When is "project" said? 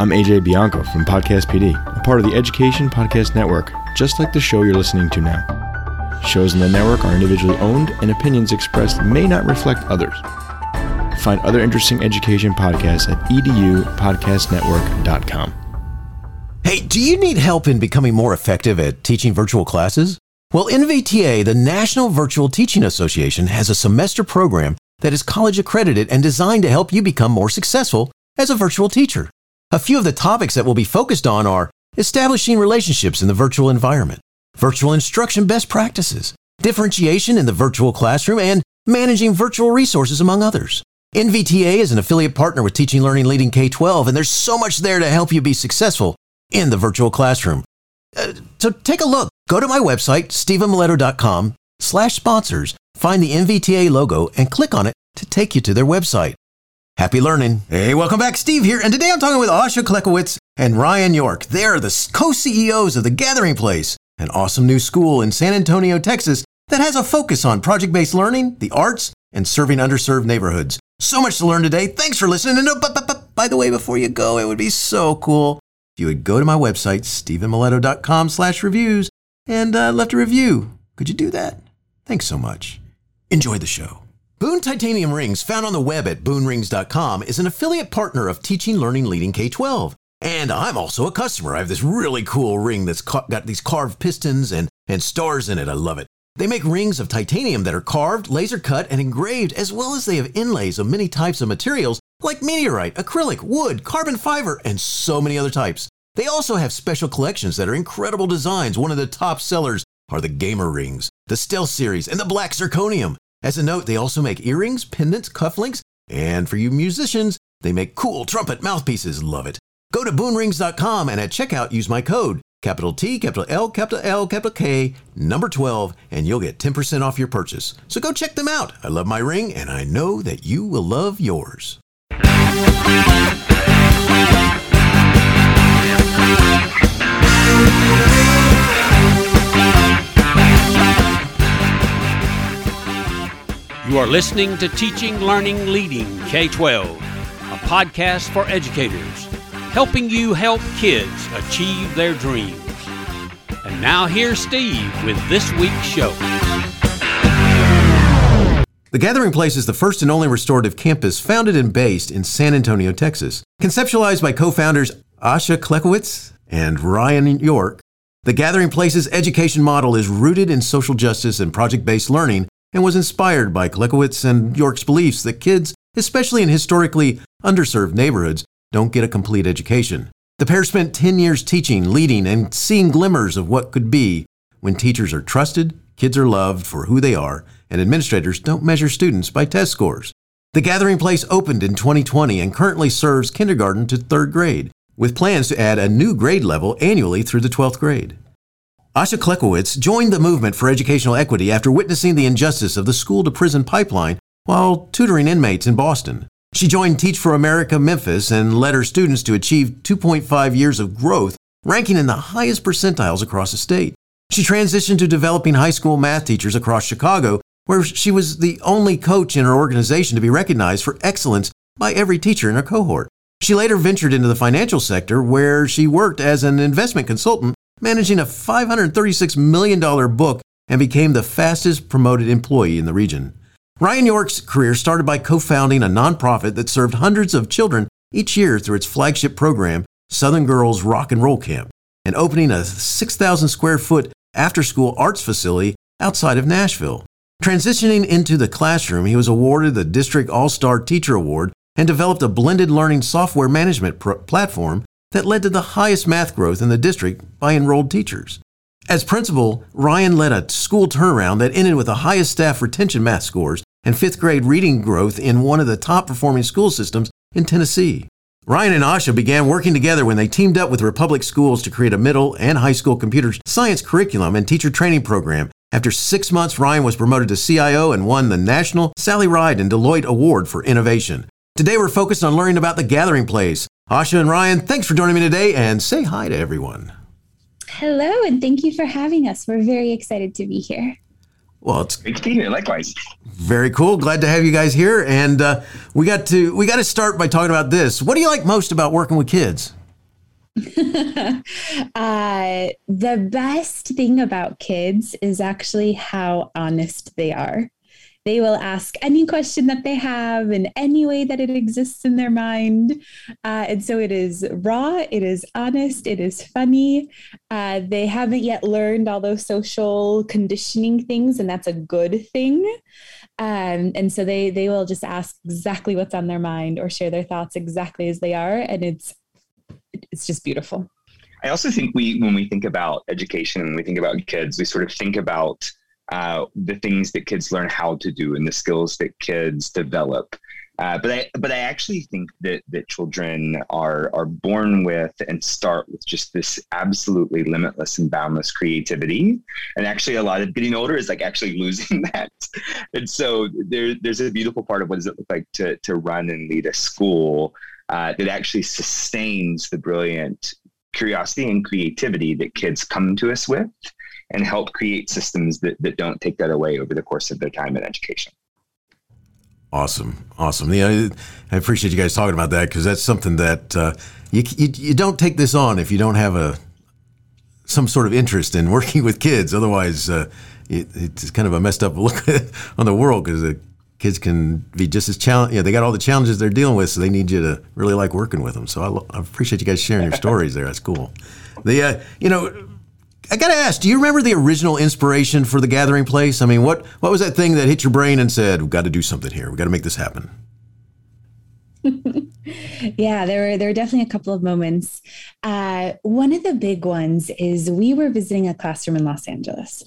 67.62-67.94, 171.52-171.84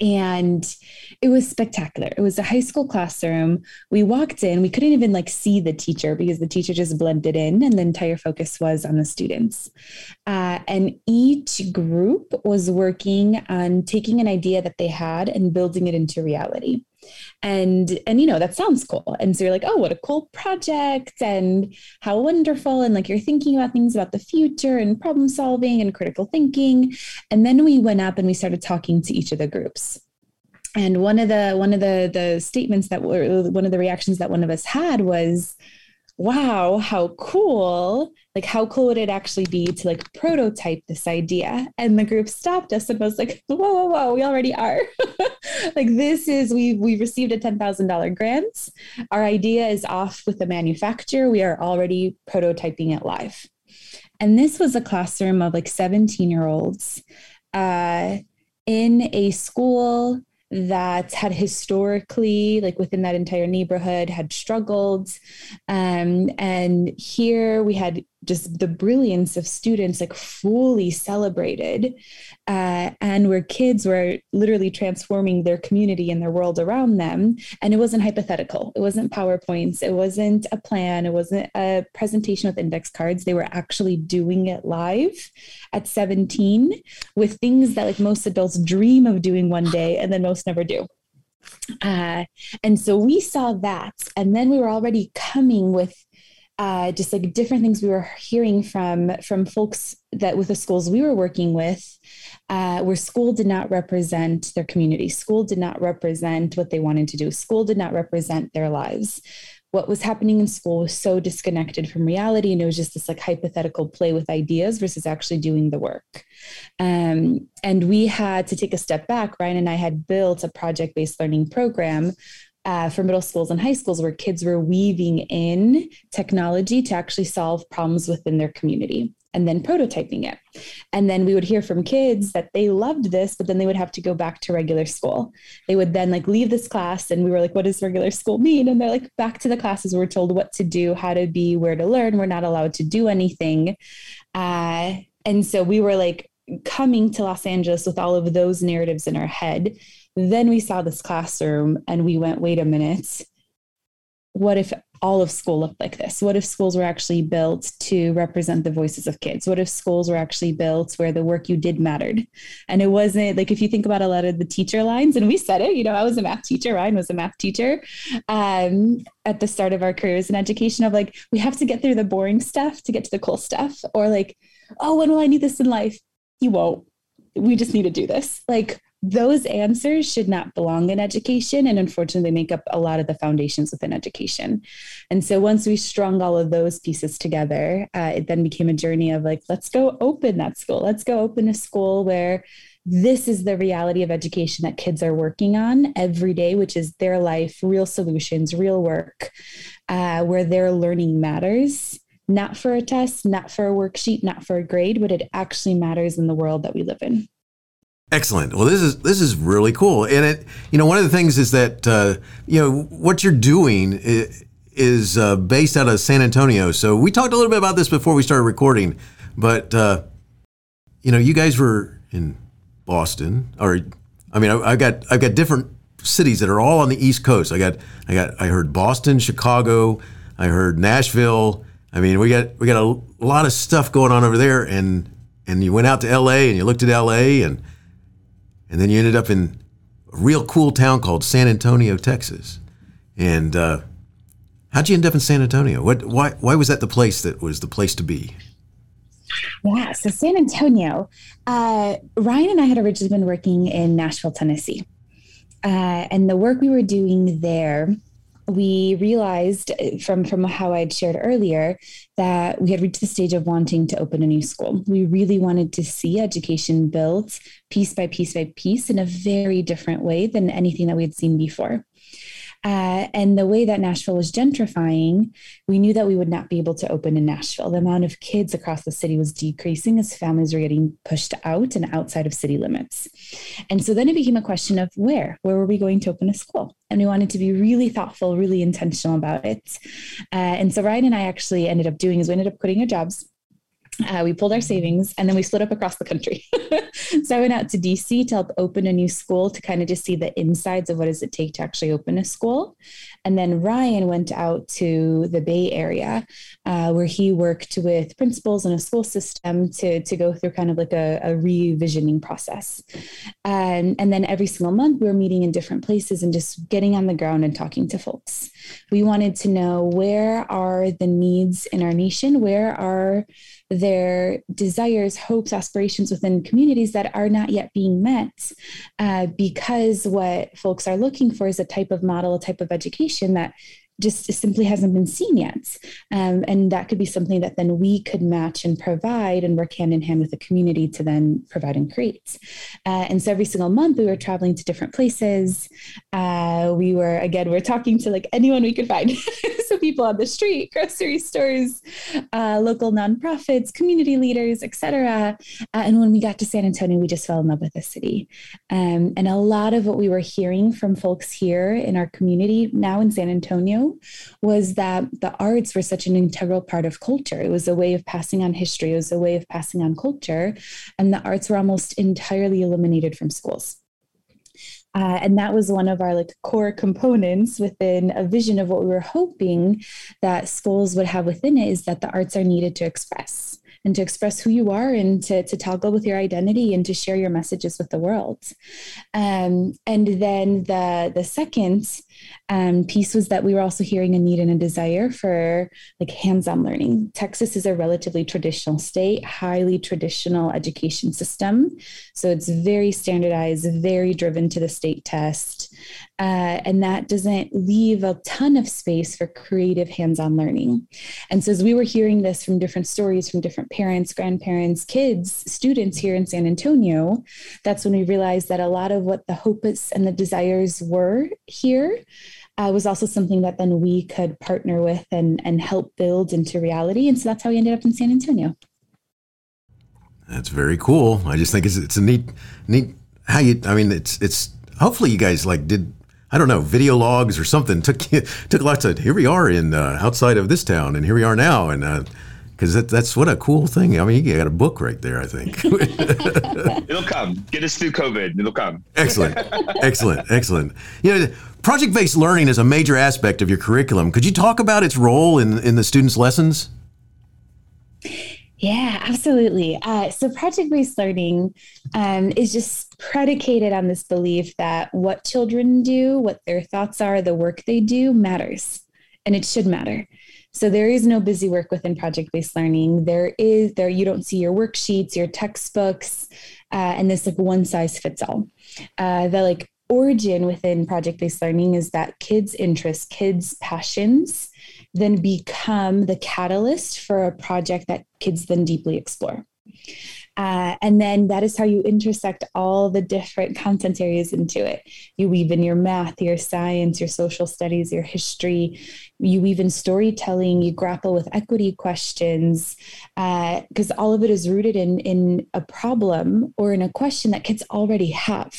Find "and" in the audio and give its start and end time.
0.00-0.76, 7.62-7.74, 10.68-10.98, 15.28-15.52, 17.42-17.98, 18.06-18.20, 19.20-19.36, 21.20-21.74, 22.82-22.94, 24.78-25.00, 25.80-25.94, 27.30-27.44, 28.18-28.26, 30.76-31.02, 41.78-41.98, 42.88-43.00, 54.20-54.38, 66.38-66.92, 73.00-73.28, 76.10-76.20, 77.62-77.72, 89.98-90.12, 92.62-92.78, 94.16-94.34, 112.52-112.62, 117.64-117.88, 119.56-119.68, 123.50-123.60, 129.34-129.48, 130.92-131.10, 137.10-137.24, 138.68-138.80, 145.26-145.44, 151.88-152.04, 162.66-162.82, 165.14-165.28, 181.66-181.78, 185.10-185.22, 210.04-210.24, 234.62-235.10, 235.46-235.64, 236.48-236.56, 237.42-237.62, 238.70-238.80, 243.16-243.54, 252.50-252.60, 256.10-256.28, 273.12-273.36, 281.76-281.94, 283.68-283.84, 286.88-287.00, 290.56-290.72, 291.06-291.14, 295.18-295.28, 303.24-303.38, 313.44-313.96, 313.98-314.12, 316.22-316.32, 317.44-317.54, 336.48-336.72, 338.64-338.78, 339.44-339.56, 341.76-341.92, 343.08-343.22, 355.84-356.00, 359.16-359.28, 370.98-371.12, 375.20-375.36, 383.84-383.94, 384.94-385.22, 386.72-386.86, 389.86-390.06, 394.38-394.50, 406.66-406.82, 411.30-411.42, 419.92-420.06, 425.10-425.40, 425.44-425.60, 427.08-427.18, 440.96-441.04, 441.70-441.84, 469.26-469.34, 476.96-477.10, 490.82-491.00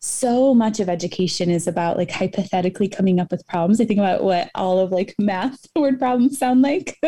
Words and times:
so 0.00 0.54
much 0.54 0.80
of 0.80 0.88
education 0.88 1.50
is 1.50 1.66
about 1.66 1.96
like 1.96 2.10
hypothetically 2.10 2.88
coming 2.88 3.20
up 3.20 3.30
with 3.30 3.46
problems. 3.46 3.80
I 3.80 3.84
think 3.84 3.98
about 3.98 4.22
what 4.22 4.50
all 4.54 4.78
of 4.78 4.90
like 4.90 5.14
math 5.18 5.66
word 5.76 5.98
problems 5.98 6.38
sound 6.38 6.62
like. 6.62 6.96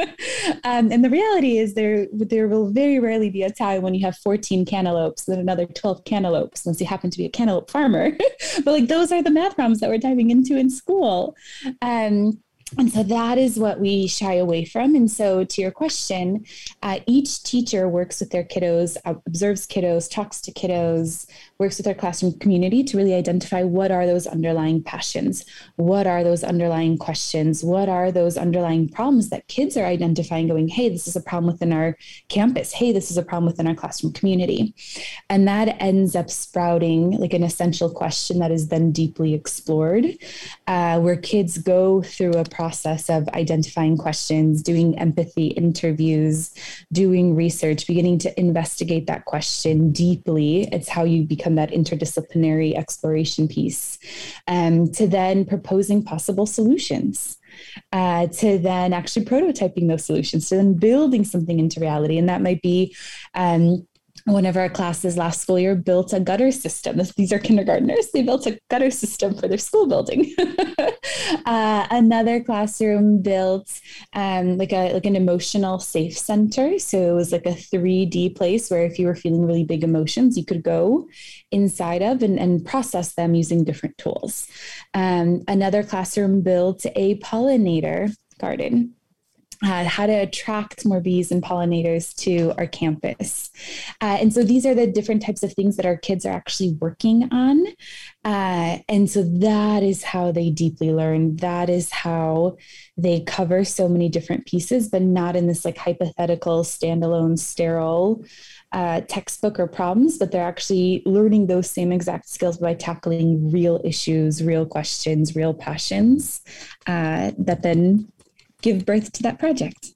um, 0.64 0.90
and 0.92 1.04
the 1.04 1.10
reality 1.10 1.58
is 1.58 1.74
there 1.74 2.06
there 2.12 2.48
will 2.48 2.70
very 2.70 2.98
rarely 2.98 3.30
be 3.30 3.42
a 3.42 3.50
time 3.50 3.82
when 3.82 3.94
you 3.94 4.04
have 4.04 4.16
14 4.16 4.64
cantaloupes 4.64 5.28
and 5.28 5.40
another 5.40 5.66
12 5.66 6.04
cantaloupes 6.04 6.66
unless 6.66 6.80
you 6.80 6.86
happen 6.86 7.10
to 7.10 7.18
be 7.18 7.26
a 7.26 7.30
cantaloupe 7.30 7.70
farmer. 7.70 8.10
but 8.64 8.72
like 8.72 8.88
those 8.88 9.12
are 9.12 9.22
the 9.22 9.30
math 9.30 9.54
problems 9.54 9.80
that 9.80 9.90
we're 9.90 9.98
diving 9.98 10.30
into 10.30 10.56
in 10.56 10.70
school. 10.70 11.36
Um, 11.82 12.40
and 12.78 12.90
so 12.92 13.02
that 13.02 13.36
is 13.38 13.58
what 13.58 13.80
we 13.80 14.06
shy 14.06 14.34
away 14.34 14.64
from. 14.64 14.94
And 14.94 15.10
so, 15.10 15.44
to 15.44 15.60
your 15.60 15.70
question, 15.70 16.44
uh, 16.82 17.00
each 17.06 17.42
teacher 17.42 17.88
works 17.88 18.20
with 18.20 18.30
their 18.30 18.44
kiddos, 18.44 18.96
observes 19.04 19.66
kiddos, 19.66 20.10
talks 20.10 20.40
to 20.42 20.52
kiddos, 20.52 21.26
works 21.58 21.78
with 21.78 21.86
our 21.86 21.94
classroom 21.94 22.38
community 22.38 22.84
to 22.84 22.96
really 22.96 23.14
identify 23.14 23.62
what 23.62 23.90
are 23.90 24.06
those 24.06 24.26
underlying 24.26 24.82
passions, 24.82 25.44
what 25.76 26.06
are 26.06 26.22
those 26.22 26.44
underlying 26.44 26.96
questions, 26.96 27.64
what 27.64 27.88
are 27.88 28.12
those 28.12 28.36
underlying 28.36 28.88
problems 28.88 29.30
that 29.30 29.48
kids 29.48 29.76
are 29.76 29.84
identifying, 29.84 30.48
going, 30.48 30.68
hey, 30.68 30.88
this 30.88 31.08
is 31.08 31.16
a 31.16 31.20
problem 31.20 31.52
within 31.52 31.72
our 31.72 31.98
campus, 32.28 32.72
hey, 32.72 32.92
this 32.92 33.10
is 33.10 33.16
a 33.16 33.22
problem 33.22 33.46
within 33.46 33.66
our 33.66 33.74
classroom 33.74 34.12
community. 34.12 34.74
And 35.28 35.46
that 35.48 35.76
ends 35.82 36.14
up 36.14 36.30
sprouting 36.30 37.12
like 37.18 37.34
an 37.34 37.42
essential 37.42 37.90
question 37.90 38.38
that 38.38 38.52
is 38.52 38.68
then 38.68 38.92
deeply 38.92 39.34
explored, 39.34 40.06
uh, 40.66 41.00
where 41.00 41.16
kids 41.16 41.58
go 41.58 42.02
through 42.02 42.34
a 42.34 42.44
process 42.60 43.08
of 43.08 43.26
identifying 43.42 43.96
questions, 43.96 44.62
doing 44.62 44.88
empathy 44.98 45.46
interviews, 45.46 46.52
doing 46.92 47.34
research, 47.34 47.86
beginning 47.86 48.18
to 48.18 48.30
investigate 48.38 49.06
that 49.06 49.24
question 49.24 49.92
deeply. 49.92 50.68
It's 50.70 50.90
how 50.96 51.04
you 51.04 51.24
become 51.24 51.54
that 51.54 51.70
interdisciplinary 51.70 52.76
exploration 52.76 53.48
piece, 53.48 53.98
um, 54.46 54.92
to 54.92 55.08
then 55.08 55.46
proposing 55.46 56.04
possible 56.04 56.44
solutions. 56.44 57.38
Uh, 57.92 58.26
to 58.28 58.58
then 58.58 58.92
actually 58.92 59.24
prototyping 59.24 59.88
those 59.88 60.04
solutions, 60.04 60.48
to 60.48 60.56
then 60.56 60.74
building 60.74 61.24
something 61.24 61.58
into 61.58 61.80
reality. 61.80 62.16
And 62.16 62.28
that 62.28 62.42
might 62.42 62.62
be 62.62 62.94
um, 63.34 63.86
one 64.24 64.46
of 64.46 64.56
our 64.56 64.68
classes 64.68 65.16
last 65.16 65.40
school 65.40 65.58
year 65.58 65.74
built 65.74 66.12
a 66.12 66.20
gutter 66.20 66.50
system. 66.50 67.00
These 67.16 67.32
are 67.32 67.38
kindergartners. 67.38 68.10
They 68.12 68.22
built 68.22 68.46
a 68.46 68.58
gutter 68.68 68.90
system 68.90 69.34
for 69.34 69.48
their 69.48 69.58
school 69.58 69.86
building. 69.86 70.34
uh, 71.46 71.86
another 71.90 72.42
classroom 72.42 73.22
built 73.22 73.80
um, 74.14 74.58
like 74.58 74.72
a 74.72 74.92
like 74.92 75.06
an 75.06 75.16
emotional 75.16 75.78
safe 75.78 76.16
center. 76.16 76.78
So 76.78 76.98
it 76.98 77.14
was 77.14 77.32
like 77.32 77.46
a 77.46 77.50
3D 77.50 78.36
place 78.36 78.70
where 78.70 78.84
if 78.84 78.98
you 78.98 79.06
were 79.06 79.14
feeling 79.14 79.46
really 79.46 79.64
big 79.64 79.84
emotions, 79.84 80.36
you 80.36 80.44
could 80.44 80.62
go 80.62 81.08
inside 81.50 82.02
of 82.02 82.22
and, 82.22 82.38
and 82.38 82.64
process 82.64 83.14
them 83.14 83.34
using 83.34 83.64
different 83.64 83.98
tools. 83.98 84.48
Um, 84.94 85.42
another 85.48 85.82
classroom 85.82 86.42
built 86.42 86.86
a 86.94 87.16
pollinator 87.18 88.14
garden 88.38 88.94
uh, 89.62 89.84
how 89.84 90.06
to 90.06 90.12
attract 90.12 90.86
more 90.86 91.00
bees 91.00 91.30
and 91.30 91.42
pollinators 91.42 92.14
to 92.16 92.52
our 92.56 92.66
campus. 92.66 93.50
Uh, 94.00 94.16
and 94.20 94.32
so 94.32 94.42
these 94.42 94.64
are 94.64 94.74
the 94.74 94.86
different 94.86 95.22
types 95.22 95.42
of 95.42 95.52
things 95.52 95.76
that 95.76 95.84
our 95.84 95.96
kids 95.96 96.25
are 96.25 96.32
actually 96.32 96.76
working 96.80 97.28
on. 97.30 97.66
Uh, 98.25 98.78
and 98.88 99.10
so 99.10 99.23
that 99.23 99.82
is 99.82 100.02
how 100.02 100.32
they 100.32 100.50
deeply 100.50 100.92
learn. 100.92 101.36
That 101.36 101.68
is 101.68 101.90
how 101.90 102.56
they 102.96 103.20
cover 103.20 103.64
so 103.64 103.88
many 103.88 104.08
different 104.08 104.46
pieces, 104.46 104.88
but 104.88 105.02
not 105.02 105.36
in 105.36 105.46
this 105.46 105.64
like 105.64 105.76
hypothetical, 105.78 106.64
standalone, 106.64 107.38
sterile. 107.38 108.25
Uh, 108.73 109.00
textbook 109.08 109.58
or 109.58 109.66
problems, 109.66 110.16
but 110.16 110.30
they're 110.30 110.46
actually 110.46 111.02
learning 111.04 111.49
those 111.49 111.68
same 111.68 111.90
exact 111.90 112.28
skills 112.28 112.56
by 112.56 112.73
tackling 112.73 113.50
real 113.50 113.80
issues, 113.82 114.44
real 114.44 114.64
questions, 114.64 115.34
real 115.34 115.52
passions 115.52 116.40
uh, 116.86 117.32
that 117.36 117.62
then 117.62 118.06
give 118.62 118.84
birth 118.84 119.12
to 119.12 119.23
that 119.23 119.38
project. 119.38 119.94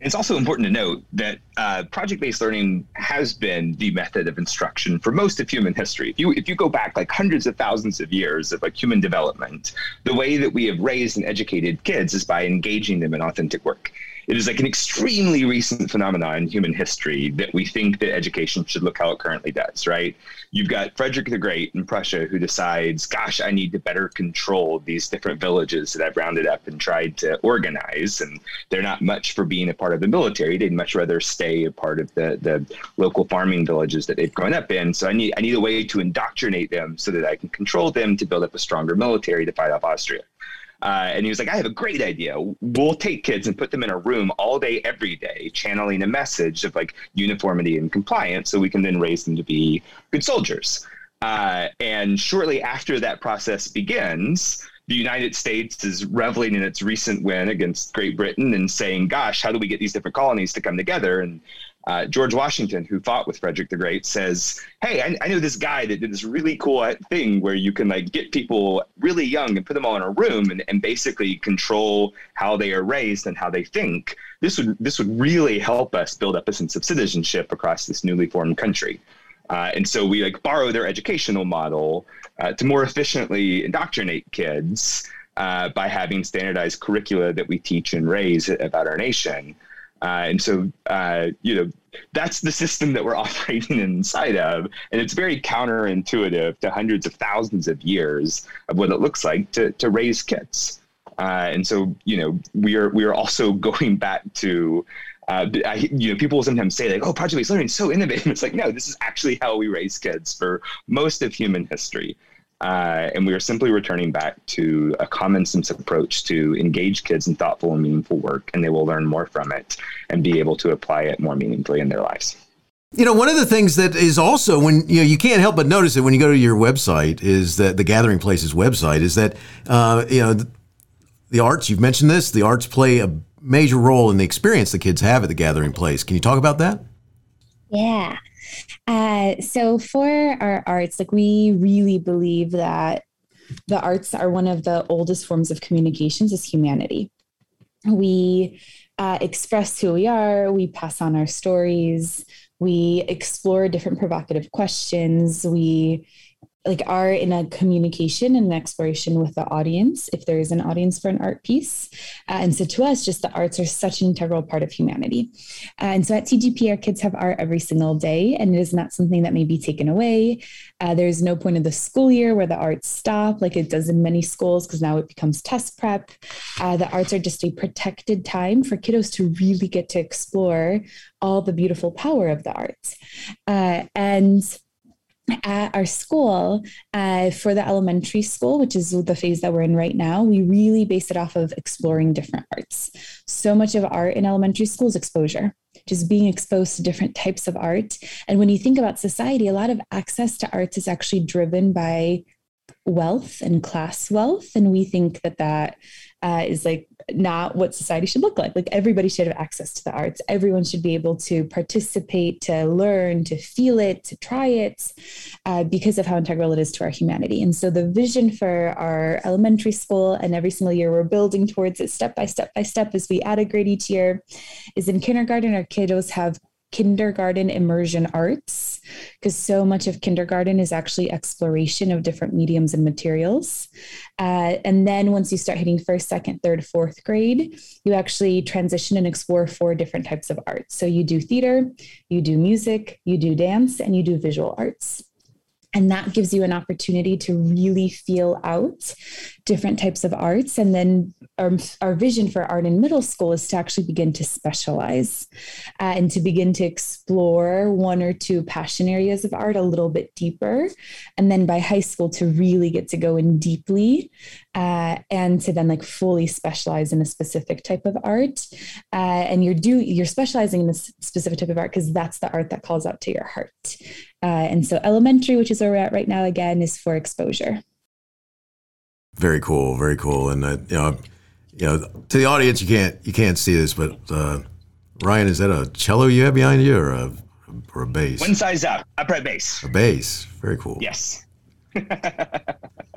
It's 0.00 0.14
also 0.14 0.36
important 0.36 0.66
to 0.66 0.72
note 0.72 1.02
that 1.14 1.38
uh, 1.56 1.84
project-based 1.90 2.42
learning 2.42 2.86
has 2.92 3.32
been 3.32 3.74
the 3.76 3.90
method 3.92 4.28
of 4.28 4.36
instruction 4.36 4.98
for 4.98 5.12
most 5.12 5.40
of 5.40 5.48
human 5.48 5.72
history. 5.72 6.10
If 6.10 6.18
you 6.18 6.32
if 6.32 6.46
you 6.46 6.54
go 6.54 6.68
back 6.68 6.94
like 6.94 7.10
hundreds 7.10 7.46
of 7.46 7.56
thousands 7.56 8.00
of 8.00 8.12
years 8.12 8.52
of 8.52 8.60
like 8.60 8.80
human 8.80 9.00
development, 9.00 9.72
the 10.04 10.14
way 10.14 10.36
that 10.36 10.52
we 10.52 10.66
have 10.66 10.78
raised 10.78 11.16
and 11.16 11.24
educated 11.24 11.82
kids 11.84 12.12
is 12.12 12.22
by 12.22 12.44
engaging 12.44 13.00
them 13.00 13.14
in 13.14 13.22
authentic 13.22 13.64
work 13.64 13.92
it 14.26 14.36
is 14.36 14.46
like 14.46 14.60
an 14.60 14.66
extremely 14.66 15.44
recent 15.44 15.90
phenomenon 15.90 16.36
in 16.38 16.48
human 16.48 16.72
history 16.72 17.30
that 17.32 17.52
we 17.52 17.64
think 17.64 17.98
that 18.00 18.14
education 18.14 18.64
should 18.64 18.82
look 18.82 18.98
how 18.98 19.10
it 19.10 19.18
currently 19.18 19.52
does, 19.52 19.86
right? 19.86 20.16
You've 20.50 20.68
got 20.68 20.96
Frederick 20.96 21.28
the 21.28 21.38
Great 21.38 21.74
in 21.74 21.84
Prussia 21.84 22.26
who 22.26 22.38
decides, 22.38 23.06
gosh, 23.06 23.40
I 23.40 23.50
need 23.50 23.72
to 23.72 23.78
better 23.78 24.08
control 24.08 24.78
these 24.78 25.08
different 25.08 25.40
villages 25.40 25.92
that 25.92 26.06
I've 26.06 26.16
rounded 26.16 26.46
up 26.46 26.66
and 26.68 26.80
tried 26.80 27.16
to 27.18 27.36
organize. 27.38 28.20
And 28.20 28.38
they're 28.70 28.82
not 28.82 29.02
much 29.02 29.32
for 29.32 29.44
being 29.44 29.68
a 29.68 29.74
part 29.74 29.92
of 29.92 30.00
the 30.00 30.06
military. 30.06 30.56
They'd 30.56 30.72
much 30.72 30.94
rather 30.94 31.20
stay 31.20 31.64
a 31.64 31.72
part 31.72 31.98
of 31.98 32.14
the, 32.14 32.38
the 32.40 32.64
local 32.96 33.24
farming 33.26 33.66
villages 33.66 34.06
that 34.06 34.16
they've 34.16 34.32
grown 34.32 34.54
up 34.54 34.70
in. 34.70 34.94
So 34.94 35.08
I 35.08 35.12
need 35.12 35.34
I 35.36 35.40
need 35.40 35.54
a 35.54 35.60
way 35.60 35.84
to 35.84 36.00
indoctrinate 36.00 36.70
them 36.70 36.96
so 36.98 37.10
that 37.10 37.24
I 37.24 37.36
can 37.36 37.48
control 37.48 37.90
them 37.90 38.16
to 38.16 38.24
build 38.24 38.44
up 38.44 38.54
a 38.54 38.58
stronger 38.58 38.94
military 38.94 39.44
to 39.44 39.52
fight 39.52 39.70
off 39.70 39.84
Austria. 39.84 40.22
Uh, 40.84 41.10
and 41.14 41.24
he 41.24 41.30
was 41.30 41.38
like, 41.38 41.48
I 41.48 41.56
have 41.56 41.64
a 41.64 41.70
great 41.70 42.02
idea. 42.02 42.36
We'll 42.60 42.94
take 42.94 43.24
kids 43.24 43.46
and 43.46 43.56
put 43.56 43.70
them 43.70 43.82
in 43.82 43.90
a 43.90 43.96
room 43.96 44.30
all 44.38 44.58
day, 44.58 44.82
every 44.84 45.16
day, 45.16 45.50
channeling 45.54 46.02
a 46.02 46.06
message 46.06 46.62
of 46.64 46.74
like 46.74 46.94
uniformity 47.14 47.78
and 47.78 47.90
compliance 47.90 48.50
so 48.50 48.60
we 48.60 48.68
can 48.68 48.82
then 48.82 49.00
raise 49.00 49.24
them 49.24 49.34
to 49.34 49.42
be 49.42 49.82
good 50.10 50.22
soldiers. 50.22 50.86
Uh, 51.22 51.68
and 51.80 52.20
shortly 52.20 52.60
after 52.60 53.00
that 53.00 53.22
process 53.22 53.66
begins, 53.66 54.62
the 54.86 54.94
United 54.94 55.34
States 55.34 55.82
is 55.84 56.04
reveling 56.04 56.54
in 56.54 56.62
its 56.62 56.82
recent 56.82 57.22
win 57.22 57.48
against 57.48 57.94
Great 57.94 58.14
Britain 58.14 58.52
and 58.52 58.70
saying, 58.70 59.08
gosh, 59.08 59.40
how 59.40 59.50
do 59.50 59.58
we 59.58 59.66
get 59.66 59.80
these 59.80 59.94
different 59.94 60.14
colonies 60.14 60.52
to 60.52 60.60
come 60.60 60.76
together? 60.76 61.20
And 61.20 61.40
uh, 61.86 62.06
George 62.06 62.32
Washington, 62.32 62.84
who 62.84 62.98
fought 63.00 63.26
with 63.26 63.38
Frederick 63.38 63.68
the 63.68 63.76
Great, 63.76 64.06
says, 64.06 64.60
"Hey, 64.82 65.02
I, 65.02 65.16
I 65.20 65.28
know 65.28 65.38
this 65.38 65.56
guy 65.56 65.84
that 65.86 66.00
did 66.00 66.12
this 66.12 66.24
really 66.24 66.56
cool 66.56 66.90
thing 67.10 67.40
where 67.40 67.54
you 67.54 67.72
can 67.72 67.88
like 67.88 68.10
get 68.10 68.32
people 68.32 68.82
really 69.00 69.24
young 69.24 69.56
and 69.56 69.66
put 69.66 69.74
them 69.74 69.84
all 69.84 69.96
in 69.96 70.02
a 70.02 70.10
room 70.10 70.50
and, 70.50 70.64
and 70.68 70.80
basically 70.80 71.36
control 71.36 72.14
how 72.34 72.56
they 72.56 72.72
are 72.72 72.82
raised 72.82 73.26
and 73.26 73.36
how 73.36 73.50
they 73.50 73.64
think. 73.64 74.16
This 74.40 74.56
would 74.58 74.76
this 74.80 74.98
would 74.98 75.20
really 75.20 75.58
help 75.58 75.94
us 75.94 76.14
build 76.14 76.36
up 76.36 76.48
a 76.48 76.52
sense 76.52 76.74
of 76.74 76.84
citizenship 76.84 77.52
across 77.52 77.86
this 77.86 78.02
newly 78.02 78.28
formed 78.28 78.56
country." 78.56 79.00
Uh, 79.50 79.70
and 79.74 79.86
so 79.86 80.06
we 80.06 80.22
like 80.22 80.42
borrow 80.42 80.72
their 80.72 80.86
educational 80.86 81.44
model 81.44 82.06
uh, 82.40 82.52
to 82.54 82.64
more 82.64 82.82
efficiently 82.82 83.64
indoctrinate 83.64 84.24
kids 84.32 85.06
uh, 85.36 85.68
by 85.70 85.88
having 85.88 86.24
standardized 86.24 86.80
curricula 86.80 87.32
that 87.32 87.46
we 87.46 87.58
teach 87.58 87.92
and 87.92 88.08
raise 88.08 88.48
about 88.48 88.86
our 88.86 88.96
nation. 88.96 89.54
Uh, 90.04 90.26
and 90.28 90.42
so, 90.42 90.70
uh, 90.86 91.28
you 91.40 91.54
know, 91.54 91.70
that's 92.12 92.42
the 92.42 92.52
system 92.52 92.92
that 92.92 93.02
we're 93.02 93.16
operating 93.26 93.78
inside 93.78 94.36
of. 94.36 94.66
And 94.92 95.00
it's 95.00 95.14
very 95.14 95.40
counterintuitive 95.40 96.58
to 96.60 96.70
hundreds 96.70 97.06
of 97.06 97.14
thousands 97.14 97.68
of 97.68 97.80
years 97.80 98.46
of 98.68 98.76
what 98.76 98.90
it 98.90 99.00
looks 99.00 99.24
like 99.24 99.50
to, 99.52 99.72
to 99.72 99.88
raise 99.88 100.22
kids. 100.22 100.82
Uh, 101.18 101.48
and 101.52 101.66
so, 101.66 101.94
you 102.04 102.18
know, 102.18 102.38
we 102.52 102.76
are, 102.76 102.90
we 102.90 103.04
are 103.04 103.14
also 103.14 103.52
going 103.70 103.96
back 103.96 104.22
to, 104.34 104.84
uh, 105.28 105.46
I, 105.64 105.88
you 105.90 106.12
know, 106.12 106.18
people 106.18 106.42
sometimes 106.42 106.76
say 106.76 106.92
like, 106.92 107.06
"Oh, 107.06 107.14
project-based 107.14 107.48
learning 107.48 107.66
is 107.66 107.74
so 107.74 107.90
innovative." 107.90 108.26
It's 108.30 108.42
like, 108.42 108.52
no, 108.52 108.70
this 108.70 108.88
is 108.88 108.96
actually 109.00 109.38
how 109.40 109.56
we 109.56 109.68
raise 109.68 109.96
kids 109.96 110.34
for 110.34 110.60
most 110.86 111.22
of 111.22 111.32
human 111.32 111.66
history. 111.70 112.14
Uh, 112.60 113.10
and 113.14 113.26
we 113.26 113.32
are 113.32 113.40
simply 113.40 113.70
returning 113.70 114.10
back 114.10 114.44
to 114.46 114.94
a 115.00 115.06
common 115.06 115.44
sense 115.44 115.70
approach 115.70 116.24
to 116.24 116.56
engage 116.56 117.04
kids 117.04 117.26
in 117.26 117.34
thoughtful 117.34 117.72
and 117.72 117.82
meaningful 117.82 118.18
work, 118.18 118.50
and 118.54 118.64
they 118.64 118.68
will 118.68 118.86
learn 118.86 119.04
more 119.04 119.26
from 119.26 119.52
it 119.52 119.76
and 120.10 120.22
be 120.22 120.38
able 120.38 120.56
to 120.56 120.70
apply 120.70 121.02
it 121.02 121.20
more 121.20 121.36
meaningfully 121.36 121.80
in 121.80 121.88
their 121.88 122.00
lives. 122.00 122.36
You 122.92 123.04
know, 123.04 123.12
one 123.12 123.28
of 123.28 123.36
the 123.36 123.46
things 123.46 123.74
that 123.76 123.96
is 123.96 124.18
also 124.18 124.60
when 124.60 124.88
you 124.88 124.96
know 124.96 125.02
you 125.02 125.18
can't 125.18 125.40
help 125.40 125.56
but 125.56 125.66
notice 125.66 125.96
it 125.96 126.02
when 126.02 126.14
you 126.14 126.20
go 126.20 126.30
to 126.30 126.38
your 126.38 126.56
website 126.56 127.22
is 127.22 127.56
that 127.56 127.76
the 127.76 127.84
Gathering 127.84 128.20
Places 128.20 128.54
website 128.54 129.00
is 129.00 129.16
that 129.16 129.36
uh, 129.66 130.04
you 130.08 130.20
know 130.20 130.34
the, 130.34 130.48
the 131.30 131.40
arts. 131.40 131.68
You've 131.68 131.80
mentioned 131.80 132.08
this. 132.08 132.30
The 132.30 132.42
arts 132.42 132.68
play 132.68 133.00
a 133.00 133.12
major 133.40 133.76
role 133.76 134.10
in 134.10 134.16
the 134.16 134.24
experience 134.24 134.70
the 134.70 134.78
kids 134.78 135.00
have 135.00 135.24
at 135.24 135.28
the 135.28 135.34
Gathering 135.34 135.72
Place. 135.72 136.04
Can 136.04 136.14
you 136.14 136.20
talk 136.20 136.38
about 136.38 136.58
that? 136.58 136.84
Yeah. 137.68 138.16
Uh, 138.86 139.40
so 139.40 139.78
for 139.78 140.36
our 140.40 140.62
arts, 140.66 140.98
like 140.98 141.12
we 141.12 141.52
really 141.58 141.98
believe 141.98 142.52
that 142.52 143.04
the 143.68 143.80
arts 143.80 144.14
are 144.14 144.30
one 144.30 144.46
of 144.46 144.64
the 144.64 144.86
oldest 144.88 145.26
forms 145.26 145.50
of 145.50 145.60
communications 145.60 146.32
as 146.32 146.44
humanity. 146.44 147.10
We 147.86 148.60
uh, 148.98 149.18
express 149.20 149.80
who 149.80 149.92
we 149.92 150.06
are, 150.06 150.52
we 150.52 150.68
pass 150.68 151.00
on 151.00 151.16
our 151.16 151.26
stories, 151.26 152.24
we 152.58 153.04
explore 153.08 153.68
different 153.68 153.98
provocative 153.98 154.50
questions, 154.52 155.44
we 155.44 156.06
like 156.66 156.82
are 156.86 157.12
in 157.12 157.32
a 157.32 157.46
communication 157.46 158.36
and 158.36 158.46
an 158.46 158.52
exploration 158.52 159.20
with 159.20 159.34
the 159.34 159.44
audience 159.48 160.08
if 160.12 160.24
there 160.24 160.38
is 160.38 160.50
an 160.50 160.60
audience 160.60 160.98
for 160.98 161.08
an 161.08 161.20
art 161.20 161.42
piece. 161.44 161.90
Uh, 162.28 162.38
and 162.40 162.54
so 162.54 162.64
to 162.64 162.84
us 162.84 163.04
just 163.04 163.22
the 163.22 163.30
arts 163.32 163.60
are 163.60 163.66
such 163.66 164.00
an 164.00 164.08
integral 164.08 164.42
part 164.42 164.62
of 164.62 164.72
humanity. 164.72 165.30
Uh, 165.80 165.92
and 165.94 166.06
so 166.06 166.14
at 166.14 166.24
tgp 166.24 166.70
our 166.70 166.76
kids 166.76 167.00
have 167.00 167.14
art 167.14 167.36
every 167.38 167.58
single 167.58 167.94
day 167.94 168.34
and 168.36 168.54
it 168.54 168.58
is 168.58 168.72
not 168.72 168.92
something 168.92 169.22
that 169.22 169.34
may 169.34 169.44
be 169.44 169.58
taken 169.58 169.88
away. 169.88 170.42
Uh, 170.80 170.94
there's 170.94 171.22
no 171.22 171.36
point 171.36 171.56
of 171.56 171.64
the 171.64 171.72
school 171.72 172.10
year 172.10 172.34
where 172.34 172.46
the 172.46 172.56
arts 172.56 172.88
stop 172.88 173.42
like 173.42 173.56
it 173.56 173.68
does 173.68 173.88
in 173.88 174.02
many 174.02 174.22
schools 174.22 174.66
because 174.66 174.80
now 174.80 174.96
it 174.96 175.08
becomes 175.08 175.42
test 175.42 175.78
prep. 175.78 176.10
Uh, 176.60 176.76
the 176.76 176.88
arts 176.90 177.12
are 177.12 177.18
just 177.18 177.44
a 177.44 177.50
protected 177.50 178.24
time 178.24 178.62
for 178.62 178.76
kiddos 178.76 179.12
to 179.12 179.28
really 179.40 179.68
get 179.68 179.88
to 179.88 179.98
explore 179.98 180.80
all 181.20 181.42
the 181.42 181.52
beautiful 181.52 181.90
power 181.90 182.28
of 182.28 182.42
the 182.42 182.52
arts. 182.52 182.96
Uh, 183.46 183.84
and 183.94 184.58
at 185.42 185.74
our 185.74 185.86
school 185.86 186.62
uh, 186.92 187.30
for 187.30 187.54
the 187.54 187.66
elementary 187.66 188.22
school, 188.22 188.58
which 188.58 188.76
is 188.76 188.90
the 188.90 189.16
phase 189.16 189.40
that 189.40 189.52
we're 189.52 189.62
in 189.62 189.76
right 189.76 189.96
now, 189.96 190.22
we 190.22 190.42
really 190.42 190.84
base 190.84 191.10
it 191.10 191.16
off 191.16 191.36
of 191.36 191.52
exploring 191.56 192.12
different 192.12 192.46
arts. 192.54 192.90
So 193.26 193.54
much 193.54 193.74
of 193.74 193.84
art 193.84 194.16
in 194.16 194.26
elementary 194.26 194.66
school 194.66 194.88
is 194.88 194.96
exposure, 194.96 195.54
just 195.88 196.08
being 196.08 196.26
exposed 196.26 196.76
to 196.76 196.82
different 196.82 197.14
types 197.14 197.48
of 197.48 197.56
art. 197.56 197.98
And 198.28 198.38
when 198.38 198.48
you 198.48 198.58
think 198.58 198.78
about 198.78 198.98
society, 198.98 199.48
a 199.48 199.52
lot 199.52 199.70
of 199.70 199.80
access 199.90 200.36
to 200.38 200.52
arts 200.52 200.76
is 200.76 200.88
actually 200.88 201.20
driven 201.20 201.72
by 201.72 202.24
wealth 202.86 203.40
and 203.40 203.62
class 203.62 204.10
wealth. 204.10 204.54
And 204.54 204.70
we 204.70 204.84
think 204.84 205.22
that 205.22 205.38
that 205.38 205.76
uh, 206.24 206.42
is 206.46 206.64
like 206.64 206.88
not 207.12 207.54
what 207.54 207.74
society 207.74 208.06
should 208.06 208.22
look 208.22 208.38
like. 208.38 208.56
Like 208.56 208.68
everybody 208.72 209.10
should 209.10 209.26
have 209.26 209.36
access 209.36 209.74
to 209.74 209.84
the 209.84 209.92
arts. 209.92 210.22
Everyone 210.26 210.64
should 210.64 210.82
be 210.82 210.94
able 210.94 211.16
to 211.16 211.44
participate, 211.44 212.40
to 212.42 212.64
learn, 212.64 213.24
to 213.24 213.36
feel 213.36 213.78
it, 213.78 214.04
to 214.04 214.16
try 214.16 214.46
it, 214.46 214.92
uh, 215.44 215.64
because 215.64 215.98
of 215.98 216.06
how 216.06 216.16
integral 216.16 216.54
it 216.54 216.58
is 216.58 216.72
to 216.72 216.84
our 216.84 216.90
humanity. 216.90 217.42
And 217.42 217.54
so 217.54 217.68
the 217.68 217.86
vision 217.86 218.30
for 218.30 218.74
our 218.78 219.20
elementary 219.24 219.72
school, 219.72 220.14
and 220.14 220.34
every 220.34 220.50
single 220.50 220.72
year 220.72 220.90
we're 220.90 221.04
building 221.04 221.46
towards 221.46 221.78
it 221.78 221.90
step 221.90 222.16
by 222.16 222.24
step 222.24 222.54
by 222.54 222.62
step 222.62 222.94
as 222.94 223.06
we 223.10 223.20
add 223.20 223.38
a 223.38 223.44
grade 223.44 223.68
each 223.68 223.90
year, 223.90 224.22
is 224.74 224.88
in 224.88 225.00
kindergarten, 225.00 225.54
our 225.54 225.64
kiddos 225.64 226.08
have 226.10 226.38
kindergarten 226.74 227.50
immersion 227.50 228.04
arts 228.12 228.80
because 229.20 229.36
so 229.36 229.64
much 229.64 229.86
of 229.86 230.00
kindergarten 230.00 230.58
is 230.58 230.72
actually 230.72 231.08
exploration 231.08 231.92
of 231.92 232.02
different 232.02 232.34
mediums 232.34 232.74
and 232.74 232.82
materials. 232.82 233.68
Uh, 234.18 234.58
and 234.64 234.86
then 234.86 235.12
once 235.12 235.30
you 235.30 235.38
start 235.38 235.56
hitting 235.56 235.78
first, 235.78 236.08
second, 236.08 236.42
third, 236.42 236.66
fourth 236.66 237.04
grade, 237.04 237.60
you 237.84 237.92
actually 237.92 238.42
transition 238.42 238.96
and 238.96 239.06
explore 239.06 239.46
four 239.46 239.76
different 239.76 240.04
types 240.04 240.30
of 240.30 240.40
arts. 240.48 240.74
So 240.74 240.84
you 240.84 241.04
do 241.04 241.20
theater, 241.20 241.70
you 242.08 242.20
do 242.20 242.36
music, 242.36 243.00
you 243.04 243.18
do 243.18 243.36
dance, 243.36 243.78
and 243.78 243.94
you 243.94 244.02
do 244.02 244.18
visual 244.18 244.56
arts. 244.58 245.04
And 245.74 245.90
that 245.90 246.12
gives 246.12 246.32
you 246.32 246.42
an 246.44 246.52
opportunity 246.52 247.16
to 247.18 247.36
really 247.36 247.88
feel 247.88 248.40
out 248.44 248.94
different 249.44 249.78
types 249.78 250.04
of 250.04 250.14
arts. 250.14 250.56
And 250.56 250.74
then 250.74 251.12
our, 251.38 251.52
our 251.80 251.94
vision 251.94 252.28
for 252.28 252.42
art 252.42 252.64
in 252.64 252.80
middle 252.80 253.02
school 253.02 253.32
is 253.32 253.46
to 253.48 253.56
actually 253.56 253.86
begin 253.86 254.12
to 254.14 254.24
specialize 254.24 255.26
uh, 255.80 255.94
and 255.96 256.10
to 256.12 256.20
begin 256.20 256.52
to 256.54 256.64
explore 256.64 257.72
one 257.72 258.02
or 258.02 258.12
two 258.12 258.42
passion 258.42 258.88
areas 258.88 259.24
of 259.24 259.34
art 259.34 259.56
a 259.56 259.62
little 259.62 259.90
bit 259.90 260.14
deeper. 260.14 260.68
And 261.18 261.30
then 261.30 261.44
by 261.44 261.58
high 261.58 261.80
school, 261.80 262.08
to 262.10 262.26
really 262.26 262.70
get 262.70 262.88
to 262.88 262.96
go 262.96 263.16
in 263.16 263.38
deeply 263.38 264.10
uh, 264.54 264.98
and 265.10 265.40
to 265.40 265.52
then 265.52 265.68
like 265.68 265.82
fully 265.82 266.26
specialize 266.26 266.92
in 266.92 267.00
a 267.00 267.06
specific 267.06 267.62
type 267.62 267.84
of 267.84 267.96
art. 268.04 268.46
Uh, 268.92 269.26
and 269.28 269.44
you're 269.44 269.54
do 269.54 269.78
you're 269.78 270.06
specializing 270.06 270.60
in 270.60 270.66
this 270.66 270.92
specific 271.00 271.38
type 271.38 271.48
of 271.48 271.58
art 271.58 271.70
because 271.70 271.92
that's 271.92 272.18
the 272.18 272.32
art 272.32 272.50
that 272.50 272.62
calls 272.62 272.86
out 272.86 273.00
to 273.02 273.12
your 273.12 273.24
heart. 273.24 273.76
Uh, 274.24 274.48
and 274.48 274.66
so 274.66 274.80
elementary, 274.82 275.36
which 275.36 275.50
is 275.50 275.60
where 275.60 275.72
we're 275.72 275.76
at 275.76 275.92
right 275.92 276.08
now, 276.08 276.24
again, 276.24 276.62
is 276.62 276.78
for 276.78 276.96
exposure. 276.96 277.62
Very 279.16 279.38
cool, 279.38 279.76
very 279.76 279.96
cool. 279.96 280.30
And 280.30 280.42
uh, 280.42 280.56
you 280.66 280.76
know, 280.76 280.98
you 281.58 281.66
know, 281.66 281.90
to 282.08 282.18
the 282.18 282.24
audience, 282.24 282.62
you 282.62 282.66
can't 282.66 282.96
you 283.04 283.12
can't 283.12 283.36
see 283.36 283.54
this, 283.54 283.74
but 283.74 283.98
uh, 284.10 284.40
Ryan, 285.02 285.26
is 285.26 285.36
that 285.38 285.50
a 285.50 285.70
cello 285.72 286.06
you 286.06 286.24
have 286.24 286.32
behind 286.32 286.62
you, 286.62 286.74
or 286.74 286.92
a 286.92 287.12
or 287.74 287.82
a 287.82 287.86
bass? 287.86 288.22
One 288.22 288.34
size 288.34 288.64
up, 288.64 288.86
upright 288.96 289.24
bass. 289.24 289.62
A 289.62 289.68
bass, 289.68 290.24
very 290.40 290.56
cool. 290.56 290.78
Yes. 290.80 291.26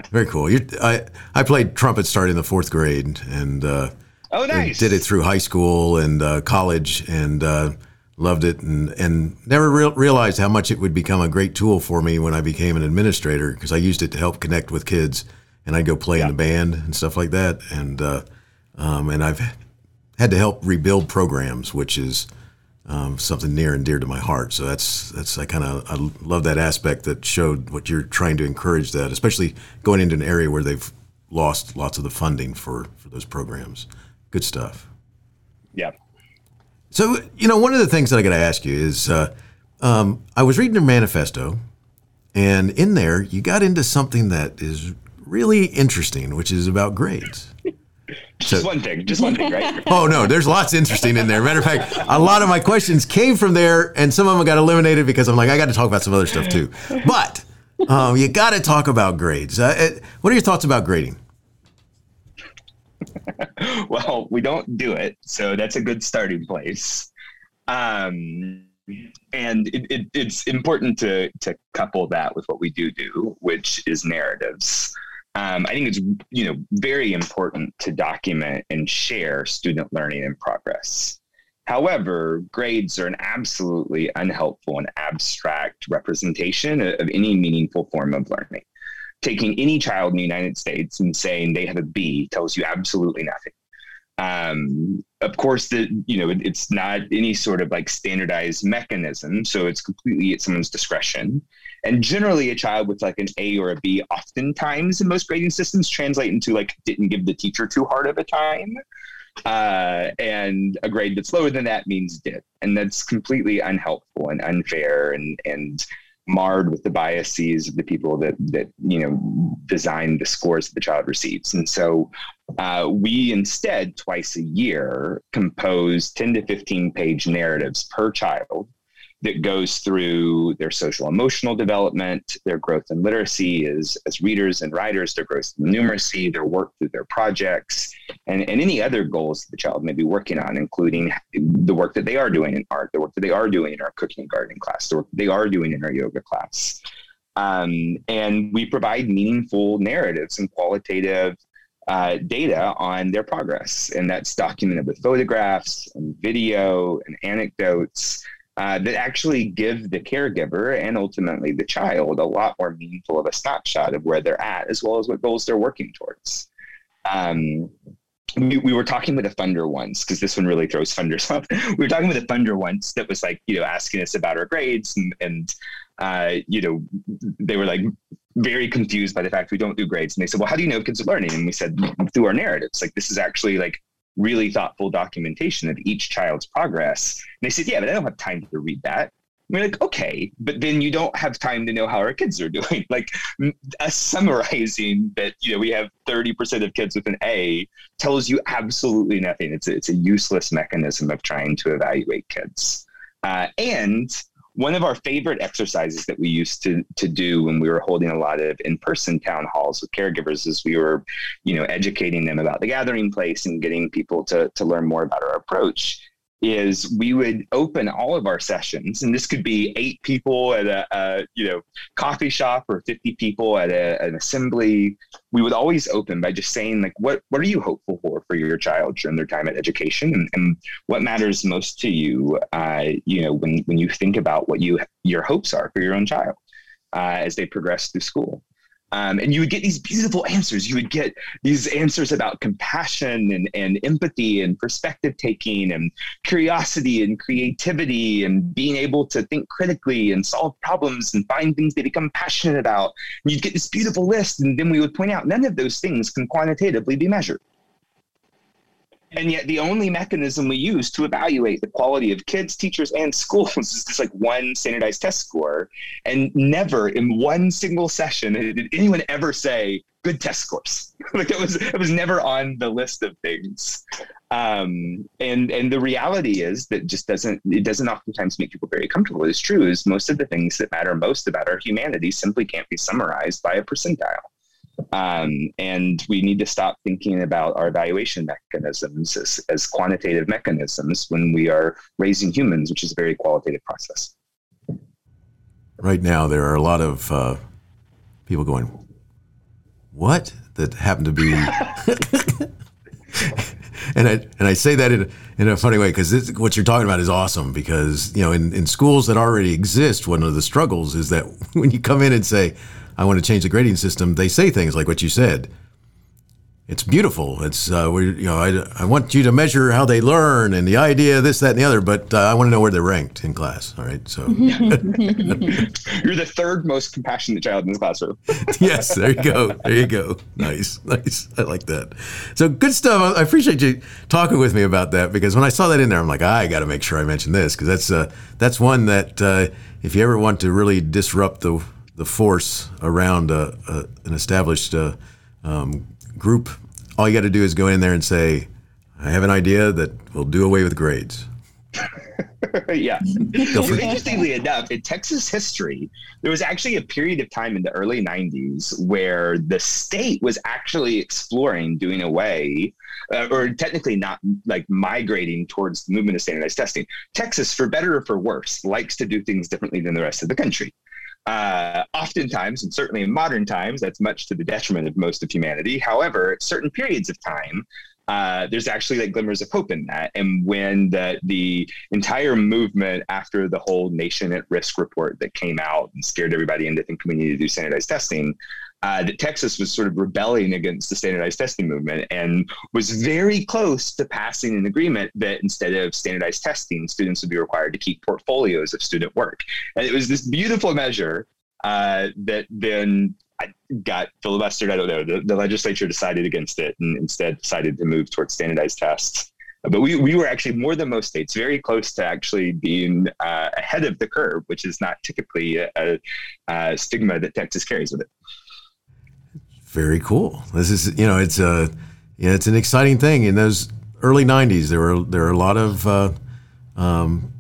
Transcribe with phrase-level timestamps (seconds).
[0.10, 0.50] very cool.
[0.50, 3.90] you I I played trumpet starting in the fourth grade, and uh,
[4.32, 4.80] oh, nice.
[4.80, 7.72] Did it through high school and uh, college, and uh,
[8.17, 11.80] loved it, and and never re- realized how much it would become a great tool
[11.80, 14.86] for me when I became an administrator because I used it to help connect with
[14.86, 15.23] kids,
[15.65, 16.25] and I'd go play yeah.
[16.25, 18.23] in the band and stuff like that, and uh,
[18.75, 19.39] um, and I've
[20.17, 22.27] had to help rebuild programs, which is
[22.88, 24.51] um, something near and dear to my heart.
[24.51, 28.38] So that's that's I kind of I love that aspect that showed what you're trying
[28.38, 30.91] to encourage that, especially going into an area where they've
[31.30, 33.88] lost lots of the funding for for those programs.
[34.32, 34.89] Good stuff.
[35.73, 35.91] Yeah.
[36.98, 39.32] So you know, one of the things that I got to ask you is, uh,
[39.82, 41.60] um, I was reading your manifesto,
[42.34, 47.54] and in there you got into something that is really interesting, which is about grades.
[48.40, 49.84] Just so, one thing, just one thing, right?
[49.88, 51.44] oh no, there's lots interesting in there.
[51.44, 54.46] Matter of fact, a lot of my questions came from there, and some of them
[54.46, 56.72] got eliminated because I'm like, I got to talk about some other stuff too.
[57.06, 57.44] But
[57.90, 59.60] um, you got to talk about grades.
[59.60, 61.18] Uh, what are your thoughts about grading?
[63.89, 67.12] well, we don't do it, so that's a good starting place.
[67.67, 68.65] Um,
[69.34, 73.84] and it, it, it's important to to couple that with what we do do, which
[73.86, 74.95] is narratives
[75.38, 76.00] um, I think it's
[76.32, 81.19] you know very important to document and share student learning and progress.
[81.65, 88.63] However, grades are an absolutely unhelpful and abstract representation of any meaningful form of learning.
[89.21, 92.63] Taking any child in the United States and saying they have a B tells you
[92.63, 93.53] absolutely nothing.
[94.19, 99.45] Um, of course, the you know it, it's not any sort of like standardized mechanism,
[99.45, 101.41] so it's completely at someone's discretion.
[101.84, 105.51] And generally, a child with like an A or a B, oftentimes in most grading
[105.51, 108.75] systems, translate into like didn't give the teacher too hard of a time.
[109.45, 112.41] Uh, and a grade that's lower than that means did.
[112.63, 115.86] And that's completely unhelpful and unfair and, and
[116.28, 120.76] marred with the biases of the people that, that you know, design the scores that
[120.76, 121.54] the child receives.
[121.54, 122.10] And so
[122.58, 128.68] uh, we instead, twice a year, compose 10 to 15 page narratives per child
[129.23, 134.71] that goes through their social emotional development, their growth in literacy as, as readers and
[134.73, 137.91] writers, their growth in numeracy, their work through their projects,
[138.27, 141.95] and, and any other goals that the child may be working on, including the work
[141.95, 144.21] that they are doing in art, the work that they are doing in our cooking
[144.23, 146.82] and gardening class, the work they are doing in our yoga class.
[147.36, 151.38] Um, and we provide meaningful narratives and qualitative
[151.88, 153.91] uh, data on their progress.
[153.95, 158.23] And that's documented with photographs and video and anecdotes
[158.58, 163.28] uh, that actually give the caregiver and ultimately the child a lot more meaningful of
[163.28, 166.50] a snapshot of where they're at, as well as what goals they're working towards.
[167.10, 167.70] Um,
[168.36, 171.46] we, we were talking with a funder once because this one really throws funders off.
[171.78, 174.38] we were talking with a funder once that was like, you know, asking us about
[174.38, 175.56] our grades and, and
[176.00, 176.82] uh, you know,
[177.39, 177.82] they were like
[178.38, 180.17] very confused by the fact we don't do grades.
[180.17, 181.34] And they said, well, how do you know kids are learning?
[181.34, 181.80] And we said,
[182.13, 182.82] through our narratives.
[182.82, 183.82] Like, this is actually like
[184.17, 187.21] really thoughtful documentation of each child's progress.
[187.41, 189.13] And they said, yeah, but I don't have time to read that.
[189.49, 192.49] we're like, okay, but then you don't have time to know how our kids are
[192.60, 192.86] doing.
[192.89, 193.10] Like
[193.80, 198.41] us summarizing that, you know, we have 30% of kids with an A tells you
[198.47, 199.53] absolutely nothing.
[199.53, 202.86] It's a, it's a useless mechanism of trying to evaluate kids.
[203.23, 204.12] Uh, and
[204.58, 208.10] one of our favorite exercises that we used to to do when we were holding
[208.10, 211.06] a lot of in-person town halls with caregivers is we were
[211.43, 215.04] you know educating them about the gathering place and getting people to to learn more
[215.04, 216.02] about our approach
[216.41, 220.67] is we would open all of our sessions, and this could be eight people at
[220.67, 221.62] a, a you know
[221.95, 224.97] coffee shop or fifty people at a, an assembly.
[225.32, 228.36] We would always open by just saying like, what what are you hopeful for for
[228.36, 232.86] your child during their time at education, and, and what matters most to you, uh,
[233.06, 236.06] you know, when when you think about what you your hopes are for your own
[236.06, 236.36] child
[236.93, 238.43] uh, as they progress through school.
[238.91, 240.69] Um, and you would get these beautiful answers.
[240.69, 245.91] You would get these answers about compassion and, and empathy and perspective taking and
[246.23, 251.73] curiosity and creativity and being able to think critically and solve problems and find things
[251.73, 252.93] they become passionate about.
[253.26, 254.39] And you'd get this beautiful list.
[254.39, 257.41] And then we would point out none of those things can quantitatively be measured.
[259.12, 263.13] And yet, the only mechanism we use to evaluate the quality of kids, teachers, and
[263.13, 265.70] schools is this like one standardized test score.
[266.06, 270.93] And never in one single session did anyone ever say good test scores.
[271.13, 273.84] like it was, it was never on the list of things.
[274.30, 278.88] Um, and and the reality is that just doesn't it doesn't oftentimes make people very
[278.88, 279.24] comfortable.
[279.24, 282.67] It's true is most of the things that matter most about our humanity simply can't
[282.67, 284.28] be summarized by a percentile.
[284.94, 291.08] Um, and we need to stop thinking about our evaluation mechanisms as, as quantitative mechanisms
[291.10, 294.16] when we are raising humans, which is a very qualitative process.
[295.80, 297.36] Right now, there are a lot of uh,
[298.26, 298.88] people going,
[299.92, 300.34] What?
[300.56, 301.34] That happen to be.
[303.96, 306.86] and I and I say that in in a funny way because what you're talking
[306.86, 310.42] about is awesome because you know in, in schools that already exist one of the
[310.42, 312.56] struggles is that when you come in and say
[312.98, 315.50] I want to change the grading system, they say things like what you said.
[316.68, 317.44] It's beautiful.
[317.44, 320.68] It's uh, we, you know I, I want you to measure how they learn and
[320.68, 322.82] the idea this that and the other, but uh, I want to know where they're
[322.82, 323.74] ranked in class.
[323.78, 324.58] All right, so you're
[326.18, 328.18] the third most compassionate child in this classroom.
[328.60, 329.54] yes, there you go.
[329.64, 330.18] There you go.
[330.36, 331.30] Nice, nice.
[331.38, 331.94] I like that.
[332.36, 333.16] So good stuff.
[333.16, 333.80] I appreciate you
[334.10, 336.48] talking with me about that because when I saw that in there, I'm like, I
[336.48, 339.48] got to make sure I mention this because that's uh, that's one that uh,
[339.84, 341.64] if you ever want to really disrupt the
[341.98, 344.96] the force around a, a, an established uh,
[345.44, 346.50] um, group,
[346.98, 348.48] all you got to do is go in there and say,
[349.00, 351.26] I have an idea that will do away with grades.
[352.74, 353.00] yeah.
[353.34, 355.90] Interestingly enough, in Texas history,
[356.22, 360.40] there was actually a period of time in the early 90s where the state was
[360.46, 362.74] actually exploring doing away,
[363.14, 366.86] uh, or technically not like migrating towards the movement of standardized testing.
[367.14, 370.30] Texas, for better or for worse, likes to do things differently than the rest of
[370.30, 370.74] the country.
[371.28, 375.30] Uh, oftentimes, and certainly in modern times, that's much to the detriment of most of
[375.30, 375.78] humanity.
[375.78, 377.68] However, at certain periods of time,
[378.08, 380.12] uh, there's actually like glimmers of hope in that.
[380.16, 385.60] And when the the entire movement after the whole nation at risk report that came
[385.60, 388.34] out and scared everybody into thinking we need to do standardized testing,
[388.84, 393.44] uh, that Texas was sort of rebelling against the standardized testing movement and was very
[393.46, 397.80] close to passing an agreement that instead of standardized testing, students would be required to
[397.80, 399.42] keep portfolios of student work.
[399.76, 401.28] And it was this beautiful measure
[401.63, 403.16] uh, that then
[403.84, 404.72] got filibustered.
[404.72, 405.04] I don't know.
[405.04, 409.32] The, the, legislature decided against it and instead decided to move towards standardized tests.
[409.63, 413.50] But we, we were actually more than most states, very close to actually being uh,
[413.58, 416.00] ahead of the curve, which is not typically a,
[416.48, 418.08] a stigma that Texas carries with it.
[419.67, 420.43] Very cool.
[420.53, 421.69] This is, you know, it's a,
[422.17, 423.23] yeah, it's an exciting thing.
[423.23, 423.69] In those
[424.01, 426.12] early '90s, there were there were a lot of uh,
[426.77, 427.34] um,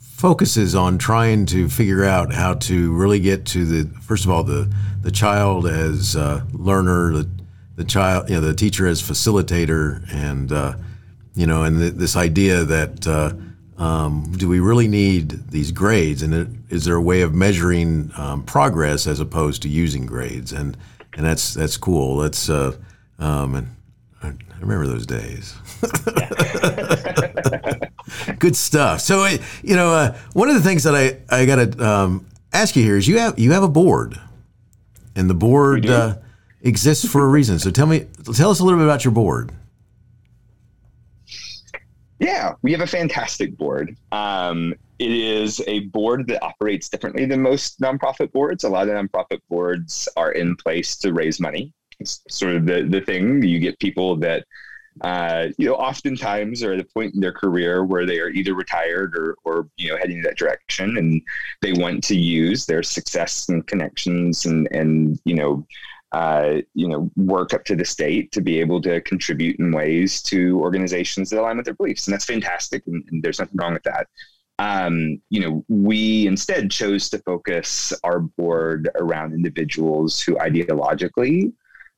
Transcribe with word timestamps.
focuses 0.00 0.74
on 0.74 0.96
trying 0.96 1.44
to 1.44 1.68
figure 1.68 2.02
out 2.02 2.32
how 2.32 2.54
to 2.54 2.92
really 2.94 3.20
get 3.20 3.44
to 3.44 3.66
the 3.66 4.00
first 4.00 4.24
of 4.24 4.30
all 4.30 4.42
the 4.42 4.72
the 5.02 5.10
child 5.10 5.66
as 5.66 6.16
a 6.16 6.46
learner, 6.54 7.12
the, 7.12 7.30
the 7.76 7.84
child, 7.84 8.30
you 8.30 8.36
know, 8.36 8.40
the 8.40 8.54
teacher 8.54 8.86
as 8.86 9.02
facilitator, 9.02 10.02
and 10.10 10.50
uh, 10.52 10.74
you 11.34 11.46
know, 11.46 11.64
and 11.64 11.78
th- 11.78 11.92
this 11.92 12.16
idea 12.16 12.64
that 12.64 13.06
uh, 13.06 13.34
um, 13.76 14.32
do 14.38 14.48
we 14.48 14.58
really 14.58 14.88
need 14.88 15.50
these 15.50 15.70
grades, 15.70 16.22
and 16.22 16.32
it, 16.32 16.48
is 16.70 16.86
there 16.86 16.96
a 16.96 17.02
way 17.02 17.20
of 17.20 17.34
measuring 17.34 18.10
um, 18.16 18.42
progress 18.42 19.06
as 19.06 19.20
opposed 19.20 19.60
to 19.62 19.68
using 19.68 20.06
grades, 20.06 20.50
and 20.50 20.78
and 21.16 21.24
that's 21.24 21.54
that's 21.54 21.76
cool. 21.76 22.18
That's 22.18 22.48
uh, 22.48 22.76
um, 23.18 23.54
and 23.54 23.68
I, 24.22 24.28
I 24.28 24.60
remember 24.60 24.86
those 24.86 25.06
days. 25.06 25.54
Good 28.38 28.56
stuff. 28.56 29.00
So, 29.00 29.24
uh, 29.24 29.38
you 29.62 29.76
know, 29.76 29.94
uh, 29.94 30.16
one 30.32 30.48
of 30.48 30.54
the 30.54 30.62
things 30.62 30.84
that 30.84 30.94
I 30.94 31.18
I 31.30 31.46
got 31.46 31.56
to 31.56 31.86
um, 31.86 32.26
ask 32.52 32.76
you 32.76 32.82
here 32.82 32.96
is 32.96 33.08
you 33.08 33.18
have 33.18 33.38
you 33.38 33.52
have 33.52 33.62
a 33.62 33.68
board, 33.68 34.18
and 35.14 35.28
the 35.28 35.34
board 35.34 35.86
uh, 35.86 36.16
exists 36.62 37.08
for 37.08 37.24
a 37.24 37.28
reason. 37.28 37.58
So, 37.58 37.70
tell 37.70 37.86
me, 37.86 38.06
tell 38.34 38.50
us 38.50 38.60
a 38.60 38.64
little 38.64 38.78
bit 38.78 38.86
about 38.86 39.04
your 39.04 39.12
board. 39.12 39.52
Yeah, 42.18 42.54
we 42.62 42.72
have 42.72 42.80
a 42.80 42.86
fantastic 42.86 43.56
board. 43.56 43.96
Um, 44.12 44.74
it 44.98 45.10
is 45.10 45.62
a 45.66 45.80
board 45.80 46.26
that 46.28 46.42
operates 46.42 46.88
differently 46.88 47.26
than 47.26 47.42
most 47.42 47.80
nonprofit 47.80 48.32
boards. 48.32 48.64
A 48.64 48.68
lot 48.68 48.88
of 48.88 48.94
nonprofit 48.94 49.40
boards 49.48 50.08
are 50.16 50.32
in 50.32 50.54
place 50.56 50.96
to 50.98 51.12
raise 51.12 51.40
money. 51.40 51.72
It's 51.98 52.22
sort 52.28 52.54
of 52.54 52.66
the, 52.66 52.82
the 52.82 53.00
thing. 53.00 53.42
You 53.42 53.58
get 53.58 53.78
people 53.78 54.16
that 54.16 54.44
uh, 55.00 55.48
you 55.58 55.66
know, 55.66 55.74
oftentimes 55.74 56.62
are 56.62 56.72
at 56.72 56.80
a 56.80 56.84
point 56.84 57.14
in 57.14 57.20
their 57.20 57.32
career 57.32 57.84
where 57.84 58.06
they 58.06 58.20
are 58.20 58.28
either 58.28 58.54
retired 58.54 59.16
or, 59.16 59.36
or 59.44 59.68
you 59.76 59.90
know, 59.90 59.96
heading 59.96 60.18
in 60.18 60.22
that 60.22 60.38
direction, 60.38 60.96
and 60.96 61.20
they 61.62 61.72
want 61.72 62.04
to 62.04 62.16
use 62.16 62.64
their 62.64 62.82
success 62.82 63.48
and 63.48 63.66
connections 63.66 64.46
and 64.46 64.68
and 64.70 65.20
you 65.24 65.34
know, 65.34 65.66
uh, 66.14 66.60
you 66.74 66.86
know, 66.86 67.10
work 67.16 67.52
up 67.52 67.64
to 67.64 67.74
the 67.74 67.84
state 67.84 68.30
to 68.30 68.40
be 68.40 68.60
able 68.60 68.80
to 68.80 69.00
contribute 69.00 69.58
in 69.58 69.72
ways 69.72 70.22
to 70.22 70.60
organizations 70.60 71.28
that 71.28 71.40
align 71.40 71.56
with 71.56 71.64
their 71.64 71.74
beliefs, 71.74 72.06
and 72.06 72.14
that's 72.14 72.24
fantastic, 72.24 72.86
and, 72.86 73.02
and 73.10 73.20
there's 73.20 73.40
nothing 73.40 73.56
wrong 73.56 73.72
with 73.72 73.82
that. 73.82 74.06
Um, 74.60 75.20
you 75.28 75.40
know, 75.40 75.64
we 75.68 76.28
instead 76.28 76.70
chose 76.70 77.10
to 77.10 77.18
focus 77.18 77.92
our 78.04 78.20
board 78.20 78.88
around 78.94 79.34
individuals 79.34 80.20
who 80.20 80.36
ideologically 80.36 81.52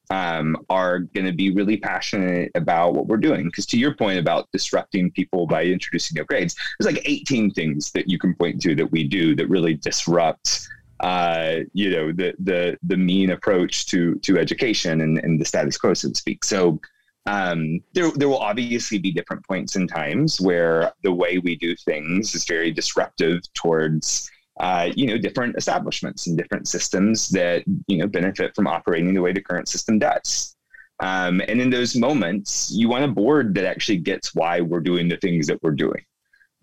um, 0.08 0.56
are 0.70 1.00
going 1.00 1.26
to 1.26 1.34
be 1.34 1.50
really 1.50 1.76
passionate 1.76 2.52
about 2.54 2.94
what 2.94 3.08
we're 3.08 3.18
doing. 3.18 3.44
Because 3.44 3.66
to 3.66 3.78
your 3.78 3.94
point 3.94 4.18
about 4.18 4.50
disrupting 4.50 5.10
people 5.10 5.46
by 5.46 5.64
introducing 5.64 6.14
no 6.14 6.24
grades, 6.24 6.56
there's 6.78 6.90
like 6.90 7.02
18 7.06 7.50
things 7.50 7.92
that 7.92 8.08
you 8.08 8.18
can 8.18 8.34
point 8.34 8.62
to 8.62 8.74
that 8.76 8.90
we 8.90 9.04
do 9.04 9.36
that 9.36 9.50
really 9.50 9.74
disrupt, 9.74 10.66
uh, 11.00 11.56
you 11.72 11.90
know, 11.90 12.12
the 12.12 12.34
the 12.38 12.78
the 12.82 12.96
mean 12.96 13.30
approach 13.30 13.86
to 13.86 14.16
to 14.16 14.38
education 14.38 15.00
and, 15.00 15.18
and 15.18 15.40
the 15.40 15.44
status 15.44 15.78
quo, 15.78 15.94
so 15.94 16.08
to 16.08 16.14
speak. 16.14 16.44
So. 16.44 16.80
Um, 17.28 17.80
there, 17.92 18.12
there 18.12 18.28
will 18.28 18.38
obviously 18.38 18.98
be 18.98 19.10
different 19.10 19.44
points 19.44 19.74
in 19.74 19.88
times 19.88 20.40
where 20.40 20.92
the 21.02 21.10
way 21.10 21.38
we 21.38 21.56
do 21.56 21.74
things 21.74 22.36
is 22.36 22.44
very 22.44 22.70
disruptive 22.70 23.40
towards 23.52 24.30
uh, 24.58 24.90
you 24.94 25.06
know, 25.06 25.18
different 25.18 25.56
establishments 25.56 26.26
and 26.26 26.38
different 26.38 26.66
systems 26.66 27.28
that, 27.28 27.62
you 27.86 27.98
know, 27.98 28.06
benefit 28.06 28.54
from 28.54 28.66
operating 28.66 29.12
the 29.12 29.20
way 29.20 29.32
the 29.32 29.40
current 29.40 29.68
system 29.68 29.98
does. 29.98 30.56
Um, 31.00 31.42
and 31.46 31.60
in 31.60 31.68
those 31.68 31.94
moments, 31.94 32.70
you 32.72 32.88
want 32.88 33.04
a 33.04 33.08
board 33.08 33.54
that 33.54 33.66
actually 33.66 33.98
gets 33.98 34.34
why 34.34 34.62
we're 34.62 34.80
doing 34.80 35.08
the 35.08 35.18
things 35.18 35.46
that 35.48 35.62
we're 35.62 35.72
doing. 35.72 36.02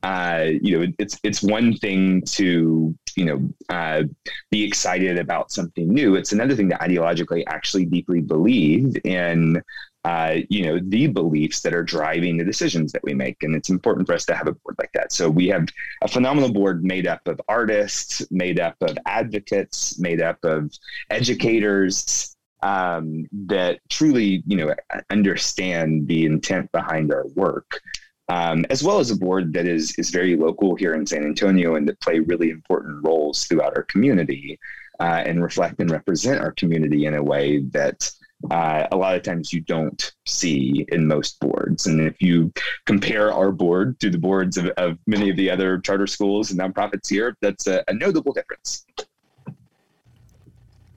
Uh, 0.04 0.50
you 0.62 0.78
know, 0.80 0.88
it's 1.00 1.20
it's 1.24 1.42
one 1.42 1.76
thing 1.78 2.22
to 2.24 2.94
you 3.16 3.26
know 3.26 3.50
uh, 3.70 4.04
be 4.52 4.64
excited 4.64 5.18
about 5.18 5.52
something 5.52 5.88
new. 5.88 6.16
It's 6.16 6.34
another 6.34 6.56
thing 6.56 6.70
to 6.70 6.76
ideologically 6.76 7.44
actually 7.48 7.86
deeply 7.86 8.22
believe 8.22 8.96
in 9.06 9.64
uh, 10.06 10.36
you 10.50 10.66
know, 10.66 10.80
the 10.84 11.08
beliefs 11.08 11.62
that 11.62 11.74
are 11.74 11.84
driving 11.84 12.38
the 12.38 12.44
decisions 12.44 12.92
that 12.92 13.04
we 13.04 13.14
make. 13.14 13.42
And 13.42 13.56
it's 13.56 13.70
important 13.70 14.06
for 14.06 14.14
us 14.14 14.26
to 14.26 14.36
have 14.36 14.48
a 14.48 14.52
board 14.52 14.76
like 14.78 14.92
that. 14.94 15.14
So 15.14 15.30
we 15.30 15.48
have 15.48 15.66
a 16.02 16.08
phenomenal 16.08 16.52
board 16.52 16.84
made 16.84 17.08
up 17.08 17.26
of 17.28 17.40
artists, 17.48 18.22
made 18.30 18.60
up 18.60 18.76
of 18.82 18.98
advocates, 19.06 19.98
made 20.00 20.22
up 20.22 20.44
of 20.44 20.74
educators 21.10 22.36
um, 22.62 23.26
that 23.48 23.80
truly, 23.90 24.44
you 24.46 24.58
know, 24.58 24.76
understand 25.10 26.08
the 26.08 26.26
intent 26.26 26.72
behind 26.74 27.14
our 27.14 27.28
work. 27.28 27.80
Um, 28.30 28.66
as 28.70 28.82
well 28.82 29.00
as 29.00 29.12
a 29.12 29.18
board 29.18 29.52
that 29.54 29.68
is 29.68 29.94
is 29.98 30.10
very 30.10 30.38
local 30.38 30.76
here 30.76 30.94
in 30.94 31.06
San 31.06 31.26
Antonio 31.26 31.76
and 31.76 31.88
that 31.90 32.00
play 32.00 32.20
really 32.20 32.52
important 32.52 33.04
roles 33.04 33.44
throughout 33.44 33.76
our 33.76 33.84
community 33.84 34.58
uh, 35.00 35.24
and 35.26 35.44
reflect 35.44 35.80
and 35.82 35.92
represent 35.92 36.40
our 36.40 36.54
community 36.54 37.06
in 37.06 37.16
a 37.16 37.24
way 37.24 37.60
that 37.72 38.10
uh, 38.52 38.88
a 38.92 38.96
lot 38.96 39.16
of 39.16 39.24
times 39.24 39.54
you 39.54 39.62
don't 39.62 40.14
see 40.26 40.86
in 40.90 41.08
most 41.08 41.40
boards. 41.40 41.88
And 41.88 42.02
if 42.02 42.22
you 42.22 42.52
compare 42.86 43.32
our 43.32 43.52
board 43.52 44.00
to 44.02 44.10
the 44.10 44.18
boards 44.18 44.58
of, 44.58 44.68
of 44.78 44.98
many 45.08 45.30
of 45.30 45.38
the 45.38 45.50
other 45.50 45.80
charter 45.80 46.08
schools 46.08 46.52
and 46.52 46.60
nonprofits 46.60 47.10
here, 47.10 47.38
that's 47.42 47.68
a, 47.68 47.84
a 47.88 47.94
notable 47.94 48.34
difference. 48.34 48.86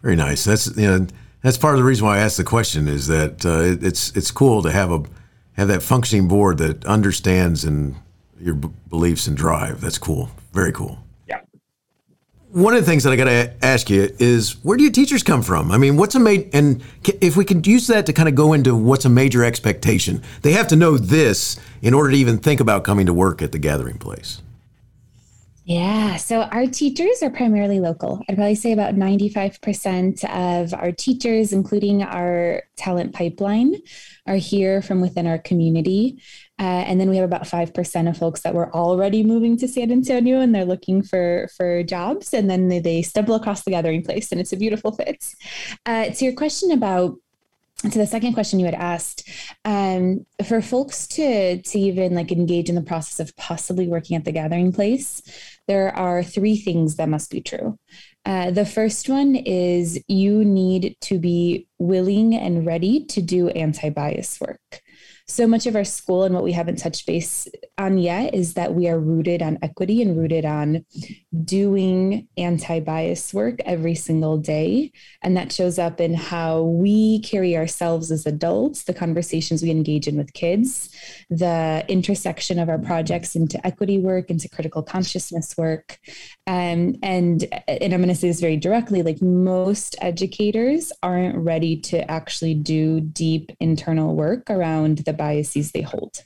Very 0.03 0.17
nice. 0.17 0.45
That's 0.45 0.77
you 0.77 0.87
know 0.87 1.07
that's 1.43 1.59
part 1.59 1.75
of 1.75 1.79
the 1.79 1.85
reason 1.85 2.07
why 2.07 2.19
I 2.19 2.21
asked 2.21 2.37
the 2.37 2.45
question 2.45 2.89
is 2.89 3.07
that 3.09 3.45
uh, 3.45 3.61
it, 3.61 3.85
it's 3.85 4.17
it's 4.17 4.31
cool 4.31 4.63
to 4.63 4.71
have 4.71 4.91
a 4.91 5.03
have 5.57 5.69
that 5.69 5.83
functioning 5.83 6.29
board 6.29 6.59
that 6.59 6.85
understands 6.87 7.65
and 7.65 7.97
your 8.39 8.55
b- 8.55 8.69
beliefs 8.91 9.27
and 9.27 9.37
drive. 9.37 9.81
That's 9.81 9.99
cool. 9.99 10.31
Very 10.53 10.73
cool 10.73 10.99
Yeah. 11.29 11.41
one 12.51 12.75
of 12.75 12.81
the 12.81 12.87
things 12.91 13.05
that 13.05 13.13
I 13.13 13.17
got 13.17 13.25
to 13.25 13.53
ask 13.65 13.89
you 13.91 14.09
is 14.19 14.63
where 14.63 14.77
do 14.77 14.83
your 14.85 14.93
teachers 14.93 15.23
come 15.23 15.43
from? 15.43 15.71
I 15.71 15.79
mean, 15.79 15.97
what's 15.97 16.15
a 16.15 16.21
major, 16.21 16.49
and 16.53 16.83
if 17.21 17.37
we 17.37 17.45
could 17.45 17.67
use 17.67 17.87
that 17.89 18.07
to 18.07 18.13
kind 18.13 18.29
of 18.29 18.35
go 18.35 18.53
into 18.53 18.75
what's 18.75 19.05
a 19.05 19.09
major 19.11 19.45
expectation, 19.45 20.23
they 20.43 20.53
have 20.53 20.69
to 20.69 20.77
know 20.77 20.97
this 20.99 21.59
in 21.83 21.95
order 21.95 22.11
to 22.11 22.17
even 22.17 22.39
think 22.39 22.61
about 22.61 22.85
coming 22.85 23.07
to 23.07 23.13
work 23.15 23.41
at 23.43 23.53
the 23.53 23.59
gathering 23.59 23.99
place. 23.99 24.41
Yeah, 25.69 26.15
so 26.15 26.43
our 26.43 26.69
teachers 26.69 27.25
are 27.25 27.31
primarily 27.31 27.81
local. 27.81 28.23
I'd 28.29 28.37
probably 28.37 28.55
say 28.55 28.71
about 28.71 28.95
95% 28.95 30.23
of 30.31 30.73
our 30.73 30.93
teachers, 30.93 31.53
including 31.53 32.05
our 32.05 32.63
talent 32.77 33.13
pipeline, 33.13 33.75
are 34.29 34.37
here 34.37 34.81
from 34.81 35.01
within 35.01 35.27
our 35.27 35.39
community. 35.39 36.23
Uh, 36.61 36.87
and 36.87 37.01
then 37.01 37.11
we 37.11 37.17
have 37.17 37.25
about 37.25 37.43
5% 37.43 38.09
of 38.09 38.17
folks 38.17 38.43
that 38.43 38.55
were 38.55 38.73
already 38.73 39.25
moving 39.25 39.57
to 39.57 39.67
San 39.67 39.91
Antonio 39.91 40.39
and 40.39 40.55
they're 40.55 40.65
looking 40.65 41.03
for, 41.03 41.49
for 41.57 41.83
jobs. 41.83 42.33
And 42.33 42.49
then 42.49 42.69
they, 42.69 42.79
they 42.79 43.03
stumble 43.03 43.35
across 43.35 43.65
the 43.65 43.73
gathering 43.73 44.05
place 44.05 44.31
and 44.31 44.41
it's 44.41 44.53
a 44.53 44.57
beautiful 44.57 44.93
fit. 44.93 45.35
Uh, 45.85 46.11
to 46.11 46.25
your 46.25 46.35
question 46.35 46.71
about 46.71 47.17
to 47.83 47.99
the 47.99 48.07
second 48.07 48.33
question 48.33 48.59
you 48.59 48.65
had 48.65 48.75
asked 48.75 49.29
um, 49.67 50.25
for 50.47 50.63
folks 50.63 51.07
to 51.07 51.61
to 51.61 51.79
even 51.79 52.15
like 52.15 52.33
engage 52.33 52.71
in 52.71 52.75
the 52.75 52.81
process 52.81 53.21
of 53.21 53.37
possibly 53.37 53.87
working 53.87 54.17
at 54.17 54.25
the 54.25 54.33
gathering 54.33 54.73
place 54.73 55.21
there 55.67 55.95
are 55.97 56.23
three 56.23 56.57
things 56.57 56.97
that 56.97 57.09
must 57.09 57.31
be 57.31 57.41
true. 57.41 57.79
Uh, 58.25 58.51
the 58.51 58.67
first 58.67 59.09
one 59.09 59.37
is 59.37 60.03
you 60.09 60.45
need 60.45 60.97
to 61.01 61.19
be 61.19 61.69
willing 61.79 62.35
and 62.35 62.67
ready 62.67 63.05
to 63.05 63.23
do 63.23 63.49
anti-bias 63.51 64.41
work 64.41 64.83
so 65.29 65.47
much 65.47 65.67
of 65.67 65.75
our 65.75 65.85
school 65.85 66.23
and 66.23 66.35
what 66.35 66.45
we 66.45 66.53
haven't 66.53 66.77
touched 66.77 67.05
base 67.05 67.49
on 67.79 67.99
yet 67.99 68.33
is 68.33 68.55
that 68.55 68.75
we 68.75 68.89
are 68.89 68.99
rooted 68.99 69.43
on 69.43 69.59
equity 69.61 70.01
and 70.01 70.17
rooted 70.17 70.45
on 70.45 70.85
doing 71.45 72.29
anti 72.37 72.79
bias 72.79 73.35
work 73.35 73.59
every 73.65 73.95
single 73.97 74.39
day. 74.39 74.93
And 75.23 75.37
that 75.37 75.53
shows 75.53 75.79
up 75.79 76.01
in 76.01 76.15
how 76.15 76.63
we 76.63 77.21
carry 77.23 77.57
ourselves 77.57 78.13
as 78.13 78.25
adults, 78.25 78.85
the 78.85 78.95
conversations 78.95 79.63
we 79.63 79.71
engage 79.71 80.07
in 80.07 80.17
with 80.17 80.33
kids, 80.33 80.95
the 81.29 81.85
intersection 81.89 82.61
of 82.61 82.69
our 82.69 82.79
projects 82.79 83.35
into 83.35 83.65
equity 83.67 83.99
work, 83.99 84.31
into 84.31 84.49
critical 84.49 84.83
consciousness 84.83 85.57
work. 85.59 85.99
Um, 86.47 86.95
and, 87.03 87.45
and 87.67 87.93
I'm 87.93 88.01
going 88.01 88.09
to 88.09 88.15
say 88.15 88.29
this 88.29 88.41
very 88.41 88.57
directly 88.57 89.03
like 89.03 89.21
most 89.21 89.97
educators 90.01 90.93
aren't 91.03 91.37
ready 91.37 91.77
to 91.83 92.09
actually 92.09 92.55
do 92.55 93.01
deep 93.01 93.51
internal 93.59 94.15
work 94.15 94.49
around 94.49 94.99
the 94.99 95.13
biases 95.13 95.73
they 95.73 95.83
hold. 95.83 96.23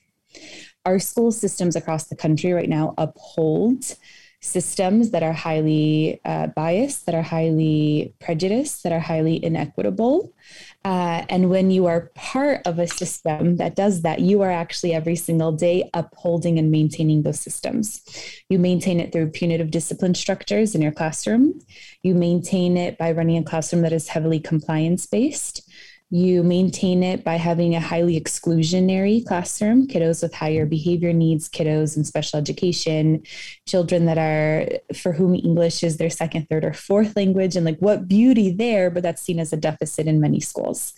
Our 0.84 0.98
school 0.98 1.32
systems 1.32 1.74
across 1.74 2.08
the 2.08 2.16
country 2.16 2.52
right 2.52 2.68
now 2.68 2.94
uphold 2.98 3.96
systems 4.40 5.10
that 5.10 5.22
are 5.22 5.32
highly 5.32 6.20
uh, 6.24 6.48
biased, 6.48 7.06
that 7.06 7.14
are 7.14 7.22
highly 7.22 8.14
prejudiced, 8.20 8.82
that 8.82 8.92
are 8.92 9.00
highly 9.00 9.42
inequitable. 9.42 10.32
Uh, 10.82 11.26
and 11.28 11.50
when 11.50 11.70
you 11.70 11.84
are 11.86 12.10
part 12.14 12.62
of 12.66 12.78
a 12.78 12.86
system 12.86 13.56
that 13.56 13.76
does 13.76 14.00
that, 14.00 14.20
you 14.20 14.40
are 14.40 14.50
actually 14.50 14.94
every 14.94 15.16
single 15.16 15.52
day 15.52 15.88
upholding 15.92 16.58
and 16.58 16.70
maintaining 16.70 17.22
those 17.22 17.38
systems. 17.38 18.02
You 18.48 18.58
maintain 18.58 18.98
it 18.98 19.12
through 19.12 19.30
punitive 19.30 19.70
discipline 19.70 20.14
structures 20.14 20.74
in 20.74 20.80
your 20.80 20.92
classroom. 20.92 21.60
You 22.02 22.14
maintain 22.14 22.78
it 22.78 22.96
by 22.96 23.12
running 23.12 23.36
a 23.36 23.44
classroom 23.44 23.82
that 23.82 23.92
is 23.92 24.08
heavily 24.08 24.40
compliance 24.40 25.04
based 25.04 25.69
You 26.12 26.42
maintain 26.42 27.04
it 27.04 27.22
by 27.22 27.36
having 27.36 27.76
a 27.76 27.80
highly 27.80 28.20
exclusionary 28.20 29.24
classroom, 29.24 29.86
kiddos 29.86 30.24
with 30.24 30.34
higher 30.34 30.66
behavior 30.66 31.12
needs, 31.12 31.48
kiddos 31.48 31.96
in 31.96 32.02
special 32.02 32.36
education, 32.36 33.22
children 33.68 34.06
that 34.06 34.18
are 34.18 34.66
for 34.96 35.12
whom 35.12 35.36
English 35.36 35.84
is 35.84 35.98
their 35.98 36.10
second, 36.10 36.48
third, 36.48 36.64
or 36.64 36.72
fourth 36.72 37.14
language, 37.14 37.54
and 37.54 37.64
like 37.64 37.78
what 37.78 38.08
beauty 38.08 38.50
there, 38.50 38.90
but 38.90 39.04
that's 39.04 39.22
seen 39.22 39.38
as 39.38 39.52
a 39.52 39.56
deficit 39.56 40.08
in 40.08 40.20
many 40.20 40.40
schools. 40.40 40.94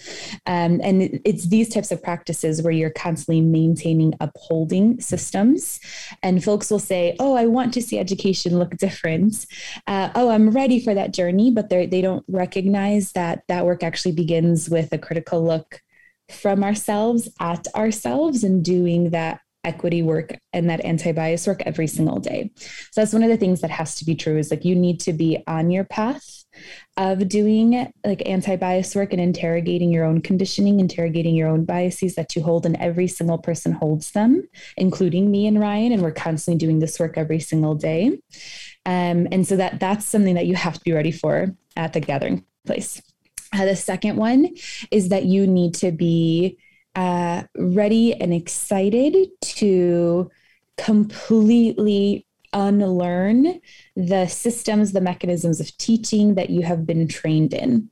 Um, 0.46 0.80
and 0.82 1.20
it's 1.26 1.48
these 1.48 1.68
types 1.68 1.92
of 1.92 2.02
practices 2.02 2.62
where 2.62 2.72
you're 2.72 2.88
constantly 2.88 3.42
maintaining, 3.42 4.14
upholding 4.18 4.98
systems. 4.98 5.78
And 6.22 6.42
folks 6.42 6.70
will 6.70 6.78
say, 6.78 7.16
Oh, 7.20 7.34
I 7.34 7.44
want 7.46 7.74
to 7.74 7.82
see 7.82 7.98
education 7.98 8.58
look 8.58 8.78
different. 8.78 9.46
Uh, 9.86 10.08
oh, 10.14 10.30
I'm 10.30 10.50
ready 10.50 10.80
for 10.80 10.94
that 10.94 11.12
journey, 11.12 11.50
but 11.50 11.68
they 11.68 12.00
don't 12.00 12.24
recognize 12.28 13.12
that 13.12 13.42
that 13.48 13.66
work 13.66 13.82
actually 13.82 14.12
begins 14.12 14.70
with 14.70 14.90
a 14.92 15.01
critical 15.02 15.44
look 15.44 15.80
from 16.30 16.64
ourselves 16.64 17.28
at 17.40 17.66
ourselves 17.74 18.44
and 18.44 18.64
doing 18.64 19.10
that 19.10 19.40
equity 19.64 20.02
work 20.02 20.36
and 20.52 20.68
that 20.68 20.84
anti-bias 20.84 21.46
work 21.46 21.62
every 21.64 21.86
single 21.86 22.18
day. 22.18 22.50
So 22.56 23.00
that's 23.00 23.12
one 23.12 23.22
of 23.22 23.28
the 23.28 23.36
things 23.36 23.60
that 23.60 23.70
has 23.70 23.94
to 23.96 24.04
be 24.04 24.14
true 24.14 24.36
is 24.38 24.50
like 24.50 24.64
you 24.64 24.74
need 24.74 24.98
to 25.00 25.12
be 25.12 25.42
on 25.46 25.70
your 25.70 25.84
path 25.84 26.44
of 26.96 27.28
doing 27.28 27.90
like 28.04 28.28
anti-bias 28.28 28.94
work 28.94 29.12
and 29.12 29.22
interrogating 29.22 29.90
your 29.90 30.04
own 30.04 30.20
conditioning, 30.20 30.80
interrogating 30.80 31.34
your 31.34 31.48
own 31.48 31.64
biases 31.64 32.14
that 32.16 32.34
you 32.34 32.42
hold 32.42 32.66
and 32.66 32.76
every 32.76 33.06
single 33.06 33.38
person 33.38 33.72
holds 33.72 34.10
them, 34.10 34.46
including 34.76 35.30
me 35.30 35.46
and 35.46 35.60
Ryan 35.60 35.92
and 35.92 36.02
we're 36.02 36.12
constantly 36.12 36.58
doing 36.58 36.80
this 36.80 36.98
work 36.98 37.16
every 37.16 37.40
single 37.40 37.74
day. 37.74 38.18
Um, 38.84 39.28
and 39.30 39.46
so 39.46 39.56
that 39.56 39.78
that's 39.78 40.04
something 40.04 40.34
that 40.34 40.46
you 40.46 40.56
have 40.56 40.74
to 40.74 40.84
be 40.84 40.92
ready 40.92 41.12
for 41.12 41.54
at 41.76 41.92
the 41.92 42.00
gathering 42.00 42.44
place. 42.66 43.00
Uh, 43.52 43.66
the 43.66 43.76
second 43.76 44.16
one 44.16 44.48
is 44.90 45.10
that 45.10 45.24
you 45.24 45.46
need 45.46 45.74
to 45.74 45.92
be 45.92 46.58
uh, 46.94 47.42
ready 47.56 48.14
and 48.14 48.32
excited 48.32 49.28
to 49.40 50.30
completely 50.76 52.26
unlearn 52.52 53.60
the 53.96 54.26
systems, 54.26 54.92
the 54.92 55.00
mechanisms 55.00 55.60
of 55.60 55.76
teaching 55.78 56.34
that 56.34 56.50
you 56.50 56.62
have 56.62 56.86
been 56.86 57.08
trained 57.08 57.54
in. 57.54 57.88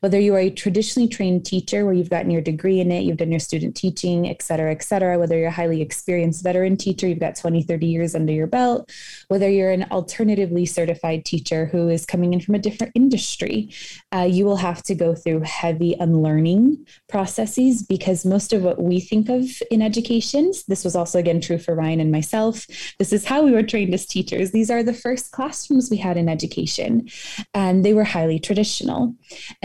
Whether 0.00 0.20
you 0.20 0.34
are 0.34 0.40
a 0.40 0.50
traditionally 0.50 1.08
trained 1.08 1.44
teacher 1.44 1.84
where 1.84 1.94
you've 1.94 2.10
gotten 2.10 2.30
your 2.30 2.42
degree 2.42 2.80
in 2.80 2.92
it, 2.92 3.02
you've 3.02 3.16
done 3.16 3.30
your 3.30 3.40
student 3.40 3.76
teaching, 3.76 4.28
et 4.28 4.42
cetera, 4.42 4.70
et 4.70 4.82
cetera, 4.82 5.18
whether 5.18 5.36
you're 5.36 5.48
a 5.48 5.52
highly 5.52 5.82
experienced 5.82 6.42
veteran 6.42 6.76
teacher, 6.76 7.06
you've 7.06 7.20
got 7.20 7.36
20, 7.36 7.62
30 7.62 7.86
years 7.86 8.14
under 8.14 8.32
your 8.32 8.46
belt, 8.46 8.90
whether 9.28 9.48
you're 9.48 9.70
an 9.70 9.86
alternatively 9.90 10.66
certified 10.66 11.24
teacher 11.24 11.66
who 11.66 11.88
is 11.88 12.06
coming 12.06 12.32
in 12.32 12.40
from 12.40 12.54
a 12.54 12.58
different 12.58 12.92
industry, 12.94 13.70
uh, 14.14 14.28
you 14.28 14.44
will 14.44 14.56
have 14.56 14.82
to 14.82 14.94
go 14.94 15.14
through 15.14 15.40
heavy 15.40 15.94
unlearning 16.00 16.86
processes 17.08 17.82
because 17.82 18.24
most 18.24 18.52
of 18.52 18.62
what 18.62 18.80
we 18.82 19.00
think 19.00 19.28
of 19.28 19.44
in 19.70 19.82
education, 19.82 20.52
this 20.68 20.84
was 20.84 20.96
also 20.96 21.18
again 21.18 21.40
true 21.40 21.58
for 21.58 21.74
Ryan 21.74 22.00
and 22.00 22.12
myself, 22.12 22.66
this 22.98 23.12
is 23.12 23.24
how 23.24 23.42
we 23.42 23.52
were 23.52 23.62
trained 23.62 23.94
as 23.94 24.06
teachers. 24.06 24.50
These 24.50 24.70
are 24.70 24.82
the 24.82 24.92
first 24.92 25.32
classrooms 25.32 25.90
we 25.90 25.96
had 25.96 26.16
in 26.16 26.28
education, 26.28 27.08
and 27.52 27.84
they 27.84 27.94
were 27.94 28.04
highly 28.04 28.38
traditional. 28.38 29.14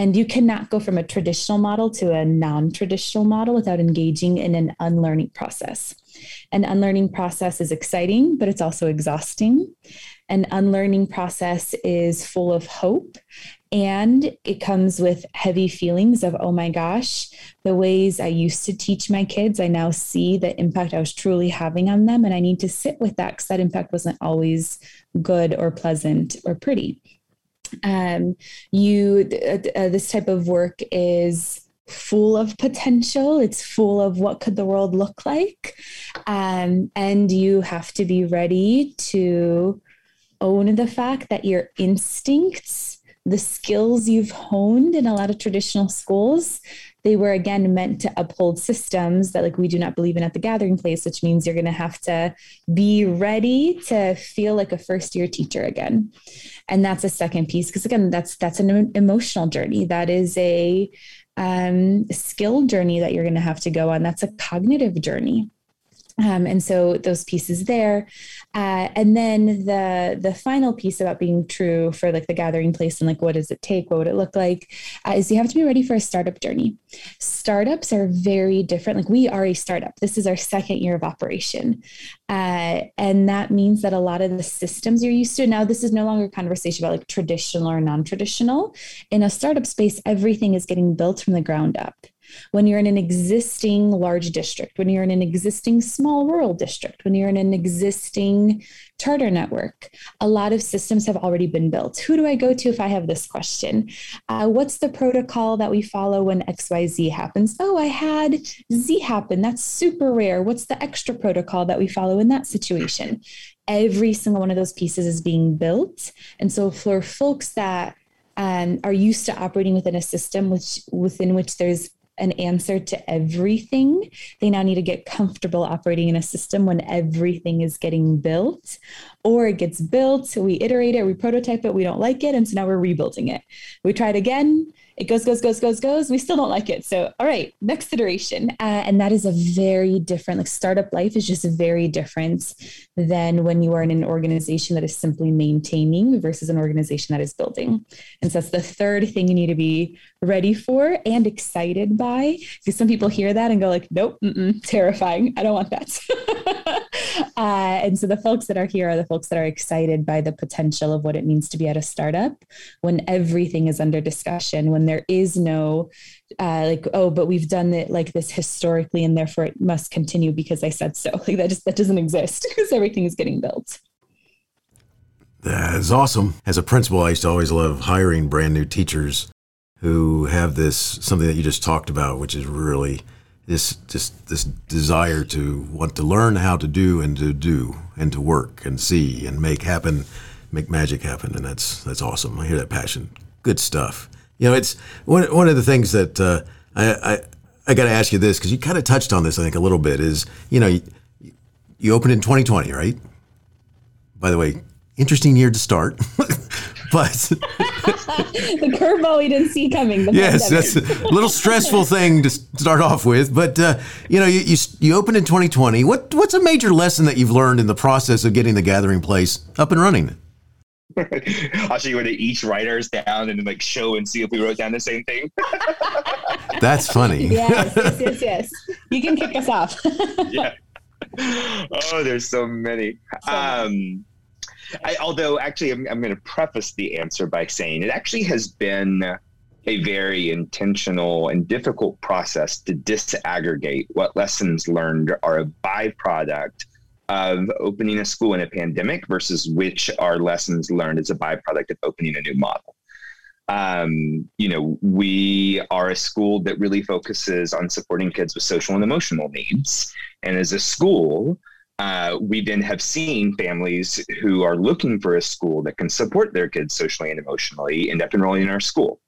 And 0.00 0.16
you 0.16 0.24
cannot 0.24 0.70
go 0.70 0.80
from 0.80 0.96
a 0.96 1.02
traditional 1.02 1.58
model 1.58 1.90
to 1.90 2.14
a 2.14 2.24
non 2.24 2.72
traditional 2.72 3.24
model 3.24 3.54
without 3.54 3.80
engaging 3.80 4.38
in 4.38 4.54
an 4.54 4.74
unlearning 4.80 5.28
process. 5.34 5.94
An 6.52 6.64
unlearning 6.64 7.10
process 7.10 7.60
is 7.60 7.70
exciting, 7.70 8.38
but 8.38 8.48
it's 8.48 8.62
also 8.62 8.86
exhausting. 8.86 9.74
An 10.30 10.46
unlearning 10.52 11.08
process 11.08 11.74
is 11.84 12.26
full 12.26 12.50
of 12.50 12.64
hope 12.64 13.18
and 13.70 14.34
it 14.42 14.62
comes 14.62 15.00
with 15.00 15.26
heavy 15.34 15.68
feelings 15.68 16.24
of, 16.24 16.34
oh 16.40 16.50
my 16.50 16.70
gosh, 16.70 17.28
the 17.64 17.74
ways 17.74 18.20
I 18.20 18.28
used 18.28 18.64
to 18.64 18.76
teach 18.76 19.10
my 19.10 19.26
kids, 19.26 19.60
I 19.60 19.68
now 19.68 19.90
see 19.90 20.38
the 20.38 20.58
impact 20.58 20.94
I 20.94 20.98
was 20.98 21.12
truly 21.12 21.50
having 21.50 21.90
on 21.90 22.06
them. 22.06 22.24
And 22.24 22.32
I 22.32 22.40
need 22.40 22.60
to 22.60 22.70
sit 22.70 22.96
with 23.00 23.16
that 23.16 23.32
because 23.32 23.48
that 23.48 23.60
impact 23.60 23.92
wasn't 23.92 24.16
always 24.22 24.78
good 25.20 25.54
or 25.54 25.70
pleasant 25.70 26.36
or 26.46 26.54
pretty 26.54 27.02
um, 27.84 28.36
you 28.70 29.28
uh, 29.46 29.88
this 29.88 30.10
type 30.10 30.28
of 30.28 30.48
work 30.48 30.80
is 30.92 31.66
full 31.86 32.36
of 32.36 32.56
potential. 32.58 33.40
It's 33.40 33.64
full 33.64 34.00
of 34.00 34.18
what 34.18 34.40
could 34.40 34.56
the 34.56 34.64
world 34.64 34.94
look 34.94 35.26
like. 35.26 35.76
Um, 36.26 36.90
and 36.94 37.30
you 37.30 37.60
have 37.62 37.92
to 37.94 38.04
be 38.04 38.24
ready 38.24 38.94
to 38.98 39.80
own 40.40 40.74
the 40.74 40.86
fact 40.86 41.28
that 41.30 41.44
your 41.44 41.70
instincts 41.78 43.00
the 43.26 43.38
skills 43.38 44.08
you've 44.08 44.30
honed 44.30 44.94
in 44.94 45.06
a 45.06 45.14
lot 45.14 45.30
of 45.30 45.38
traditional 45.38 45.88
schools 45.88 46.60
they 47.02 47.16
were 47.16 47.32
again 47.32 47.72
meant 47.74 48.00
to 48.00 48.12
uphold 48.16 48.58
systems 48.58 49.32
that 49.32 49.42
like 49.42 49.58
we 49.58 49.68
do 49.68 49.78
not 49.78 49.94
believe 49.94 50.16
in 50.16 50.22
at 50.22 50.34
the 50.34 50.38
gathering 50.38 50.76
place 50.76 51.04
which 51.04 51.22
means 51.22 51.46
you're 51.46 51.54
going 51.54 51.64
to 51.64 51.70
have 51.70 52.00
to 52.00 52.34
be 52.72 53.04
ready 53.04 53.80
to 53.86 54.14
feel 54.14 54.54
like 54.54 54.72
a 54.72 54.78
first 54.78 55.14
year 55.14 55.26
teacher 55.26 55.64
again. 55.64 56.12
And 56.68 56.84
that's 56.84 57.04
a 57.04 57.08
second 57.08 57.48
piece 57.48 57.66
because 57.66 57.84
again 57.84 58.10
that's 58.10 58.36
that's 58.36 58.60
an 58.60 58.92
emotional 58.94 59.46
journey. 59.46 59.84
That 59.84 60.10
is 60.10 60.36
a 60.36 60.90
um, 61.36 62.06
skill 62.10 62.66
journey 62.66 63.00
that 63.00 63.12
you're 63.12 63.24
going 63.24 63.34
to 63.34 63.40
have 63.40 63.60
to 63.60 63.70
go 63.70 63.90
on. 63.90 64.02
That's 64.02 64.22
a 64.22 64.32
cognitive 64.32 65.00
journey. 65.00 65.50
Um, 66.18 66.46
and 66.46 66.62
so 66.62 66.98
those 66.98 67.24
pieces 67.24 67.64
there 67.64 68.06
uh, 68.52 68.88
and 68.96 69.16
then 69.16 69.64
the 69.64 70.18
the 70.20 70.34
final 70.34 70.72
piece 70.72 71.00
about 71.00 71.20
being 71.20 71.46
true 71.46 71.92
for 71.92 72.10
like 72.10 72.26
the 72.26 72.34
gathering 72.34 72.72
place 72.72 73.00
and 73.00 73.06
like 73.06 73.22
what 73.22 73.34
does 73.34 73.50
it 73.50 73.62
take 73.62 73.88
what 73.90 73.98
would 73.98 74.08
it 74.08 74.16
look 74.16 74.34
like 74.34 74.72
uh, 75.06 75.12
is 75.12 75.30
you 75.30 75.36
have 75.36 75.48
to 75.48 75.54
be 75.54 75.62
ready 75.62 75.84
for 75.84 75.94
a 75.94 76.00
startup 76.00 76.40
journey. 76.40 76.76
Startups 77.20 77.92
are 77.92 78.08
very 78.10 78.64
different. 78.64 78.98
Like 78.98 79.08
we 79.08 79.28
are 79.28 79.44
a 79.44 79.54
startup. 79.54 79.94
This 80.00 80.18
is 80.18 80.26
our 80.26 80.36
second 80.36 80.78
year 80.78 80.96
of 80.96 81.04
operation. 81.04 81.82
Uh, 82.28 82.82
and 82.98 83.28
that 83.28 83.52
means 83.52 83.82
that 83.82 83.92
a 83.92 83.98
lot 84.00 84.20
of 84.20 84.36
the 84.36 84.42
systems 84.42 85.04
you're 85.04 85.12
used 85.12 85.36
to 85.36 85.46
now 85.46 85.64
this 85.64 85.84
is 85.84 85.92
no 85.92 86.04
longer 86.04 86.24
a 86.24 86.30
conversation 86.30 86.84
about 86.84 86.98
like 86.98 87.06
traditional 87.06 87.70
or 87.70 87.80
non-traditional. 87.80 88.74
In 89.12 89.22
a 89.22 89.30
startup 89.30 89.66
space 89.66 90.00
everything 90.04 90.54
is 90.54 90.66
getting 90.66 90.96
built 90.96 91.22
from 91.22 91.34
the 91.34 91.40
ground 91.40 91.76
up 91.76 91.94
when 92.52 92.66
you're 92.66 92.78
in 92.78 92.86
an 92.86 92.98
existing 92.98 93.90
large 93.90 94.30
district, 94.30 94.78
when 94.78 94.88
you're 94.88 95.02
in 95.02 95.10
an 95.10 95.22
existing 95.22 95.80
small 95.80 96.26
rural 96.26 96.54
district, 96.54 97.04
when 97.04 97.14
you're 97.14 97.28
in 97.28 97.36
an 97.36 97.54
existing 97.54 98.64
charter 99.00 99.30
network, 99.30 99.90
a 100.20 100.28
lot 100.28 100.52
of 100.52 100.62
systems 100.62 101.06
have 101.06 101.16
already 101.16 101.46
been 101.46 101.70
built. 101.70 101.98
Who 102.00 102.16
do 102.16 102.26
I 102.26 102.34
go 102.34 102.52
to 102.52 102.68
if 102.68 102.78
I 102.78 102.88
have 102.88 103.06
this 103.06 103.26
question? 103.26 103.88
Uh, 104.28 104.46
what's 104.46 104.78
the 104.78 104.88
protocol 104.88 105.56
that 105.56 105.70
we 105.70 105.80
follow 105.80 106.22
when 106.22 106.42
XYZ 106.42 107.10
happens? 107.10 107.56
Oh, 107.58 107.78
I 107.78 107.86
had 107.86 108.46
Z 108.72 109.00
happen. 109.00 109.40
That's 109.40 109.64
super 109.64 110.12
rare. 110.12 110.42
What's 110.42 110.66
the 110.66 110.80
extra 110.82 111.14
protocol 111.14 111.64
that 111.64 111.78
we 111.78 111.88
follow 111.88 112.18
in 112.18 112.28
that 112.28 112.46
situation? 112.46 113.22
Every 113.66 114.12
single 114.12 114.40
one 114.40 114.50
of 114.50 114.56
those 114.56 114.72
pieces 114.72 115.06
is 115.06 115.20
being 115.20 115.56
built. 115.56 116.12
And 116.38 116.52
so 116.52 116.70
for 116.70 117.00
folks 117.00 117.50
that 117.54 117.96
um, 118.36 118.80
are 118.84 118.92
used 118.92 119.26
to 119.26 119.36
operating 119.36 119.74
within 119.74 119.94
a 119.94 120.02
system 120.02 120.50
which 120.50 120.80
within 120.92 121.34
which 121.34 121.56
there's 121.56 121.90
an 122.20 122.32
answer 122.32 122.78
to 122.78 123.10
everything. 123.10 124.10
They 124.40 124.50
now 124.50 124.62
need 124.62 124.76
to 124.76 124.82
get 124.82 125.06
comfortable 125.06 125.62
operating 125.62 126.08
in 126.08 126.16
a 126.16 126.22
system 126.22 126.66
when 126.66 126.80
everything 126.82 127.62
is 127.62 127.78
getting 127.78 128.18
built 128.18 128.78
or 129.24 129.46
it 129.46 129.58
gets 129.58 129.80
built. 129.80 130.36
We 130.36 130.58
iterate 130.60 130.94
it, 130.94 131.04
we 131.04 131.14
prototype 131.14 131.64
it, 131.64 131.74
we 131.74 131.82
don't 131.82 132.00
like 132.00 132.24
it. 132.24 132.34
And 132.34 132.48
so 132.48 132.54
now 132.54 132.66
we're 132.66 132.78
rebuilding 132.78 133.28
it. 133.28 133.42
We 133.84 133.92
try 133.92 134.08
it 134.10 134.16
again, 134.16 134.72
it 135.00 135.08
goes, 135.08 135.24
goes, 135.24 135.40
goes, 135.40 135.58
goes, 135.60 135.80
goes. 135.80 136.10
We 136.10 136.18
still 136.18 136.36
don't 136.36 136.50
like 136.50 136.68
it. 136.68 136.84
So, 136.84 137.10
all 137.18 137.26
right, 137.26 137.54
next 137.62 137.90
iteration. 137.90 138.50
Uh, 138.60 138.84
and 138.84 139.00
that 139.00 139.12
is 139.12 139.24
a 139.24 139.32
very 139.32 139.98
different, 139.98 140.36
like 140.36 140.46
startup 140.46 140.92
life 140.92 141.16
is 141.16 141.26
just 141.26 141.42
very 141.42 141.88
different 141.88 142.54
than 142.98 143.42
when 143.42 143.62
you 143.62 143.72
are 143.72 143.82
in 143.82 143.90
an 143.90 144.04
organization 144.04 144.74
that 144.74 144.84
is 144.84 144.94
simply 144.94 145.30
maintaining 145.30 146.20
versus 146.20 146.50
an 146.50 146.58
organization 146.58 147.14
that 147.14 147.22
is 147.22 147.32
building. 147.32 147.82
And 148.20 148.30
so 148.30 148.40
that's 148.40 148.50
the 148.50 148.60
third 148.60 149.08
thing 149.08 149.28
you 149.28 149.34
need 149.34 149.46
to 149.46 149.54
be 149.54 149.98
ready 150.20 150.52
for 150.52 150.98
and 151.06 151.26
excited 151.26 151.96
by. 151.96 152.36
Because 152.62 152.76
some 152.76 152.88
people 152.88 153.08
hear 153.08 153.32
that 153.32 153.50
and 153.50 153.58
go 153.58 153.70
like, 153.70 153.88
nope, 153.90 154.18
terrifying. 154.64 155.32
I 155.38 155.42
don't 155.42 155.54
want 155.54 155.70
that. 155.70 156.84
uh, 157.36 157.80
and 157.84 157.98
so 157.98 158.06
the 158.06 158.16
folks 158.16 158.46
that 158.46 158.56
are 158.56 158.66
here 158.66 158.88
are 158.88 158.96
the 158.96 159.06
folks 159.06 159.28
that 159.28 159.38
are 159.38 159.44
excited 159.44 160.04
by 160.04 160.20
the 160.20 160.32
potential 160.32 160.92
of 160.92 161.02
what 161.02 161.16
it 161.16 161.24
means 161.24 161.48
to 161.48 161.58
be 161.58 161.68
at 161.68 161.76
a 161.76 161.82
startup 161.82 162.44
when 162.80 163.02
everything 163.08 163.68
is 163.68 163.80
under 163.80 164.00
discussion, 164.00 164.70
when 164.70 164.86
there 164.86 165.04
is 165.08 165.36
no 165.36 165.90
uh, 166.38 166.66
like, 166.66 166.86
oh, 166.94 167.10
but 167.10 167.26
we've 167.26 167.48
done 167.48 167.74
it 167.74 167.90
like 167.90 168.12
this 168.12 168.30
historically, 168.30 169.04
and 169.04 169.16
therefore 169.16 169.44
it 169.44 169.60
must 169.60 169.90
continue 169.90 170.32
because 170.32 170.62
I 170.62 170.70
said 170.70 170.96
so. 170.96 171.10
Like 171.30 171.36
that 171.36 171.48
just 171.48 171.64
that 171.66 171.76
doesn't 171.76 171.98
exist 171.98 172.46
because 172.48 172.72
everything 172.72 173.04
is 173.04 173.14
getting 173.14 173.40
built. 173.40 173.78
That 175.42 175.74
is 175.74 175.92
awesome. 175.92 176.34
As 176.44 176.58
a 176.58 176.62
principal, 176.62 177.02
I 177.02 177.10
used 177.10 177.22
to 177.22 177.28
always 177.28 177.52
love 177.52 177.80
hiring 177.80 178.28
brand 178.28 178.52
new 178.52 178.64
teachers 178.64 179.30
who 179.78 180.26
have 180.26 180.54
this 180.54 180.76
something 180.76 181.26
that 181.26 181.34
you 181.34 181.42
just 181.42 181.62
talked 181.62 181.88
about, 181.88 182.18
which 182.18 182.34
is 182.34 182.46
really 182.46 183.00
this 183.50 183.74
just 183.88 184.28
this 184.28 184.44
desire 184.44 185.24
to 185.24 185.62
want 185.72 185.96
to 185.96 186.04
learn 186.04 186.36
how 186.36 186.56
to 186.56 186.68
do 186.68 187.00
and 187.00 187.16
to 187.16 187.32
do 187.32 187.74
and 187.96 188.12
to 188.12 188.20
work 188.20 188.64
and 188.64 188.80
see 188.80 189.26
and 189.26 189.42
make 189.42 189.62
happen, 189.62 190.04
make 190.52 190.70
magic 190.70 191.02
happen, 191.02 191.34
and 191.34 191.44
that's 191.44 191.82
that's 191.82 192.00
awesome. 192.00 192.38
I 192.38 192.46
hear 192.46 192.56
that 192.58 192.68
passion. 192.68 193.10
Good 193.42 193.58
stuff. 193.58 194.08
You 194.38 194.48
know, 194.48 194.54
it's 194.54 194.76
one 195.04 195.24
one 195.34 195.48
of 195.48 195.56
the 195.56 195.64
things 195.64 195.90
that 195.90 196.20
uh, 196.20 196.42
I, 196.76 196.92
I, 196.92 197.20
I 197.66 197.74
got 197.74 197.84
to 197.84 197.90
ask 197.90 198.12
you 198.12 198.20
this 198.20 198.38
because 198.38 198.52
you 198.52 198.58
kind 198.58 198.78
of 198.78 198.84
touched 198.84 199.12
on 199.12 199.24
this, 199.24 199.36
I 199.36 199.42
think, 199.42 199.56
a 199.56 199.60
little 199.60 199.78
bit. 199.78 199.98
Is 199.98 200.26
you 200.48 200.60
know, 200.60 200.68
you, 200.68 200.82
you 201.78 201.92
opened 201.92 202.12
in 202.12 202.20
2020, 202.20 202.70
right? 202.70 202.96
By 204.14 204.30
the 204.30 204.38
way, 204.38 204.62
interesting 204.96 205.34
year 205.34 205.50
to 205.50 205.58
start, 205.58 205.98
but 206.92 207.12
the 207.12 208.76
curveball 208.78 209.18
we 209.18 209.28
didn't 209.28 209.50
see 209.50 209.68
coming. 209.68 210.08
yes, 210.12 210.48
that's 210.48 210.76
a 210.76 211.08
little 211.08 211.28
stressful 211.28 211.84
thing 211.84 212.22
to 212.22 212.30
start 212.30 212.80
off 212.80 213.06
with. 213.06 213.34
But 213.34 213.58
uh, 213.58 213.78
you 214.08 214.20
know, 214.20 214.26
you, 214.26 214.40
you 214.40 214.56
you 214.80 214.96
opened 214.96 215.16
in 215.16 215.24
2020. 215.24 215.84
What 215.84 216.14
what's 216.14 216.34
a 216.34 216.42
major 216.42 216.72
lesson 216.72 217.04
that 217.06 217.16
you've 217.16 217.30
learned 217.30 217.60
in 217.60 217.66
the 217.66 217.74
process 217.74 218.24
of 218.24 218.32
getting 218.32 218.54
the 218.54 218.62
Gathering 218.62 219.00
Place 219.00 219.44
up 219.58 219.72
and 219.72 219.80
running? 219.80 220.16
I'll 221.70 221.78
show 221.78 221.88
you 221.88 221.96
where 221.96 222.04
to 222.04 222.10
each 222.10 222.42
writers 222.42 222.88
down 222.88 223.28
and 223.30 223.38
then 223.38 223.44
like 223.44 223.62
show 223.62 223.94
and 223.96 224.08
see 224.08 224.22
if 224.22 224.30
we 224.30 224.42
wrote 224.42 224.56
down 224.56 224.72
the 224.72 224.80
same 224.80 225.04
thing. 225.04 225.30
That's 226.60 226.92
funny. 226.92 227.26
yes, 227.28 227.72
yes, 227.76 228.00
yes, 228.00 228.22
yes. 228.22 228.50
You 228.90 229.00
can 229.00 229.16
kick 229.16 229.36
us 229.36 229.48
off. 229.48 229.80
yeah. 230.30 230.54
Oh, 231.92 232.02
there's 232.04 232.28
so 232.28 232.46
many. 232.46 232.98
Um, 233.28 234.04
I, 234.84 234.96
although, 235.00 235.38
actually, 235.38 235.72
I'm, 235.72 235.86
I'm 235.90 236.00
going 236.00 236.14
to 236.14 236.22
preface 236.22 236.72
the 236.74 236.98
answer 236.98 237.26
by 237.26 237.46
saying 237.46 237.82
it 237.82 237.90
actually 237.90 238.22
has 238.24 238.48
been 238.48 239.02
a 239.66 239.82
very 239.82 240.30
intentional 240.30 241.28
and 241.28 241.46
difficult 241.46 242.00
process 242.00 242.58
to 242.60 242.74
disaggregate 242.74 243.86
what 243.90 244.16
lessons 244.16 244.68
learned 244.68 245.14
are 245.22 245.40
a 245.40 245.44
byproduct 245.44 246.64
of 247.08 247.50
opening 247.58 247.98
a 247.98 248.04
school 248.04 248.34
in 248.34 248.40
a 248.40 248.46
pandemic 248.46 249.06
versus 249.08 249.48
which 249.48 249.90
are 249.98 250.18
lessons 250.18 250.70
learned 250.70 250.98
as 250.98 251.10
a 251.10 251.14
byproduct 251.14 251.70
of 251.70 251.76
opening 251.82 252.16
a 252.16 252.20
new 252.20 252.34
model. 252.34 252.74
Um, 253.48 254.30
you 254.38 254.48
know, 254.48 254.78
we 254.80 255.60
are 255.72 255.90
a 255.90 255.96
school 255.96 256.40
that 256.44 256.60
really 256.60 256.82
focuses 256.82 257.52
on 257.52 257.68
supporting 257.68 258.12
kids 258.12 258.36
with 258.36 258.44
social 258.44 258.76
and 258.76 258.84
emotional 258.84 259.28
needs. 259.28 259.92
And 260.22 260.36
as 260.36 260.52
a 260.52 260.60
school, 260.60 261.36
uh, 261.80 262.18
we 262.20 262.42
then 262.42 262.60
have 262.60 262.82
seen 262.82 263.34
families 263.36 264.04
who 264.20 264.42
are 264.42 264.54
looking 264.54 265.00
for 265.00 265.16
a 265.16 265.22
school 265.22 265.62
that 265.62 265.78
can 265.78 265.88
support 265.88 266.34
their 266.34 266.46
kids 266.46 266.74
socially 266.74 267.10
and 267.10 267.18
emotionally 267.18 267.90
end 267.90 268.02
up 268.02 268.12
enrolling 268.12 268.42
in 268.42 268.50
our 268.50 268.60
school. 268.60 269.00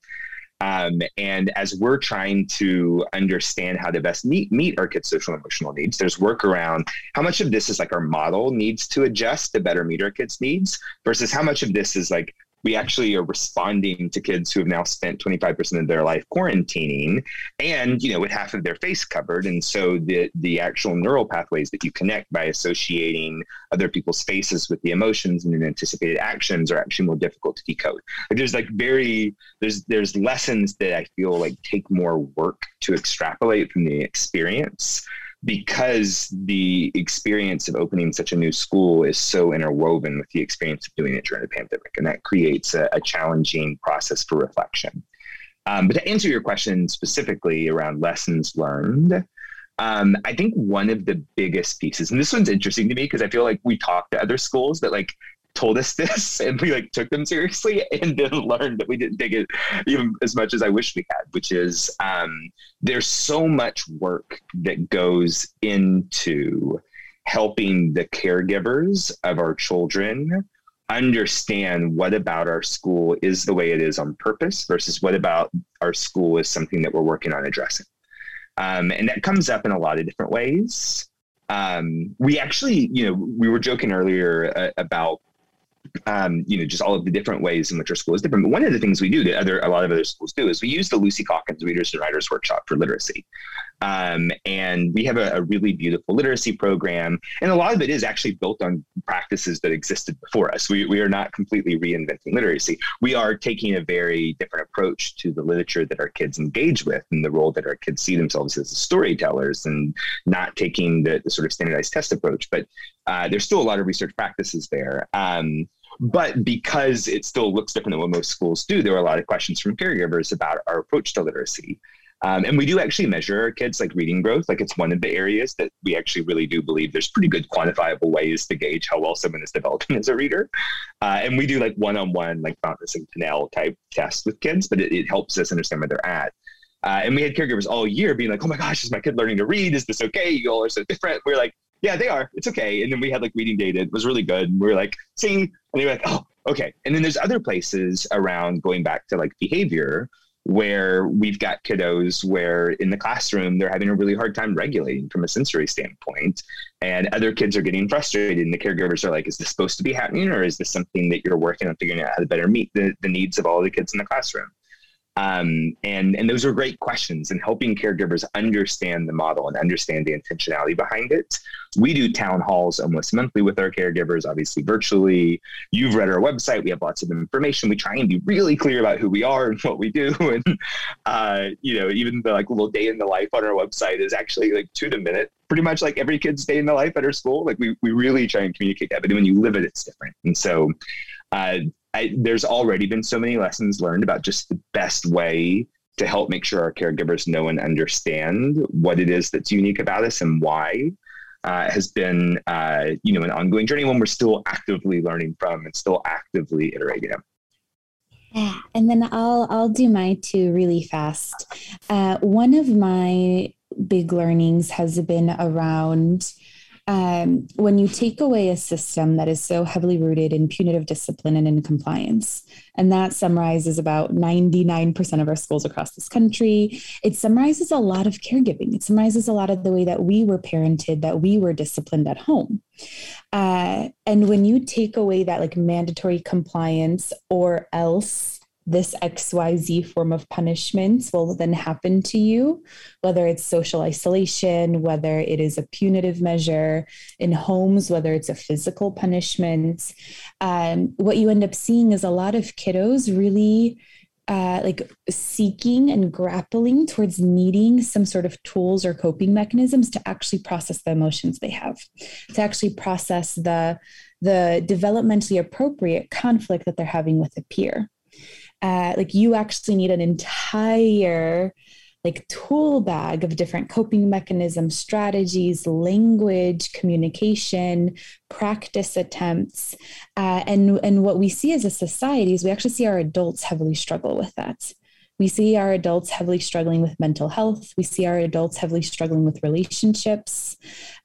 Um, 0.62 1.03
and 1.18 1.51
as 1.55 1.75
we're 1.75 1.99
trying 1.99 2.47
to 2.47 3.05
understand 3.12 3.79
how 3.79 3.91
to 3.91 4.01
best 4.01 4.25
meet 4.25 4.51
meet 4.51 4.79
our 4.79 4.89
kids' 4.89 5.11
social 5.11 5.35
and 5.35 5.43
emotional 5.43 5.75
needs, 5.75 5.99
there's 5.99 6.18
work 6.18 6.45
around 6.45 6.89
how 7.12 7.20
much 7.20 7.43
of 7.43 7.51
this 7.51 7.68
is 7.68 7.79
like 7.79 7.93
our 7.93 8.01
model 8.01 8.53
needs 8.53 8.89
to 8.89 9.03
adjust 9.03 9.53
to 9.53 9.61
better 9.61 9.85
meet 9.85 10.03
our 10.03 10.11
kids' 10.11 10.41
needs 10.41 10.79
versus 11.05 11.31
how 11.31 11.43
much 11.43 11.62
of 11.62 11.75
this 11.75 11.95
is 11.95 12.11
like 12.11 12.35
we 12.65 12.77
actually 12.77 13.15
are 13.17 13.23
responding 13.23 14.09
to 14.11 14.21
kids 14.21 14.53
who 14.53 14.61
have 14.61 14.69
now 14.69 14.85
spent 14.85 15.23
25% 15.23 15.81
of 15.81 15.89
their 15.89 16.03
life 16.03 16.25
quarantining 16.33 17.25
and 17.59 18.03
you 18.03 18.13
know 18.13 18.21
with 18.21 18.31
half 18.31 18.55
of 18.55 18.63
their 18.65 18.77
face 18.77 19.05
covered. 19.05 19.47
And 19.47 19.63
so 19.63 19.99
the 19.99 20.31
the 20.37 20.61
actual 20.61 20.95
neural 20.95 21.27
pathways 21.27 21.71
that 21.71 21.85
you 21.85 21.93
connect 21.93 22.33
by 22.33 22.45
associating 22.45 23.43
other 23.73 23.89
people's 23.89 24.23
faces 24.23 24.69
with 24.69 24.81
the 24.83 24.91
emotions 24.91 25.45
and 25.45 25.63
anticipated 25.63 26.19
actions 26.19 26.71
are 26.71 26.79
actually 26.79 27.07
more 27.07 27.17
difficult 27.17 27.57
to 27.57 27.65
decode. 27.67 28.01
Like 28.31 28.39
there's 28.39 28.55
like 28.55 28.69
very 28.71 29.35
there's 29.61 29.85
there's 29.85 30.17
lessons 30.17 30.77
that 30.77 30.97
i 30.97 31.05
feel 31.17 31.39
like 31.39 31.61
take 31.63 31.89
more 31.91 32.19
work 32.19 32.63
to 32.81 32.95
extrapolate 32.95 33.71
from 33.73 33.85
the 33.85 34.01
experience 34.01 35.07
because 35.45 36.32
the 36.45 36.93
experience 36.95 37.68
of 37.68 37.74
opening 37.74 38.12
such 38.12 38.32
a 38.32 38.36
new 38.36 38.53
school 38.53 39.03
is 39.03 39.18
so 39.18 39.53
interwoven 39.53 40.18
with 40.18 40.30
the 40.30 40.40
experience 40.40 40.86
of 40.86 40.95
doing 40.95 41.14
it 41.14 41.24
during 41.24 41.45
a 41.45 41.49
pandemic, 41.49 41.93
and 41.97 42.07
that 42.07 42.22
creates 42.22 42.74
a, 42.74 42.88
a 42.93 43.01
challenging 43.01 43.78
process 43.82 44.22
for 44.22 44.38
reflection. 44.38 45.03
Um, 45.66 45.88
but 45.88 45.95
to 45.95 46.09
answer 46.09 46.28
your 46.28 46.40
question 46.40 46.88
specifically 46.88 47.68
around 47.68 48.01
lessons 48.01 48.57
learned, 48.57 49.24
um, 49.78 50.16
I 50.24 50.34
think 50.34 50.55
one 50.55 50.90
of 50.90 51.05
the 51.07 51.22
biggest 51.34 51.80
pieces, 51.80 52.11
and 52.11 52.20
this 52.20 52.32
one's 52.32 52.49
interesting 52.49 52.88
to 52.88 52.95
me 52.95 53.05
because 53.05 53.22
I 53.22 53.28
feel 53.28 53.43
like 53.43 53.61
we 53.64 53.76
talk 53.76 54.11
to 54.11 54.22
other 54.22 54.38
schools 54.38 54.80
that 54.80 54.93
like 54.93 55.14
told 55.55 55.78
us 55.78 55.94
this 55.94 56.40
and 56.46 56.61
we 56.61 56.72
like 56.72 56.90
took 56.92 57.11
them 57.11 57.24
seriously 57.24 57.84
and 58.00 58.16
then 58.16 58.30
learned 58.30 58.78
that 58.78 58.88
we 58.88 58.96
didn't 58.96 59.18
take 59.18 59.32
it 59.32 59.46
even 59.86 60.14
as 60.22 60.34
much 60.34 60.55
as 60.55 60.62
I 60.62 60.68
wish 60.68 60.94
we 60.96 61.07
had, 61.11 61.24
which 61.32 61.53
is 61.53 61.94
um, 62.03 62.50
there's 62.80 63.07
so 63.07 63.46
much 63.46 63.88
work 63.88 64.40
that 64.62 64.88
goes 64.90 65.55
into 65.62 66.80
helping 67.24 67.92
the 67.92 68.05
caregivers 68.07 69.12
of 69.24 69.38
our 69.38 69.55
children 69.55 70.44
understand 70.90 71.96
what 71.96 72.12
about 72.12 72.48
our 72.48 72.62
school 72.62 73.16
is 73.22 73.44
the 73.44 73.55
way 73.55 73.70
it 73.72 73.80
is 73.80 73.98
on 73.98 74.14
purpose 74.16 74.64
versus 74.66 75.00
what 75.00 75.14
about 75.14 75.50
our 75.80 75.94
school 75.94 76.38
is 76.38 76.48
something 76.48 76.82
that 76.82 76.92
we're 76.92 77.03
working 77.03 77.32
on 77.32 77.46
addressing. 77.46 77.86
Um, 78.59 78.90
and 78.90 79.09
that 79.09 79.22
comes 79.22 79.48
up 79.48 79.64
in 79.64 79.72
a 79.72 79.78
lot 79.78 79.98
of 79.98 80.05
different 80.07 80.32
ways. 80.32 81.09
Um, 81.48 82.14
we 82.18 82.38
actually, 82.38 82.90
you 82.92 83.07
know, 83.07 83.12
we 83.14 83.48
were 83.48 83.59
joking 83.59 83.92
earlier 83.92 84.53
uh, 84.57 84.70
about 84.76 85.20
um, 86.07 86.45
you 86.47 86.59
know, 86.59 86.64
just 86.64 86.82
all 86.82 86.95
of 86.95 87.05
the 87.05 87.11
different 87.11 87.43
ways 87.43 87.70
in 87.70 87.78
which 87.78 87.90
our 87.90 87.97
school 87.97 88.14
is 88.14 88.22
different. 88.22 88.45
But 88.45 88.51
one 88.51 88.64
of 88.64 88.72
the 88.72 88.78
things 88.78 89.01
we 89.01 89.09
do 89.09 89.24
that 89.24 89.38
other 89.38 89.61
a 89.61 89.68
lot 89.68 89.84
of 89.84 89.93
other 89.93 90.05
schools 90.05 90.32
do 90.32 90.49
is 90.49 90.62
we 90.62 90.68
use 90.68 90.88
the 90.88 90.97
Lucy 90.97 91.24
Calkins 91.24 91.62
Readers 91.62 91.93
and 91.93 92.01
Writers 92.01 92.30
Workshop 92.30 92.64
for 92.66 92.76
literacy. 92.76 93.24
Um, 93.82 94.30
and 94.45 94.95
we 94.95 95.05
have 95.05 95.16
a, 95.16 95.32
a, 95.32 95.43
really 95.43 95.72
beautiful 95.72 96.14
literacy 96.14 96.53
program. 96.53 97.18
And 97.40 97.51
a 97.51 97.55
lot 97.57 97.74
of 97.74 97.82
it 97.82 97.90
is 97.90 98.05
actually 98.05 98.34
built 98.34 98.62
on 98.62 98.84
practices 99.09 99.59
that 99.61 99.72
existed 99.72 100.16
before 100.20 100.55
us. 100.55 100.70
We, 100.70 100.86
we 100.86 101.01
are 101.01 101.09
not 101.09 101.32
completely 101.32 101.76
reinventing 101.76 102.32
literacy. 102.32 102.78
We 103.01 103.16
are 103.16 103.36
taking 103.36 103.74
a 103.74 103.80
very 103.80 104.36
different 104.38 104.68
approach 104.68 105.16
to 105.16 105.32
the 105.32 105.43
literature 105.43 105.84
that 105.84 105.99
our 105.99 106.11
kids 106.11 106.38
engage 106.38 106.84
with 106.84 107.05
and 107.11 107.24
the 107.24 107.30
role 107.32 107.51
that 107.53 107.66
our 107.66 107.74
kids 107.74 108.03
see 108.03 108.14
themselves 108.14 108.57
as 108.57 108.70
storytellers 108.70 109.66
and 109.66 109.93
not 110.26 110.55
taking 110.55 111.03
the, 111.03 111.20
the 111.24 111.30
sort 111.30 111.47
of 111.47 111.53
standardized 111.53 111.93
test 111.93 112.12
approach. 112.12 112.49
But 112.51 112.68
uh, 113.07 113.28
there's 113.28 113.44
still 113.44 113.61
a 113.61 113.62
lot 113.62 113.78
of 113.78 113.86
research 113.86 114.14
practices 114.16 114.68
there. 114.70 115.09
Um, 115.12 115.68
but 116.00 116.44
because 116.44 117.09
it 117.09 117.24
still 117.24 117.53
looks 117.53 117.72
different 117.72 117.92
than 117.92 118.00
what 118.00 118.11
most 118.11 118.30
schools 118.30 118.64
do, 118.64 118.82
there 118.82 118.92
were 118.92 118.98
a 118.98 119.03
lot 119.03 119.18
of 119.18 119.26
questions 119.26 119.61
from 119.61 119.76
caregivers 119.76 120.32
about 120.32 120.59
our 120.66 120.78
approach 120.78 121.12
to 121.14 121.22
literacy. 121.22 121.78
Um, 122.24 122.44
and 122.44 122.57
we 122.57 122.66
do 122.66 122.78
actually 122.78 123.09
measure 123.09 123.40
our 123.40 123.50
kids 123.50 123.80
like 123.80 123.92
reading 123.94 124.22
growth. 124.22 124.48
Like 124.48 124.61
it's 124.61 124.76
one 124.76 124.92
of 124.92 125.00
the 125.00 125.11
areas 125.11 125.55
that 125.57 125.72
we 125.82 125.96
actually 125.96 126.22
really 126.22 126.46
do 126.46 126.62
believe 126.62 126.92
there's 126.92 127.11
pretty 127.11 127.26
good 127.26 127.48
quantifiable 127.48 128.11
ways 128.11 128.46
to 128.46 128.55
gauge 128.55 128.88
how 128.88 129.00
well 129.00 129.16
someone 129.16 129.42
is 129.42 129.50
developing 129.50 129.96
as 129.98 130.09
a 130.09 130.14
reader. 130.14 130.48
Uh, 131.00 131.20
and 131.22 131.36
we 131.36 131.46
do 131.46 131.59
like 131.59 131.74
one-on-one, 131.74 132.40
like 132.40 132.57
Fountas 132.64 132.94
and 132.94 133.07
Pinnell 133.16 133.50
type 133.50 133.76
tests 133.90 134.24
with 134.24 134.38
kids, 134.38 134.68
but 134.68 134.80
it, 134.80 134.92
it 134.92 135.09
helps 135.09 135.36
us 135.36 135.50
understand 135.50 135.80
where 135.80 135.88
they're 135.88 136.07
at. 136.07 136.32
Uh, 136.84 137.00
and 137.05 137.14
we 137.14 137.22
had 137.22 137.34
caregivers 137.34 137.66
all 137.66 137.86
year 137.86 138.12
being 138.14 138.30
like, 138.30 138.44
"Oh 138.44 138.48
my 138.48 138.57
gosh, 138.57 138.82
is 138.82 138.90
my 138.90 138.98
kid 138.98 139.16
learning 139.16 139.36
to 139.36 139.46
read? 139.46 139.72
Is 139.72 139.84
this 139.84 140.00
okay? 140.03 140.30
You 140.30 140.50
all 140.50 140.64
are 140.64 140.68
so 140.68 140.82
different." 140.88 141.22
We 141.24 141.32
are 141.32 141.36
like, 141.36 141.55
"Yeah, 141.83 141.97
they 141.97 142.09
are. 142.09 142.30
It's 142.35 142.47
okay." 142.49 142.83
And 142.83 142.93
then 142.93 143.01
we 143.01 143.11
had 143.11 143.22
like 143.22 143.33
reading 143.35 143.57
data; 143.57 143.80
it 143.80 143.93
was 143.93 144.07
really 144.07 144.22
good. 144.22 144.49
And 144.51 144.61
we 144.61 144.66
were 144.66 144.74
like, 144.74 144.97
"See," 145.16 145.43
and 145.43 145.51
they 145.74 145.85
were 145.85 145.93
like, 145.93 146.03
"Oh, 146.07 146.26
okay." 146.49 146.72
And 146.85 146.95
then 146.95 147.03
there's 147.03 147.16
other 147.16 147.41
places 147.41 148.07
around 148.12 148.62
going 148.62 148.83
back 148.83 149.07
to 149.09 149.16
like 149.16 149.33
behavior 149.41 150.09
where 150.45 151.07
we've 151.07 151.39
got 151.39 151.62
kiddos 151.62 152.24
where 152.24 152.70
in 152.70 152.91
the 152.91 152.97
classroom 152.97 153.59
they're 153.59 153.70
having 153.70 153.89
a 153.89 153.95
really 153.95 154.14
hard 154.14 154.35
time 154.35 154.55
regulating 154.55 155.09
from 155.09 155.22
a 155.22 155.28
sensory 155.28 155.68
standpoint 155.68 156.43
and 156.80 157.07
other 157.12 157.33
kids 157.33 157.57
are 157.57 157.62
getting 157.62 157.89
frustrated 157.89 158.45
and 158.45 158.53
the 158.53 158.59
caregivers 158.59 159.05
are 159.05 159.11
like 159.11 159.28
is 159.28 159.37
this 159.37 159.49
supposed 159.49 159.76
to 159.76 159.85
be 159.85 159.93
happening 159.93 160.28
or 160.30 160.43
is 160.43 160.57
this 160.57 160.70
something 160.70 161.09
that 161.09 161.24
you're 161.24 161.37
working 161.37 161.68
on 161.68 161.76
figuring 161.76 162.03
out 162.03 162.09
how 162.09 162.20
to 162.20 162.26
better 162.26 162.49
meet 162.49 162.70
the, 162.74 162.93
the 163.03 163.09
needs 163.09 163.39
of 163.39 163.47
all 163.47 163.62
the 163.62 163.70
kids 163.70 163.95
in 163.95 163.99
the 163.99 164.05
classroom 164.05 164.51
um, 165.17 165.77
and 165.85 166.17
and 166.17 166.29
those 166.29 166.45
are 166.47 166.53
great 166.53 166.81
questions 166.81 167.31
and 167.31 167.41
helping 167.43 167.77
caregivers 167.77 168.25
understand 168.35 169.07
the 169.07 169.13
model 169.13 169.49
and 169.49 169.59
understand 169.59 170.07
the 170.07 170.19
intentionality 170.19 170.75
behind 170.75 171.13
it. 171.13 171.39
We 171.77 171.93
do 171.93 172.11
town 172.11 172.41
halls 172.41 172.81
almost 172.81 173.13
monthly 173.13 173.43
with 173.43 173.59
our 173.59 173.71
caregivers, 173.71 174.29
obviously 174.29 174.63
virtually. 174.63 175.41
You've 175.71 175.95
read 175.95 176.09
our 176.09 176.21
website. 176.21 176.65
We 176.65 176.71
have 176.71 176.81
lots 176.81 177.03
of 177.03 177.11
information. 177.11 177.69
We 177.69 177.77
try 177.77 177.97
and 177.97 178.09
be 178.09 178.23
really 178.25 178.57
clear 178.57 178.81
about 178.81 179.01
who 179.01 179.11
we 179.11 179.23
are 179.23 179.51
and 179.51 179.61
what 179.61 179.79
we 179.79 179.91
do. 179.91 180.15
And 180.33 180.59
uh, 181.05 181.49
you 181.61 181.79
know, 181.79 181.91
even 181.91 182.23
the 182.23 182.33
like 182.33 182.49
little 182.49 182.69
day 182.69 182.87
in 182.87 182.97
the 182.97 183.05
life 183.05 183.29
on 183.35 183.45
our 183.45 183.53
website 183.53 183.99
is 183.99 184.15
actually 184.15 184.53
like 184.53 184.73
to 184.75 184.89
the 184.89 184.97
minute, 184.97 185.31
pretty 185.49 185.63
much 185.63 185.83
like 185.83 185.99
every 185.99 186.19
kid's 186.19 186.47
day 186.47 186.57
in 186.57 186.65
the 186.65 186.73
life 186.73 186.93
at 186.97 187.05
our 187.05 187.13
school. 187.13 187.45
Like 187.45 187.59
we 187.59 187.77
we 187.83 187.91
really 187.91 188.27
try 188.27 188.43
and 188.43 188.55
communicate 188.55 188.89
that. 188.91 189.03
But 189.03 189.13
when 189.13 189.27
you 189.27 189.39
live 189.39 189.57
it, 189.57 189.65
it's 189.65 189.85
different. 189.85 190.17
And 190.25 190.37
so 190.37 190.73
uh, 191.33 191.59
I, 191.95 192.14
there's 192.16 192.45
already 192.45 192.86
been 192.86 193.03
so 193.03 193.18
many 193.18 193.36
lessons 193.36 193.80
learned 193.80 194.03
about 194.03 194.22
just 194.22 194.49
the 194.49 194.59
best 194.72 195.07
way 195.07 195.66
to 195.99 196.07
help 196.07 196.30
make 196.30 196.45
sure 196.45 196.62
our 196.62 196.72
caregivers 196.72 197.28
know 197.28 197.49
and 197.49 197.61
understand 197.61 198.57
what 198.70 198.99
it 198.99 199.11
is 199.11 199.30
that's 199.30 199.53
unique 199.53 199.78
about 199.78 200.05
us 200.05 200.22
and 200.22 200.40
why 200.40 200.90
uh, 201.45 201.70
has 201.70 201.88
been 201.88 202.38
uh, 202.47 202.86
you 203.03 203.12
know 203.12 203.22
an 203.22 203.30
ongoing 203.30 203.66
journey 203.66 203.84
when 203.84 203.99
we're 203.99 204.07
still 204.07 204.43
actively 204.47 205.03
learning 205.03 205.36
from 205.38 205.64
and 205.64 205.74
still 205.74 206.01
actively 206.05 206.74
iterating 206.74 207.12
on. 207.12 207.22
Yeah, 208.32 208.61
and 208.74 208.88
then 208.88 209.09
I'll 209.12 209.47
I'll 209.51 209.68
do 209.68 209.88
my 209.88 210.18
two 210.22 210.53
really 210.53 210.84
fast. 210.84 211.47
Uh, 211.90 212.18
one 212.18 212.55
of 212.55 212.68
my 212.68 213.53
big 213.86 214.12
learnings 214.12 214.70
has 214.70 215.01
been 215.01 215.30
around 215.30 216.32
um, 216.89 217.47
when 217.57 217.78
you 217.78 217.87
take 217.87 218.20
away 218.20 218.49
a 218.49 218.57
system 218.57 219.16
that 219.16 219.28
is 219.28 219.43
so 219.43 219.62
heavily 219.62 219.99
rooted 219.99 220.33
in 220.33 220.49
punitive 220.49 220.87
discipline 220.87 221.37
and 221.37 221.47
in 221.47 221.62
compliance, 221.62 222.43
and 222.74 222.91
that 222.91 223.12
summarizes 223.12 223.78
about 223.78 224.12
99% 224.14 225.22
of 225.22 225.28
our 225.28 225.37
schools 225.37 225.64
across 225.64 225.93
this 225.93 226.09
country, 226.09 226.80
it 227.05 227.14
summarizes 227.14 227.70
a 227.70 227.78
lot 227.78 228.09
of 228.09 228.14
caregiving. 228.14 228.74
It 228.74 228.83
summarizes 228.83 229.28
a 229.28 229.33
lot 229.33 229.49
of 229.49 229.62
the 229.62 229.72
way 229.72 229.85
that 229.85 230.03
we 230.03 230.24
were 230.24 230.39
parented, 230.39 231.03
that 231.03 231.20
we 231.20 231.39
were 231.39 231.53
disciplined 231.53 232.09
at 232.09 232.18
home. 232.18 232.62
Uh, 233.33 233.91
and 234.05 234.28
when 234.28 234.45
you 234.45 234.59
take 234.64 234.97
away 234.97 235.22
that 235.22 235.41
like 235.41 235.57
mandatory 235.57 236.18
compliance 236.18 237.12
or 237.30 237.68
else 237.72 238.41
this 238.67 238.95
XYZ 239.03 239.87
form 239.87 240.13
of 240.13 240.29
punishments 240.29 241.13
will 241.13 241.35
then 241.35 241.53
happen 241.53 242.03
to 242.03 242.19
you, 242.19 242.63
whether 243.01 243.27
it's 243.27 243.45
social 243.45 243.81
isolation, 243.83 244.83
whether 244.83 245.19
it 245.19 245.41
is 245.41 245.59
a 245.59 245.67
punitive 245.73 246.21
measure 246.21 246.87
in 247.19 247.33
homes, 247.33 247.91
whether 247.91 248.13
it's 248.13 248.29
a 248.29 248.35
physical 248.35 248.93
punishment. 248.93 249.95
Um, 250.41 250.95
what 250.97 251.17
you 251.17 251.29
end 251.29 251.45
up 251.45 251.55
seeing 251.55 251.93
is 251.93 252.05
a 252.05 252.11
lot 252.11 252.35
of 252.35 252.57
kiddos 252.57 253.17
really 253.17 253.79
uh, 254.29 254.61
like 254.63 254.89
seeking 255.11 255.91
and 255.91 256.13
grappling 256.13 256.87
towards 256.87 257.19
needing 257.19 257.83
some 257.83 258.07
sort 258.07 258.25
of 258.25 258.41
tools 258.45 258.85
or 258.85 258.95
coping 258.95 259.35
mechanisms 259.35 259.91
to 259.91 260.09
actually 260.09 260.39
process 260.39 260.81
the 260.83 260.93
emotions 260.93 261.41
they 261.41 261.51
have, 261.51 261.77
to 262.35 262.41
actually 262.41 262.73
process 262.73 263.35
the 263.35 263.79
the 264.21 264.65
developmentally 264.65 265.41
appropriate 265.41 266.09
conflict 266.11 266.65
that 266.65 266.77
they're 266.77 266.87
having 266.87 267.19
with 267.19 267.37
a 267.37 267.43
peer 267.51 267.91
uh, 268.63 268.95
like 268.97 269.13
you 269.13 269.35
actually 269.35 269.75
need 269.75 269.91
an 269.91 270.01
entire 270.01 271.53
like 272.05 272.27
tool 272.29 272.81
bag 272.81 273.23
of 273.23 273.37
different 273.37 273.69
coping 273.69 274.11
mechanisms, 274.11 274.77
strategies, 274.77 275.67
language, 275.67 276.73
communication, 276.73 277.95
practice 278.29 278.97
attempts. 278.97 279.77
Uh, 280.17 280.43
and, 280.47 280.81
and 280.83 281.05
what 281.05 281.19
we 281.19 281.29
see 281.29 281.53
as 281.53 281.65
a 281.65 281.71
society 281.71 282.35
is 282.35 282.43
we 282.43 282.51
actually 282.51 282.73
see 282.73 282.87
our 282.87 282.99
adults 282.99 283.45
heavily 283.45 283.75
struggle 283.75 284.17
with 284.17 284.35
that. 284.35 284.73
We 285.23 285.29
see 285.29 285.57
our 285.57 285.70
adults 285.70 286.11
heavily 286.11 286.41
struggling 286.41 286.83
with 286.83 286.99
mental 286.99 287.29
health. 287.29 287.75
We 287.77 287.85
see 287.85 288.07
our 288.07 288.18
adults 288.18 288.57
heavily 288.57 288.83
struggling 288.83 289.25
with 289.25 289.39
relationships. 289.41 290.57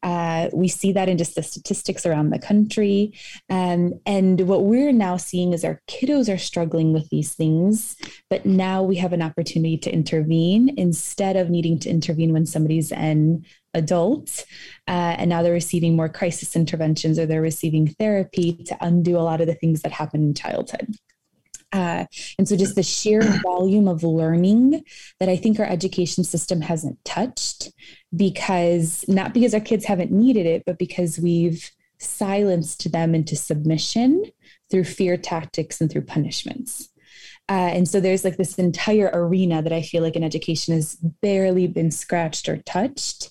Uh, 0.02 0.50
we 0.52 0.68
see 0.70 0.92
that 0.94 1.08
in 1.08 1.20
just 1.20 1.36
the 1.36 1.44
statistics 1.44 2.04
around 2.04 2.32
the 2.32 2.40
country. 2.40 3.14
Um, 3.52 3.94
and 4.08 4.42
what 4.48 4.64
we're 4.64 4.92
now 4.92 5.18
seeing 5.18 5.54
is 5.54 5.64
our 5.64 5.84
kiddos 5.88 6.34
are 6.34 6.40
struggling 6.40 6.94
with 6.94 7.08
these 7.10 7.36
things, 7.36 7.96
but 8.28 8.44
now 8.44 8.82
we 8.82 8.96
have 8.96 9.14
an 9.14 9.22
opportunity 9.22 9.78
to 9.78 9.94
intervene 9.94 10.74
instead 10.80 11.36
of 11.36 11.52
needing 11.52 11.78
to 11.82 11.90
intervene 11.92 12.34
when 12.34 12.48
somebody's 12.48 12.92
an 12.92 13.46
adult 13.76 14.46
uh, 14.88 15.14
and 15.20 15.30
now 15.30 15.44
they're 15.44 15.54
receiving 15.54 15.96
more 15.96 16.10
crisis 16.10 16.56
interventions 16.56 17.20
or 17.20 17.28
they're 17.28 17.40
receiving 17.40 17.86
therapy 17.86 18.54
to 18.54 18.76
undo 18.82 19.16
a 19.16 19.22
lot 19.22 19.42
of 19.42 19.46
the 19.46 19.54
things 19.54 19.84
that 19.84 19.92
happen 19.92 20.24
in 20.24 20.34
childhood. 20.34 20.96
Uh, 21.74 22.06
and 22.38 22.48
so, 22.48 22.56
just 22.56 22.76
the 22.76 22.84
sheer 22.84 23.22
volume 23.44 23.88
of 23.88 24.04
learning 24.04 24.84
that 25.20 25.30
I 25.30 25.36
think 25.36 25.60
our 25.60 25.66
education 25.66 26.24
system 26.24 26.62
hasn't 26.62 27.04
touched 27.04 27.72
because 28.16 29.04
not 29.08 29.34
because 29.34 29.54
our 29.54 29.60
kids 29.60 29.86
haven't 29.86 30.12
needed 30.12 30.46
it, 30.46 30.64
but 30.66 30.78
because 30.78 31.20
we've 31.20 31.70
silenced 32.00 32.92
them 32.92 33.16
into 33.16 33.36
submission 33.36 34.24
through 34.70 34.84
fear 34.84 35.18
tactics 35.18 35.82
and 35.82 35.92
through 35.92 36.04
punishments. 36.04 36.90
Uh, 37.50 37.72
and 37.74 37.88
so 37.88 38.00
there's 38.00 38.26
like 38.26 38.38
this 38.38 38.56
entire 38.56 39.10
arena 39.14 39.62
that 39.62 39.72
I 39.72 39.82
feel 39.82 40.04
like 40.04 40.16
in 40.16 40.24
education 40.24 40.74
has 40.74 40.96
barely 40.96 41.68
been 41.68 41.92
scratched 41.92 42.50
or 42.50 42.58
touched 42.58 43.30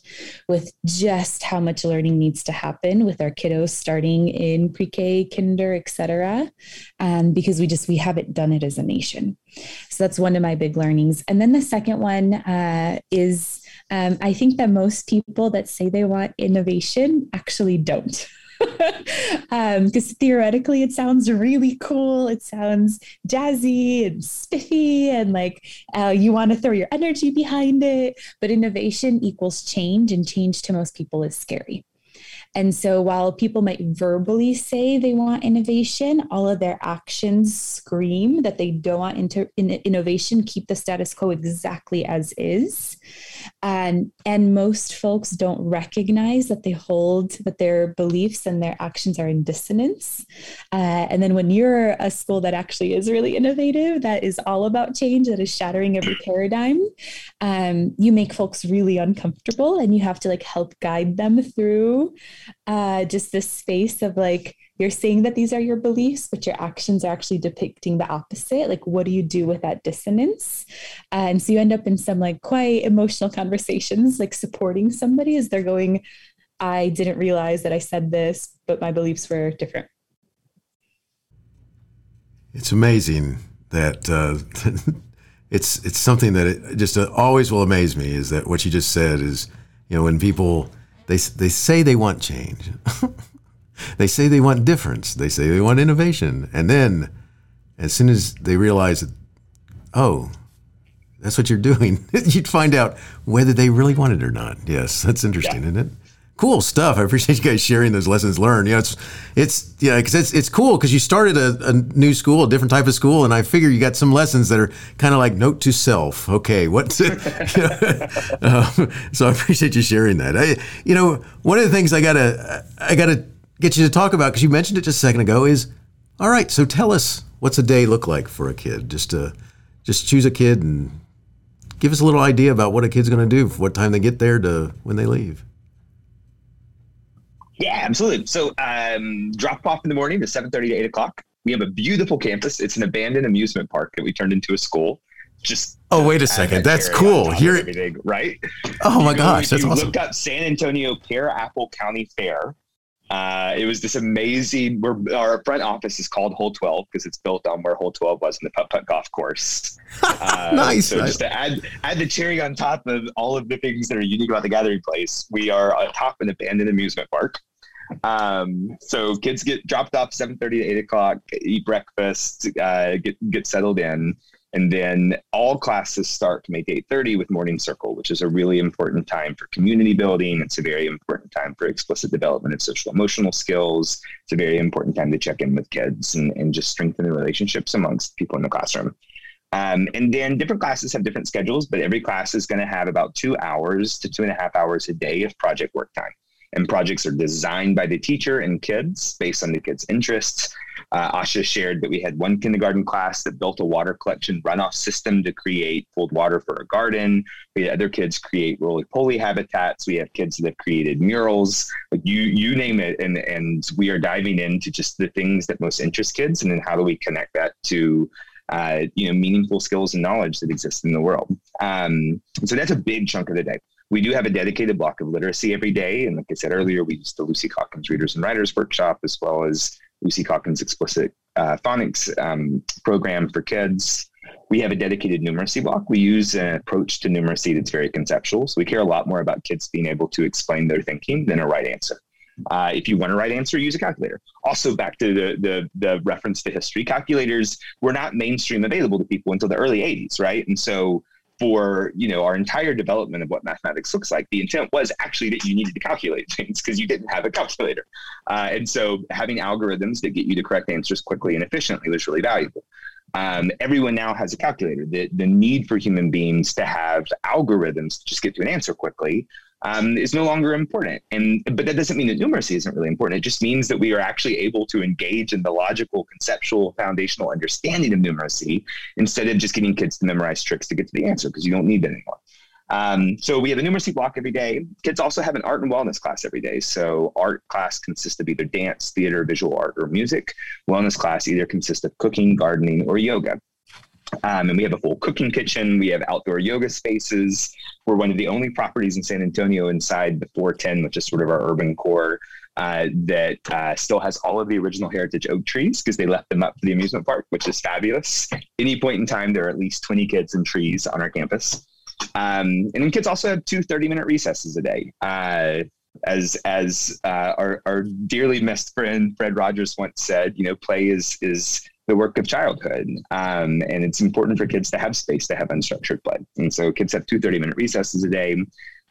with 0.48 0.72
just 0.86 1.42
how 1.42 1.60
much 1.60 1.84
learning 1.84 2.18
needs 2.18 2.42
to 2.44 2.52
happen 2.52 3.04
with 3.04 3.20
our 3.20 3.30
kiddos 3.30 3.70
starting 3.70 4.28
in 4.28 4.72
pre-K, 4.72 5.26
kinder, 5.26 5.74
etc. 5.74 6.50
Um, 6.98 7.32
because 7.32 7.60
we 7.60 7.66
just 7.66 7.88
we 7.88 7.96
haven't 7.96 8.32
done 8.32 8.52
it 8.52 8.62
as 8.62 8.78
a 8.78 8.82
nation. 8.82 9.36
So 9.90 10.04
that's 10.04 10.18
one 10.18 10.34
of 10.34 10.42
my 10.42 10.54
big 10.54 10.76
learnings. 10.76 11.22
And 11.28 11.40
then 11.40 11.52
the 11.52 11.62
second 11.62 12.00
one 12.00 12.34
uh, 12.34 13.00
is 13.10 13.62
um, 13.90 14.18
I 14.20 14.32
think 14.32 14.56
that 14.56 14.70
most 14.70 15.08
people 15.08 15.50
that 15.50 15.68
say 15.68 15.88
they 15.88 16.04
want 16.04 16.34
innovation 16.38 17.28
actually 17.32 17.78
don't. 17.78 18.28
because 18.59 20.11
um, 20.11 20.16
theoretically 20.20 20.82
it 20.82 20.92
sounds 20.92 21.30
really 21.30 21.76
cool. 21.76 22.28
It 22.28 22.42
sounds 22.42 22.98
jazzy 23.28 24.07
and 24.07 24.24
spiffy, 24.24 25.11
and 25.11 25.32
like 25.32 25.64
uh, 25.96 26.14
you 26.16 26.32
want 26.32 26.52
to 26.52 26.57
throw 26.57 26.72
your 26.72 26.88
energy 26.92 27.30
behind 27.30 27.82
it. 27.82 28.20
But 28.40 28.50
innovation 28.50 29.22
equals 29.22 29.62
change, 29.62 30.12
and 30.12 30.26
change 30.26 30.62
to 30.62 30.72
most 30.72 30.96
people 30.96 31.22
is 31.22 31.36
scary. 31.36 31.84
And 32.54 32.74
so 32.74 33.02
while 33.02 33.32
people 33.32 33.61
might 33.61 33.82
verbally 33.82 34.54
say 34.54 34.96
they 34.96 35.12
want 35.12 35.44
innovation, 35.44 36.26
all 36.30 36.48
of 36.48 36.59
their 36.59 36.78
actions 36.80 37.61
scream 37.61 38.40
that 38.42 38.57
they 38.57 38.70
don't 38.70 39.00
want 39.00 39.18
inter- 39.18 39.50
in- 39.59 39.70
innovation, 39.70 40.42
keep 40.42 40.66
the 40.66 40.74
status 40.74 41.12
quo 41.12 41.30
exactly 41.30 42.07
as 42.07 42.32
is. 42.38 42.96
And, 43.62 44.12
and 44.24 44.55
most 44.55 44.94
folks 44.94 45.30
don't 45.30 45.61
recognize 45.61 46.49
that 46.49 46.62
they 46.62 46.72
hold 46.72 47.32
that 47.44 47.59
their 47.59 47.88
beliefs 47.97 48.47
and 48.47 48.62
their 48.62 48.76
actions 48.80 49.18
are 49.18 49.28
in 49.28 49.42
dissonance. 49.42 50.24
Uh, 50.72 51.07
and 51.11 51.22
then 51.22 51.34
when 51.34 51.51
you're 51.51 51.97
a 52.01 52.11
school 52.11 52.40
that 52.42 52.55
actually 52.55 52.94
is 52.94 53.11
really 53.11 53.36
innovative, 53.36 54.03
that 54.03 54.24
is 54.24 54.40
all 54.47 54.66
about 54.66 54.94
change, 54.94 55.28
that 55.28 55.40
is 55.40 55.55
shattering 55.55 55.97
every 55.97 56.16
paradigm, 56.24 56.80
um, 57.40 57.94
you 57.99 58.12
make 58.12 58.32
folks 58.32 58.64
really 58.64 58.99
uncomfortable 58.99 59.78
and 59.78 59.94
you 59.94 60.03
have 60.03 60.20
to 60.20 60.28
like 60.28 60.42
help 60.42 60.78
guide 60.80 61.16
them 61.16 61.42
through 61.42 62.14
uh, 62.66 63.04
just 63.04 63.32
this 63.32 63.50
space 63.50 64.02
of 64.02 64.16
like 64.16 64.56
you're 64.78 64.90
saying 64.90 65.22
that 65.22 65.34
these 65.34 65.52
are 65.52 65.60
your 65.60 65.76
beliefs 65.76 66.28
but 66.28 66.44
your 66.46 66.60
actions 66.60 67.04
are 67.04 67.12
actually 67.12 67.38
depicting 67.38 67.98
the 67.98 68.08
opposite. 68.08 68.68
Like 68.68 68.86
what 68.86 69.06
do 69.06 69.12
you 69.12 69.22
do 69.22 69.46
with 69.46 69.62
that 69.62 69.82
dissonance? 69.84 70.66
And 71.12 71.40
so 71.40 71.52
you 71.52 71.60
end 71.60 71.72
up 71.72 71.86
in 71.86 71.96
some 71.96 72.18
like 72.18 72.42
quite 72.42 72.82
emotional 72.82 73.30
conversations 73.30 74.18
like 74.18 74.34
supporting 74.34 74.90
somebody 74.90 75.36
as 75.36 75.48
they're 75.48 75.62
going 75.62 76.02
i 76.58 76.88
didn't 76.88 77.18
realize 77.18 77.62
that 77.64 77.72
i 77.74 77.78
said 77.78 78.10
this 78.10 78.56
but 78.66 78.80
my 78.80 78.92
beliefs 78.92 79.28
were 79.28 79.50
different. 79.50 79.86
It's 82.52 82.72
amazing 82.72 83.38
that 83.70 84.08
uh, 84.08 84.38
it's 85.50 85.84
it's 85.84 85.98
something 85.98 86.32
that 86.32 86.46
it 86.46 86.76
just 86.76 86.96
uh, 86.96 87.10
always 87.14 87.52
will 87.52 87.62
amaze 87.62 87.96
me 87.96 88.14
is 88.14 88.30
that 88.30 88.46
what 88.46 88.64
you 88.64 88.70
just 88.70 88.92
said 88.92 89.20
is 89.20 89.48
you 89.88 89.96
know 89.96 90.02
when 90.02 90.18
people 90.18 90.70
they, 91.07 91.16
they 91.16 91.48
say 91.48 91.82
they 91.82 91.96
want 91.96 92.20
change. 92.20 92.70
they 93.98 94.07
say 94.07 94.28
they 94.28 94.40
want 94.40 94.64
difference. 94.64 95.14
They 95.14 95.28
say 95.28 95.48
they 95.48 95.61
want 95.61 95.80
innovation. 95.80 96.50
And 96.52 96.68
then, 96.68 97.11
as 97.78 97.92
soon 97.92 98.09
as 98.09 98.34
they 98.34 98.57
realize 98.57 99.00
that, 99.00 99.12
oh, 99.94 100.30
that's 101.20 101.38
what 101.38 101.48
you're 101.48 101.59
doing, 101.74 102.04
you'd 102.12 102.48
find 102.48 102.74
out 102.74 102.98
whether 103.24 103.52
they 103.52 103.70
really 103.70 103.94
want 103.94 104.12
it 104.12 104.22
or 104.22 104.30
not. 104.30 104.59
Yes, 104.66 105.02
that's 105.02 105.24
interesting, 105.24 105.62
yeah. 105.62 105.68
isn't 105.70 105.76
it? 105.78 105.92
Cool 106.37 106.61
stuff. 106.61 106.99
I 106.99 107.03
appreciate 107.03 107.39
you 107.39 107.45
guys 107.45 107.61
sharing 107.61 107.93
those 107.93 108.07
lessons 108.07 108.39
learned. 108.39 108.68
You 108.68 108.74
know, 108.74 108.78
it's 108.78 108.97
it's 109.34 109.74
yeah, 109.80 109.97
because 109.97 110.14
it's 110.14 110.32
it's 110.32 110.49
cool 110.49 110.76
because 110.76 110.93
you 110.93 110.99
started 110.99 111.37
a, 111.37 111.57
a, 111.68 111.72
new 111.72 112.14
school, 112.14 112.45
a 112.45 112.49
different 112.49 112.70
type 112.70 112.87
of 112.87 112.95
school, 112.95 113.24
and 113.24 113.32
I 113.32 113.43
figure 113.43 113.68
you 113.68 113.80
got 113.80 113.97
some 113.97 114.12
lessons 114.12 114.49
that 114.51 114.61
are 114.61 114.70
kind 114.99 115.14
of 115.14 115.18
like 115.18 115.34
note 115.34 115.61
to 115.62 115.72
self. 115.72 116.28
Okay, 116.28 116.68
what? 116.68 117.01
um, 118.43 118.93
so 119.12 119.28
I 119.28 119.32
appreciate 119.32 119.74
you 119.74 119.82
sharing 119.82 120.18
that. 120.18 120.37
I, 120.37 120.57
you 120.84 120.95
know, 120.95 121.16
one 121.43 121.59
of 121.59 121.64
the 121.64 121.70
things 121.70 121.93
I 121.93 122.01
gotta 122.01 122.64
I 122.78 122.95
gotta 122.95 123.24
get 123.61 123.76
you 123.76 123.84
to 123.84 123.91
talk 123.91 124.12
about 124.12 124.32
because 124.32 124.43
you 124.43 124.51
mentioned 124.51 124.78
it 124.78 124.82
just 124.82 124.99
a 124.99 125.07
second 125.07 125.22
ago 125.22 125.45
is 125.45 125.68
all 126.20 126.28
right. 126.28 126.51
So 126.51 126.64
tell 126.64 126.93
us 126.93 127.24
what's 127.41 127.59
a 127.59 127.62
day 127.62 127.87
look 127.87 128.07
like 128.07 128.28
for 128.28 128.49
a 128.49 128.55
kid? 128.55 128.91
Just 128.91 129.11
to 129.11 129.32
just 129.84 130.07
choose 130.07 130.24
a 130.24 130.30
kid 130.30 130.62
and 130.62 131.01
give 131.78 131.93
us 131.93 132.01
a 132.01 132.05
little 132.05 132.20
idea 132.20 132.53
about 132.53 132.72
what 132.72 132.84
a 132.84 132.89
kid's 132.89 133.09
going 133.09 133.28
to 133.28 133.37
do, 133.37 133.49
what 133.49 133.74
time 133.74 133.93
they 133.93 133.99
get 133.99 134.18
there 134.18 134.39
to 134.39 134.74
when 134.82 134.97
they 134.97 135.07
leave. 135.07 135.45
Yeah, 137.59 137.80
absolutely. 137.82 138.26
So 138.26 138.52
um, 138.59 139.32
drop 139.32 139.66
off 139.66 139.80
in 139.84 139.88
the 139.88 139.94
morning 139.94 140.20
to 140.20 140.26
7.30 140.26 140.50
to 140.50 140.74
8 140.74 140.86
o'clock. 140.86 141.22
We 141.44 141.52
have 141.52 141.61
a 141.61 141.66
beautiful 141.66 142.18
campus. 142.18 142.61
It's 142.61 142.76
an 142.76 142.82
abandoned 142.82 143.24
amusement 143.24 143.70
park 143.70 143.94
that 143.96 144.02
we 144.02 144.12
turned 144.12 144.32
into 144.32 144.52
a 144.52 144.59
school. 144.59 145.00
Just 145.42 145.78
oh, 145.90 146.04
wait 146.04 146.22
a 146.22 146.26
second, 146.26 146.64
that's 146.64 146.88
cool. 146.88 147.30
Here, 147.30 147.94
right? 148.04 148.38
Oh 148.82 149.02
my 149.02 149.14
gosh, 149.14 149.50
that's 149.50 149.62
you 149.62 149.70
awesome. 149.70 149.86
Look 149.86 149.96
up 149.96 150.14
San 150.14 150.42
Antonio 150.42 150.96
Pear 150.96 151.28
Apple 151.28 151.68
County 151.68 152.09
Fair. 152.16 152.54
Uh, 153.11 153.54
it 153.57 153.66
was 153.66 153.80
this 153.80 153.94
amazing. 153.94 154.82
our 155.14 155.42
front 155.44 155.62
office 155.62 156.00
is 156.00 156.09
called 156.09 156.34
Hole 156.34 156.50
12 156.50 156.86
because 156.90 157.07
it's 157.07 157.18
built 157.18 157.46
on 157.46 157.62
where 157.62 157.76
Hole 157.76 157.92
12 157.92 158.20
was 158.20 158.38
in 158.42 158.46
the 158.46 158.50
putt 158.50 158.68
putt 158.70 158.86
golf 158.86 159.11
course. 159.11 159.78
Uh, 160.02 160.50
nice. 160.52 160.88
So 160.88 160.98
just 160.98 161.20
to 161.20 161.32
add 161.32 161.62
add 161.84 161.98
the 161.98 162.07
cherry 162.07 162.40
on 162.40 162.54
top 162.54 162.86
of 162.86 163.09
all 163.16 163.36
of 163.36 163.48
the 163.48 163.57
things 163.59 163.88
that 163.88 163.96
are 163.96 164.04
unique 164.04 164.28
about 164.28 164.42
the 164.42 164.48
Gathering 164.48 164.82
Place, 164.86 165.26
we 165.30 165.48
are 165.48 165.80
atop 165.80 166.16
an 166.20 166.28
abandoned 166.28 166.68
amusement 166.68 167.09
park. 167.11 167.38
Um, 168.02 168.76
so 168.80 169.16
kids 169.16 169.42
get 169.42 169.66
dropped 169.66 169.94
off 169.94 170.11
7:30 170.11 170.38
to 170.50 170.64
8 170.64 170.78
o'clock, 170.78 171.18
eat 171.40 171.64
breakfast, 171.64 172.48
uh, 172.61 172.96
get 172.98 173.16
get 173.30 173.46
settled 173.46 173.78
in, 173.78 174.16
And 174.57 174.72
then 174.72 175.14
all 175.32 175.59
classes 175.59 176.09
start 176.09 176.46
from 176.46 176.54
8 176.54 176.66
to 176.66 176.82
8.30 176.84 177.18
with 177.18 177.30
morning 177.30 177.59
circle, 177.59 177.94
which 177.94 178.11
is 178.11 178.22
a 178.22 178.28
really 178.28 178.59
important 178.59 179.07
time 179.07 179.34
for 179.34 179.48
community 179.48 179.92
building. 179.92 180.40
It's 180.40 180.57
a 180.57 180.62
very 180.62 180.86
important 180.86 181.30
time 181.30 181.54
for 181.59 181.66
explicit 181.66 182.11
development 182.11 182.54
of 182.54 182.62
social 182.62 182.90
emotional 182.90 183.32
skills. 183.32 184.00
It's 184.22 184.32
a 184.32 184.36
very 184.36 184.57
important 184.57 184.96
time 184.96 185.12
to 185.12 185.18
check 185.18 185.42
in 185.42 185.54
with 185.54 185.68
kids 185.68 186.14
and, 186.14 186.32
and 186.38 186.54
just 186.54 186.70
strengthen 186.70 187.04
the 187.04 187.12
relationships 187.12 187.74
amongst 187.74 188.16
people 188.16 188.36
in 188.36 188.42
the 188.42 188.48
classroom. 188.48 188.94
Um, 189.52 189.88
and 189.92 190.12
then 190.12 190.38
different 190.38 190.62
classes 190.62 190.90
have 190.94 191.04
different 191.04 191.28
schedules, 191.28 191.66
but 191.66 191.80
every 191.80 192.00
class 192.00 192.34
is 192.34 192.46
going 192.46 192.61
to 192.61 192.66
have 192.66 192.88
about 192.88 193.14
two 193.14 193.36
hours 193.36 193.98
to 193.98 194.09
two 194.09 194.22
and 194.22 194.32
a 194.32 194.40
half 194.40 194.57
hours 194.57 194.88
a 194.88 194.94
day 194.94 195.22
of 195.24 195.36
project 195.36 195.74
work 195.74 195.92
time 195.92 196.12
and 196.54 196.68
projects 196.68 197.04
are 197.04 197.12
designed 197.12 197.76
by 197.76 197.86
the 197.86 197.98
teacher 197.98 198.40
and 198.40 198.62
kids 198.62 199.16
based 199.20 199.42
on 199.42 199.52
the 199.52 199.61
kids' 199.61 199.84
interests. 199.90 200.54
Uh, 200.93 201.20
Asia 201.20 201.43
shared 201.43 201.80
that 201.82 201.91
we 201.91 202.01
had 202.01 202.16
one 202.18 202.41
kindergarten 202.41 202.84
class 202.84 203.24
that 203.24 203.39
built 203.39 203.59
a 203.61 203.64
water 203.64 203.95
collection 203.95 204.41
runoff 204.43 204.72
system 204.72 205.22
to 205.24 205.32
create 205.32 205.89
pooled 205.95 206.12
water 206.12 206.41
for 206.41 206.57
a 206.61 206.66
garden. 206.66 207.24
We 207.57 207.64
had 207.64 207.74
other 207.74 207.89
kids 207.89 208.18
create 208.18 208.61
roly 208.61 208.84
poly 208.84 209.18
habitats. 209.18 209.87
We 209.87 209.97
have 209.97 210.12
kids 210.12 210.37
that 210.37 210.49
have 210.49 210.57
created 210.59 211.01
murals. 211.01 211.68
Like 211.91 212.03
you, 212.05 212.22
you 212.22 212.55
name 212.55 212.78
it, 212.78 213.01
and 213.01 213.18
and 213.18 213.68
we 213.76 213.91
are 213.91 213.99
diving 213.99 214.39
into 214.39 214.70
just 214.70 214.97
the 214.97 215.09
things 215.09 215.47
that 215.49 215.61
most 215.61 215.80
interest 215.80 216.14
kids, 216.14 216.43
and 216.43 216.53
then 216.53 216.62
how 216.64 216.76
do 216.76 216.82
we 216.82 216.97
connect 216.97 217.34
that 217.34 217.55
to 217.64 218.09
uh, 218.51 218.82
you 218.95 219.09
know 219.09 219.14
meaningful 219.14 219.59
skills 219.59 219.95
and 219.95 220.03
knowledge 220.03 220.39
that 220.41 220.51
exist 220.51 220.84
in 220.84 220.93
the 220.93 221.01
world. 221.01 221.37
Um, 221.61 222.22
so 222.45 222.55
that's 222.55 222.70
a 222.70 222.76
big 222.76 223.09
chunk 223.09 223.28
of 223.28 223.37
the 223.37 223.43
day. 223.43 223.59
We 223.91 224.01
do 224.01 224.12
have 224.12 224.26
a 224.26 224.30
dedicated 224.30 224.78
block 224.78 225.01
of 225.01 225.09
literacy 225.09 225.55
every 225.55 225.70
day. 225.70 226.07
And 226.07 226.16
like 226.16 226.26
I 226.30 226.34
said 226.34 226.53
earlier, 226.53 226.82
we 226.82 226.97
use 226.97 227.12
the 227.12 227.22
Lucy 227.22 227.49
Calkins 227.49 227.89
Readers 227.89 228.16
and 228.16 228.24
Writers 228.24 228.55
Workshop 228.57 228.99
as 229.05 229.16
well 229.22 229.45
as 229.45 229.78
Lucy 230.07 230.22
Calkins 230.22 230.62
Explicit 230.62 231.12
uh, 231.34 231.57
Phonics 231.64 232.16
um, 232.16 232.62
program 232.84 233.28
for 233.28 233.42
kids. 233.42 234.09
We 234.50 234.61
have 234.61 234.70
a 234.70 234.76
dedicated 234.76 235.20
numeracy 235.20 235.64
block. 235.64 235.90
We 235.90 235.98
use 235.98 236.36
an 236.36 236.54
approach 236.54 237.00
to 237.00 237.09
numeracy 237.09 237.57
that's 237.57 237.72
very 237.72 237.88
conceptual. 237.88 238.46
So 238.46 238.54
we 238.61 238.64
care 238.64 238.78
a 238.78 238.84
lot 238.84 239.09
more 239.09 239.18
about 239.18 239.42
kids 239.42 239.68
being 239.68 239.86
able 239.86 240.07
to 240.09 240.22
explain 240.22 240.68
their 240.68 240.80
thinking 240.80 241.26
than 241.26 241.40
a 241.40 241.46
right 241.46 241.66
answer. 241.66 242.00
Uh, 242.52 242.70
if 242.72 242.86
you 242.86 242.96
want 242.96 243.12
a 243.12 243.16
right 243.16 243.32
answer, 243.32 243.59
use 243.59 243.74
a 243.74 243.78
calculator. 243.80 244.20
Also, 244.44 244.76
back 244.76 244.96
to 244.98 245.12
the, 245.12 245.36
the 245.40 245.70
the 245.74 246.00
reference 246.04 246.42
to 246.44 246.52
history, 246.52 246.84
calculators 246.84 247.59
were 247.80 247.92
not 247.92 248.14
mainstream 248.14 248.64
available 248.64 248.98
to 248.98 249.04
people 249.04 249.32
until 249.32 249.48
the 249.48 249.57
early 249.57 249.80
'80s, 249.80 250.20
right? 250.20 250.46
And 250.46 250.59
so 250.59 251.02
for 251.39 251.93
you 251.95 252.09
know 252.09 252.24
our 252.24 252.34
entire 252.34 252.74
development 252.74 253.22
of 253.22 253.30
what 253.30 253.45
mathematics 253.45 253.93
looks 253.93 254.11
like 254.11 254.26
the 254.30 254.41
intent 254.41 254.70
was 254.72 254.91
actually 255.01 255.30
that 255.30 255.45
you 255.45 255.55
needed 255.55 255.74
to 255.74 255.80
calculate 255.80 256.30
things 256.37 256.61
because 256.61 256.78
you 256.78 256.87
didn't 256.87 257.09
have 257.09 257.24
a 257.24 257.30
calculator. 257.30 257.87
Uh, 258.28 258.49
and 258.51 258.68
so 258.68 258.99
having 259.11 259.39
algorithms 259.39 260.01
that 260.01 260.11
get 260.11 260.26
you 260.26 260.34
the 260.34 260.43
correct 260.43 260.70
answers 260.70 261.01
quickly 261.01 261.34
and 261.34 261.45
efficiently 261.45 261.91
was 261.91 262.07
really 262.07 262.22
valuable. 262.22 262.64
Um, 263.14 263.51
everyone 263.61 263.95
now 263.95 264.12
has 264.14 264.32
a 264.32 264.37
calculator. 264.37 264.84
The, 264.84 265.09
the 265.12 265.26
need 265.26 265.68
for 265.68 265.78
human 265.78 266.11
beings 266.11 266.53
to 266.55 266.66
have 266.66 267.07
algorithms 267.24 267.99
to 268.01 268.05
just 268.05 268.20
get 268.20 268.34
to 268.34 268.43
an 268.43 268.49
answer 268.49 268.74
quickly 268.74 269.26
um, 269.62 269.96
is 269.96 270.14
no 270.14 270.24
longer 270.24 270.54
important. 270.54 271.02
And 271.11 271.42
but 271.44 271.66
that 271.66 271.76
doesn't 271.76 271.96
mean 271.96 272.09
that 272.09 272.20
numeracy 272.20 272.57
isn't 272.57 272.74
really 272.74 272.88
important. 272.88 273.18
It 273.18 273.22
just 273.22 273.42
means 273.42 273.68
that 273.68 273.78
we 273.78 273.92
are 273.92 274.00
actually 274.00 274.38
able 274.38 274.66
to 274.66 274.82
engage 274.82 275.32
in 275.32 275.42
the 275.42 275.50
logical, 275.50 276.04
conceptual, 276.04 276.72
foundational 276.72 277.30
understanding 277.30 277.92
of 277.92 278.00
numeracy 278.00 278.64
instead 278.96 279.28
of 279.28 279.38
just 279.38 279.54
getting 279.54 279.74
kids 279.74 279.98
to 279.98 280.07
memorize 280.07 280.42
tricks 280.42 280.66
to 280.68 280.74
get 280.74 280.86
to 280.88 280.92
the 280.94 281.07
answer 281.07 281.28
because 281.28 281.44
you 281.44 281.52
don't 281.52 281.66
need 281.66 281.82
that 281.82 281.92
anymore. 281.92 282.18
Um, 282.68 283.16
so 283.18 283.38
we 283.38 283.50
have 283.50 283.59
a 283.61 283.62
numeracy 283.62 283.94
block 283.94 284.14
every 284.16 284.32
day. 284.32 284.66
Kids 284.82 284.98
also 284.98 285.22
have 285.22 285.36
an 285.36 285.42
art 285.42 285.62
and 285.62 285.70
wellness 285.70 286.00
class 286.00 286.24
every 286.24 286.40
day. 286.40 286.59
So 286.61 287.12
art 287.14 287.46
class 287.48 287.78
consists 287.78 288.18
of 288.18 288.28
either 288.28 288.44
dance, 288.44 288.90
theater, 288.90 289.24
visual 289.24 289.57
art, 289.57 289.74
or 289.78 289.86
music. 289.86 290.34
Wellness 290.68 290.98
class 290.98 291.28
either 291.28 291.46
consists 291.46 291.84
of 291.84 291.96
cooking, 291.98 292.34
gardening, 292.34 292.88
or 292.88 292.98
yoga. 292.98 293.40
Um, 294.22 294.50
and 294.50 294.57
we 294.57 294.62
have 294.62 294.72
a 294.72 294.78
full 294.78 294.96
cooking 294.96 295.30
kitchen. 295.30 295.78
We 295.78 295.88
have 295.88 296.02
outdoor 296.09 296.38
yoga 296.38 296.68
spaces. 296.68 297.54
We're 297.86 297.96
one 297.96 298.11
of 298.11 298.16
the 298.16 298.28
only 298.28 298.50
properties 298.50 298.96
in 298.96 299.02
San 299.02 299.22
Antonio 299.22 299.68
inside 299.68 300.20
the 300.20 300.28
410, 300.34 300.84
which 300.84 300.96
is 300.96 301.07
sort 301.07 301.22
of 301.22 301.28
our 301.28 301.50
urban 301.50 301.74
core, 301.74 302.20
uh, 302.57 302.86
that 302.94 303.38
uh, 303.50 303.74
still 303.74 304.00
has 304.00 304.16
all 304.18 304.40
of 304.40 304.48
the 304.48 304.59
original 304.59 304.88
heritage 304.88 305.26
oak 305.28 305.44
trees 305.44 305.82
because 305.82 305.96
they 305.96 306.07
left 306.07 306.28
them 306.30 306.42
up 306.42 306.54
for 306.59 306.66
the 306.66 306.72
amusement 306.72 307.04
park, 307.07 307.26
which 307.30 307.48
is 307.48 307.61
fabulous. 307.61 308.28
Any 308.59 308.80
point 308.80 309.00
in 309.00 309.07
time, 309.07 309.32
there 309.32 309.46
are 309.46 309.50
at 309.50 309.59
least 309.59 309.82
20 309.82 310.07
kids 310.07 310.34
and 310.34 310.46
trees 310.46 310.86
on 310.86 311.02
our 311.02 311.11
campus. 311.11 311.66
Um, 312.14 312.70
and 312.74 312.82
then 312.82 312.90
kids 312.90 313.07
also 313.07 313.28
have 313.28 313.44
two 313.44 313.62
30 313.62 313.88
minute 313.88 314.07
recesses 314.07 314.57
a 314.57 314.62
day. 314.62 314.92
Uh, 315.00 315.64
as 316.04 316.36
as 316.44 317.00
uh, 317.04 317.32
our, 317.38 317.62
our 317.64 317.82
dearly 317.82 318.40
missed 318.40 318.74
friend 318.74 319.16
Fred 319.16 319.36
Rogers 319.36 319.76
once 319.78 320.02
said, 320.02 320.34
you 320.36 320.44
know, 320.44 320.54
play 320.57 320.88
is 320.88 321.16
is 321.22 321.61
the 321.87 321.97
work 321.97 322.18
of 322.18 322.26
childhood. 322.26 322.89
Um, 323.11 323.62
and 323.68 323.84
it's 323.84 324.01
important 324.01 324.39
for 324.39 324.47
kids 324.47 324.70
to 324.72 324.78
have 324.78 324.97
space 324.97 325.26
to 325.28 325.37
have 325.37 325.49
unstructured 325.49 326.03
play. 326.03 326.18
And 326.37 326.53
so 326.53 326.72
kids 326.72 326.93
have 326.93 327.07
two 327.07 327.20
30 327.20 327.39
minute 327.39 327.57
recesses 327.57 328.05
a 328.05 328.09
day. 328.09 328.37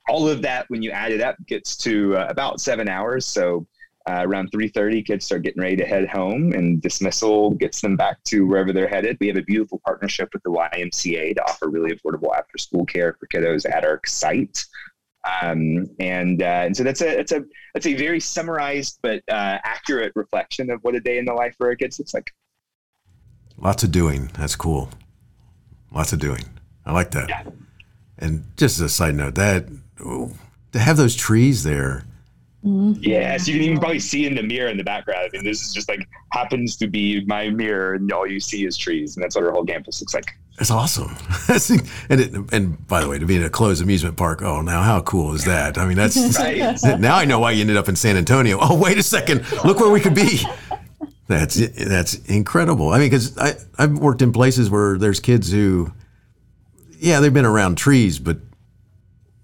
All 0.07 0.27
of 0.29 0.41
that, 0.43 0.65
when 0.69 0.81
you 0.81 0.91
add 0.91 1.11
it 1.11 1.21
up, 1.21 1.35
gets 1.47 1.75
to 1.77 2.15
uh, 2.15 2.27
about 2.29 2.61
seven 2.61 2.87
hours. 2.87 3.25
So 3.25 3.67
uh, 4.07 4.21
around 4.23 4.51
3.30 4.51 5.05
kids 5.05 5.25
start 5.25 5.41
getting 5.41 5.61
ready 5.61 5.75
to 5.75 5.85
head 5.85 6.07
home 6.07 6.53
and 6.53 6.81
dismissal 6.81 7.51
gets 7.51 7.81
them 7.81 7.97
back 7.97 8.23
to 8.25 8.45
wherever 8.45 8.71
they're 8.71 8.87
headed 8.87 9.17
we 9.19 9.27
have 9.27 9.35
a 9.35 9.41
beautiful 9.41 9.81
partnership 9.83 10.29
with 10.31 10.43
the 10.43 10.49
ymca 10.49 11.33
to 11.35 11.43
offer 11.43 11.69
really 11.69 11.91
affordable 11.91 12.35
after 12.37 12.57
school 12.57 12.85
care 12.85 13.17
for 13.19 13.27
kiddos 13.27 13.67
at 13.67 13.83
our 13.83 13.99
site 14.05 14.63
um, 15.41 15.89
and 15.99 16.43
uh, 16.43 16.63
and 16.65 16.77
so 16.77 16.83
that's 16.83 17.01
a 17.01 17.15
that's 17.15 17.31
a 17.31 17.43
that's 17.73 17.87
a 17.87 17.95
very 17.95 18.19
summarized 18.19 18.99
but 19.01 19.23
uh, 19.27 19.57
accurate 19.63 20.11
reflection 20.15 20.69
of 20.69 20.79
what 20.83 20.93
a 20.93 20.99
day 20.99 21.17
in 21.17 21.25
the 21.25 21.33
life 21.33 21.55
for 21.57 21.67
our 21.67 21.75
kids 21.75 21.97
looks 21.97 22.13
like 22.13 22.31
Lots 23.57 23.83
of 23.83 23.91
doing. 23.91 24.31
That's 24.37 24.55
cool. 24.55 24.89
Lots 25.91 26.13
of 26.13 26.19
doing. 26.19 26.43
I 26.85 26.91
like 26.91 27.11
that. 27.11 27.29
Yeah. 27.29 27.43
And 28.17 28.45
just 28.57 28.77
as 28.77 28.81
a 28.81 28.89
side 28.89 29.15
note, 29.15 29.35
that 29.35 29.65
oh, 30.03 30.31
to 30.71 30.79
have 30.79 30.97
those 30.97 31.15
trees 31.15 31.63
there. 31.63 32.05
Mm-hmm. 32.63 33.01
Yeah, 33.03 33.37
so 33.37 33.51
you 33.51 33.59
can 33.59 33.65
even 33.65 33.79
probably 33.79 33.99
see 33.99 34.25
in 34.25 34.35
the 34.35 34.41
mirror 34.41 34.69
in 34.69 34.77
the 34.77 34.83
background. 34.83 35.29
I 35.33 35.37
mean, 35.37 35.45
this 35.45 35.61
is 35.61 35.73
just 35.73 35.87
like 35.87 36.07
happens 36.31 36.75
to 36.77 36.87
be 36.87 37.23
my 37.25 37.49
mirror, 37.49 37.93
and 37.93 38.11
all 38.11 38.25
you 38.25 38.39
see 38.39 38.65
is 38.65 38.75
trees, 38.75 39.15
and 39.15 39.23
that's 39.23 39.35
what 39.35 39.45
our 39.45 39.51
whole 39.51 39.65
campus 39.65 40.01
looks 40.01 40.13
like. 40.13 40.35
That's 40.57 40.71
awesome. 40.71 41.15
and 42.09 42.21
it, 42.21 42.53
and 42.53 42.87
by 42.87 43.01
the 43.01 43.09
way, 43.09 43.19
to 43.19 43.25
be 43.25 43.35
in 43.35 43.43
a 43.43 43.49
closed 43.49 43.83
amusement 43.83 44.15
park, 44.15 44.41
oh, 44.41 44.61
now 44.61 44.81
how 44.81 45.01
cool 45.01 45.33
is 45.33 45.43
that? 45.45 45.77
I 45.77 45.85
mean, 45.85 45.97
that's 45.97 46.17
right. 46.39 46.77
now 46.99 47.15
I 47.15 47.25
know 47.25 47.39
why 47.39 47.51
you 47.51 47.61
ended 47.61 47.77
up 47.77 47.89
in 47.89 47.95
San 47.95 48.15
Antonio. 48.15 48.57
Oh, 48.61 48.77
wait 48.77 48.97
a 48.97 49.03
second, 49.03 49.45
look 49.63 49.79
where 49.79 49.91
we 49.91 49.99
could 49.99 50.15
be. 50.15 50.41
That's 51.27 51.55
that's 51.55 52.15
incredible. 52.25 52.89
I 52.89 52.99
mean, 52.99 53.09
because 53.09 53.37
I 53.37 53.55
I've 53.77 53.97
worked 53.97 54.21
in 54.21 54.31
places 54.31 54.69
where 54.69 54.97
there's 54.97 55.19
kids 55.19 55.51
who, 55.51 55.91
yeah, 56.99 57.19
they've 57.19 57.33
been 57.33 57.45
around 57.45 57.77
trees, 57.77 58.19
but 58.19 58.37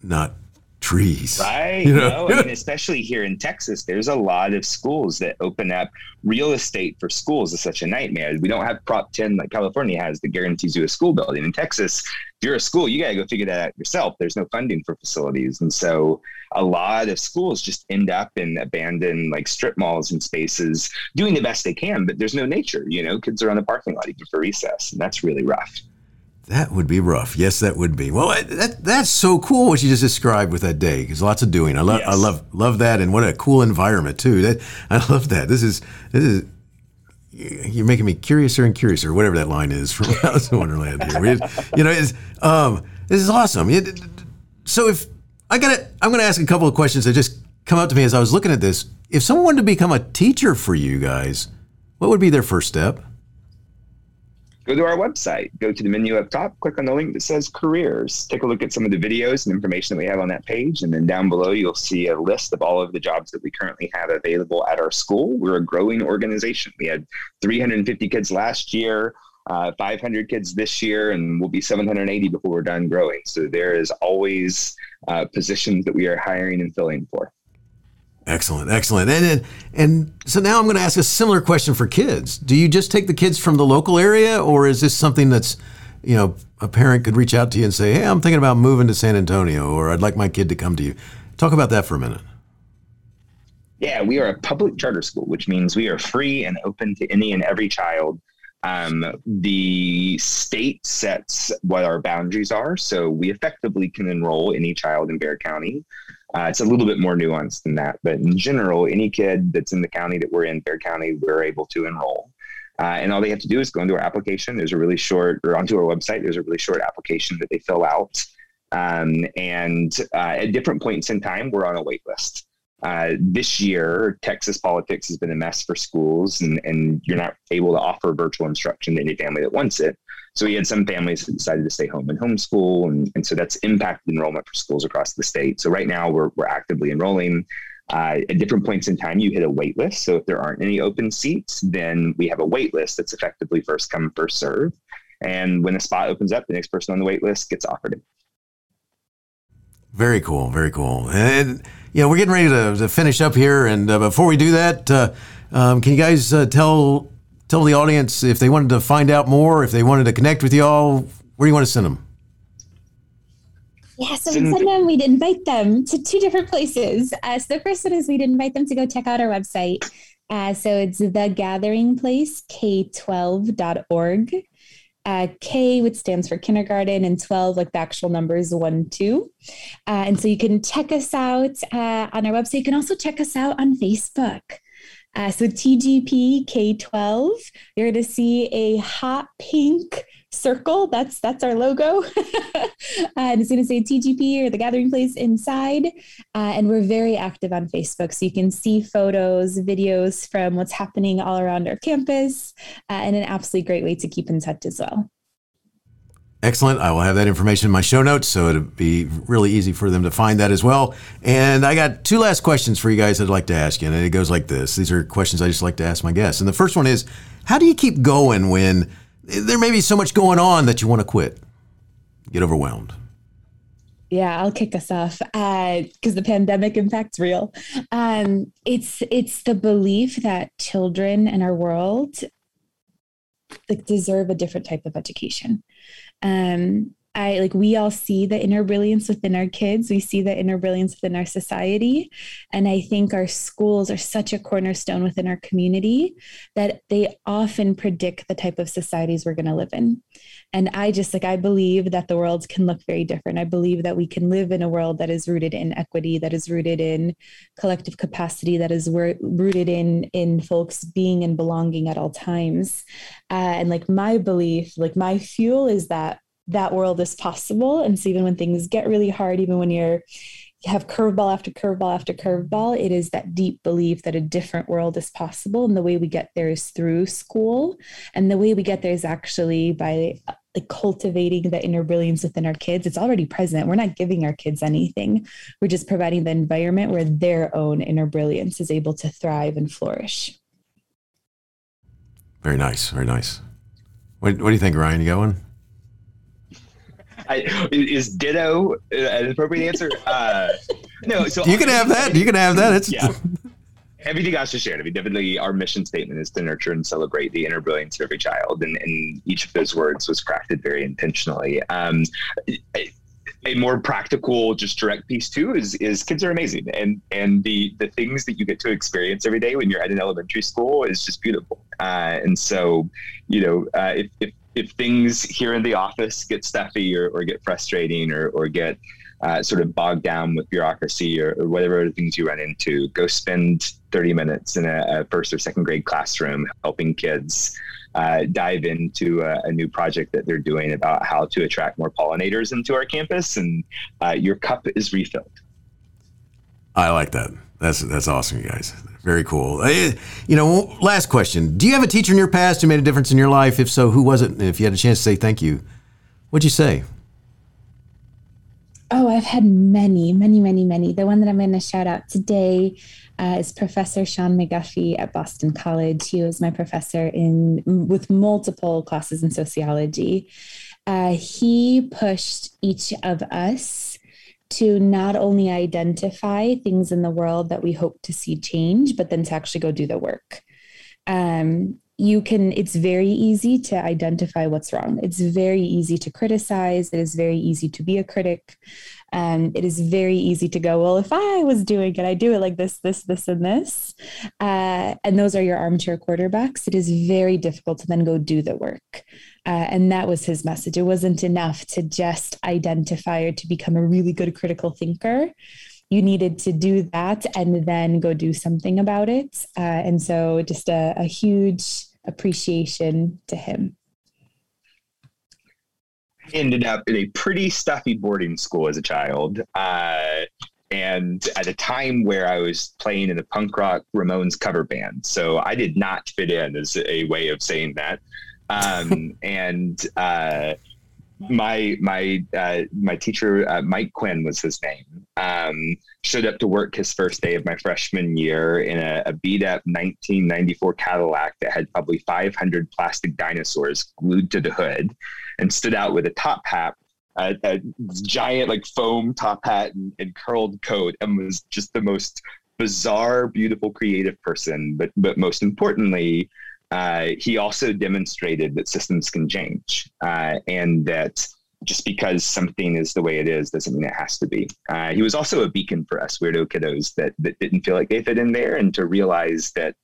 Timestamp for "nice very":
292.58-293.06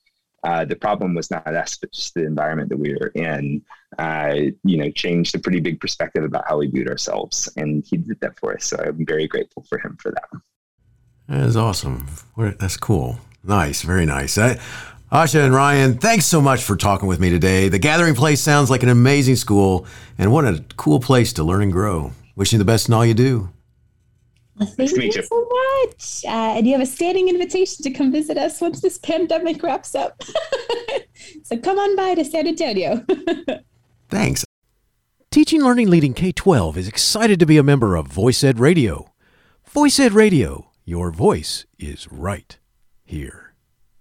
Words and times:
uh, 0.43 0.63
the 0.65 0.75
problem 0.75 1.13
was 1.13 1.29
not 1.29 1.45
us, 1.47 1.77
but 1.77 1.91
just 1.91 2.13
the 2.13 2.25
environment 2.25 2.69
that 2.69 2.77
we 2.77 2.93
were 2.93 3.11
in, 3.15 3.61
uh, 3.97 4.35
you 4.63 4.77
know, 4.77 4.89
changed 4.91 5.35
a 5.35 5.39
pretty 5.39 5.59
big 5.59 5.79
perspective 5.79 6.23
about 6.23 6.45
how 6.47 6.57
we 6.57 6.67
viewed 6.67 6.87
ourselves. 6.87 7.49
And 7.57 7.83
he 7.85 7.97
did 7.97 8.19
that 8.21 8.39
for 8.39 8.55
us. 8.55 8.65
So 8.65 8.77
I'm 8.77 9.05
very 9.05 9.27
grateful 9.27 9.65
for 9.67 9.77
him 9.79 9.97
for 9.99 10.11
that. 10.11 10.29
That 11.27 11.45
is 11.45 11.57
awesome. 11.57 12.07
That's 12.37 12.77
cool. 12.77 13.19
Nice. 13.43 13.81
Very 13.81 14.05
nice. 14.05 14.37
I, 14.37 14.59
Asia 15.11 15.39
and 15.39 15.53
Ryan, 15.53 15.97
thanks 15.97 16.25
so 16.25 16.41
much 16.41 16.63
for 16.63 16.75
talking 16.75 17.07
with 17.07 17.21
me 17.21 17.29
today. 17.29 17.69
The 17.69 17.79
Gathering 17.79 18.13
Place 18.13 18.41
sounds 18.41 18.69
like 18.69 18.83
an 18.83 18.89
amazing 18.89 19.37
school, 19.37 19.85
and 20.17 20.33
what 20.33 20.43
a 20.43 20.65
cool 20.75 20.99
place 20.99 21.31
to 21.33 21.45
learn 21.45 21.63
and 21.63 21.71
grow. 21.71 22.11
Wishing 22.35 22.57
you 22.57 22.59
the 22.59 22.65
best 22.65 22.89
in 22.89 22.93
all 22.93 23.05
you 23.05 23.13
do. 23.13 23.49
Well, 24.59 24.67
thank 24.67 24.91
nice 24.91 25.15
you, 25.15 25.21
you, 25.21 25.23
so 25.23 25.47
much. 25.49 26.25
Uh, 26.25 26.57
and 26.57 26.67
you 26.67 26.73
have 26.73 26.81
a 26.81 26.85
standing 26.85 27.29
invitation 27.29 27.83
to 27.83 27.91
come 27.91 28.11
visit 28.11 28.37
us 28.37 28.59
once 28.59 28.81
this 28.81 28.97
pandemic 28.97 29.63
wraps 29.63 29.95
up. 29.95 30.21
so 31.43 31.57
come 31.57 31.79
on 31.79 31.95
by 31.95 32.13
to 32.15 32.25
San 32.25 32.45
Antonio. 32.45 33.05
Thanks. 34.09 34.43
Teaching 35.31 35.63
Learning 35.63 35.89
Leading 35.89 36.13
K 36.13 36.33
12 36.33 36.77
is 36.77 36.87
excited 36.87 37.39
to 37.39 37.45
be 37.45 37.57
a 37.57 37.63
member 37.63 37.95
of 37.95 38.07
Voice 38.07 38.43
Ed 38.43 38.59
Radio. 38.59 39.13
Voice 39.65 40.01
Ed 40.01 40.11
Radio, 40.11 40.71
your 40.83 41.11
voice 41.11 41.65
is 41.79 42.11
right 42.11 42.57
here. 43.05 43.46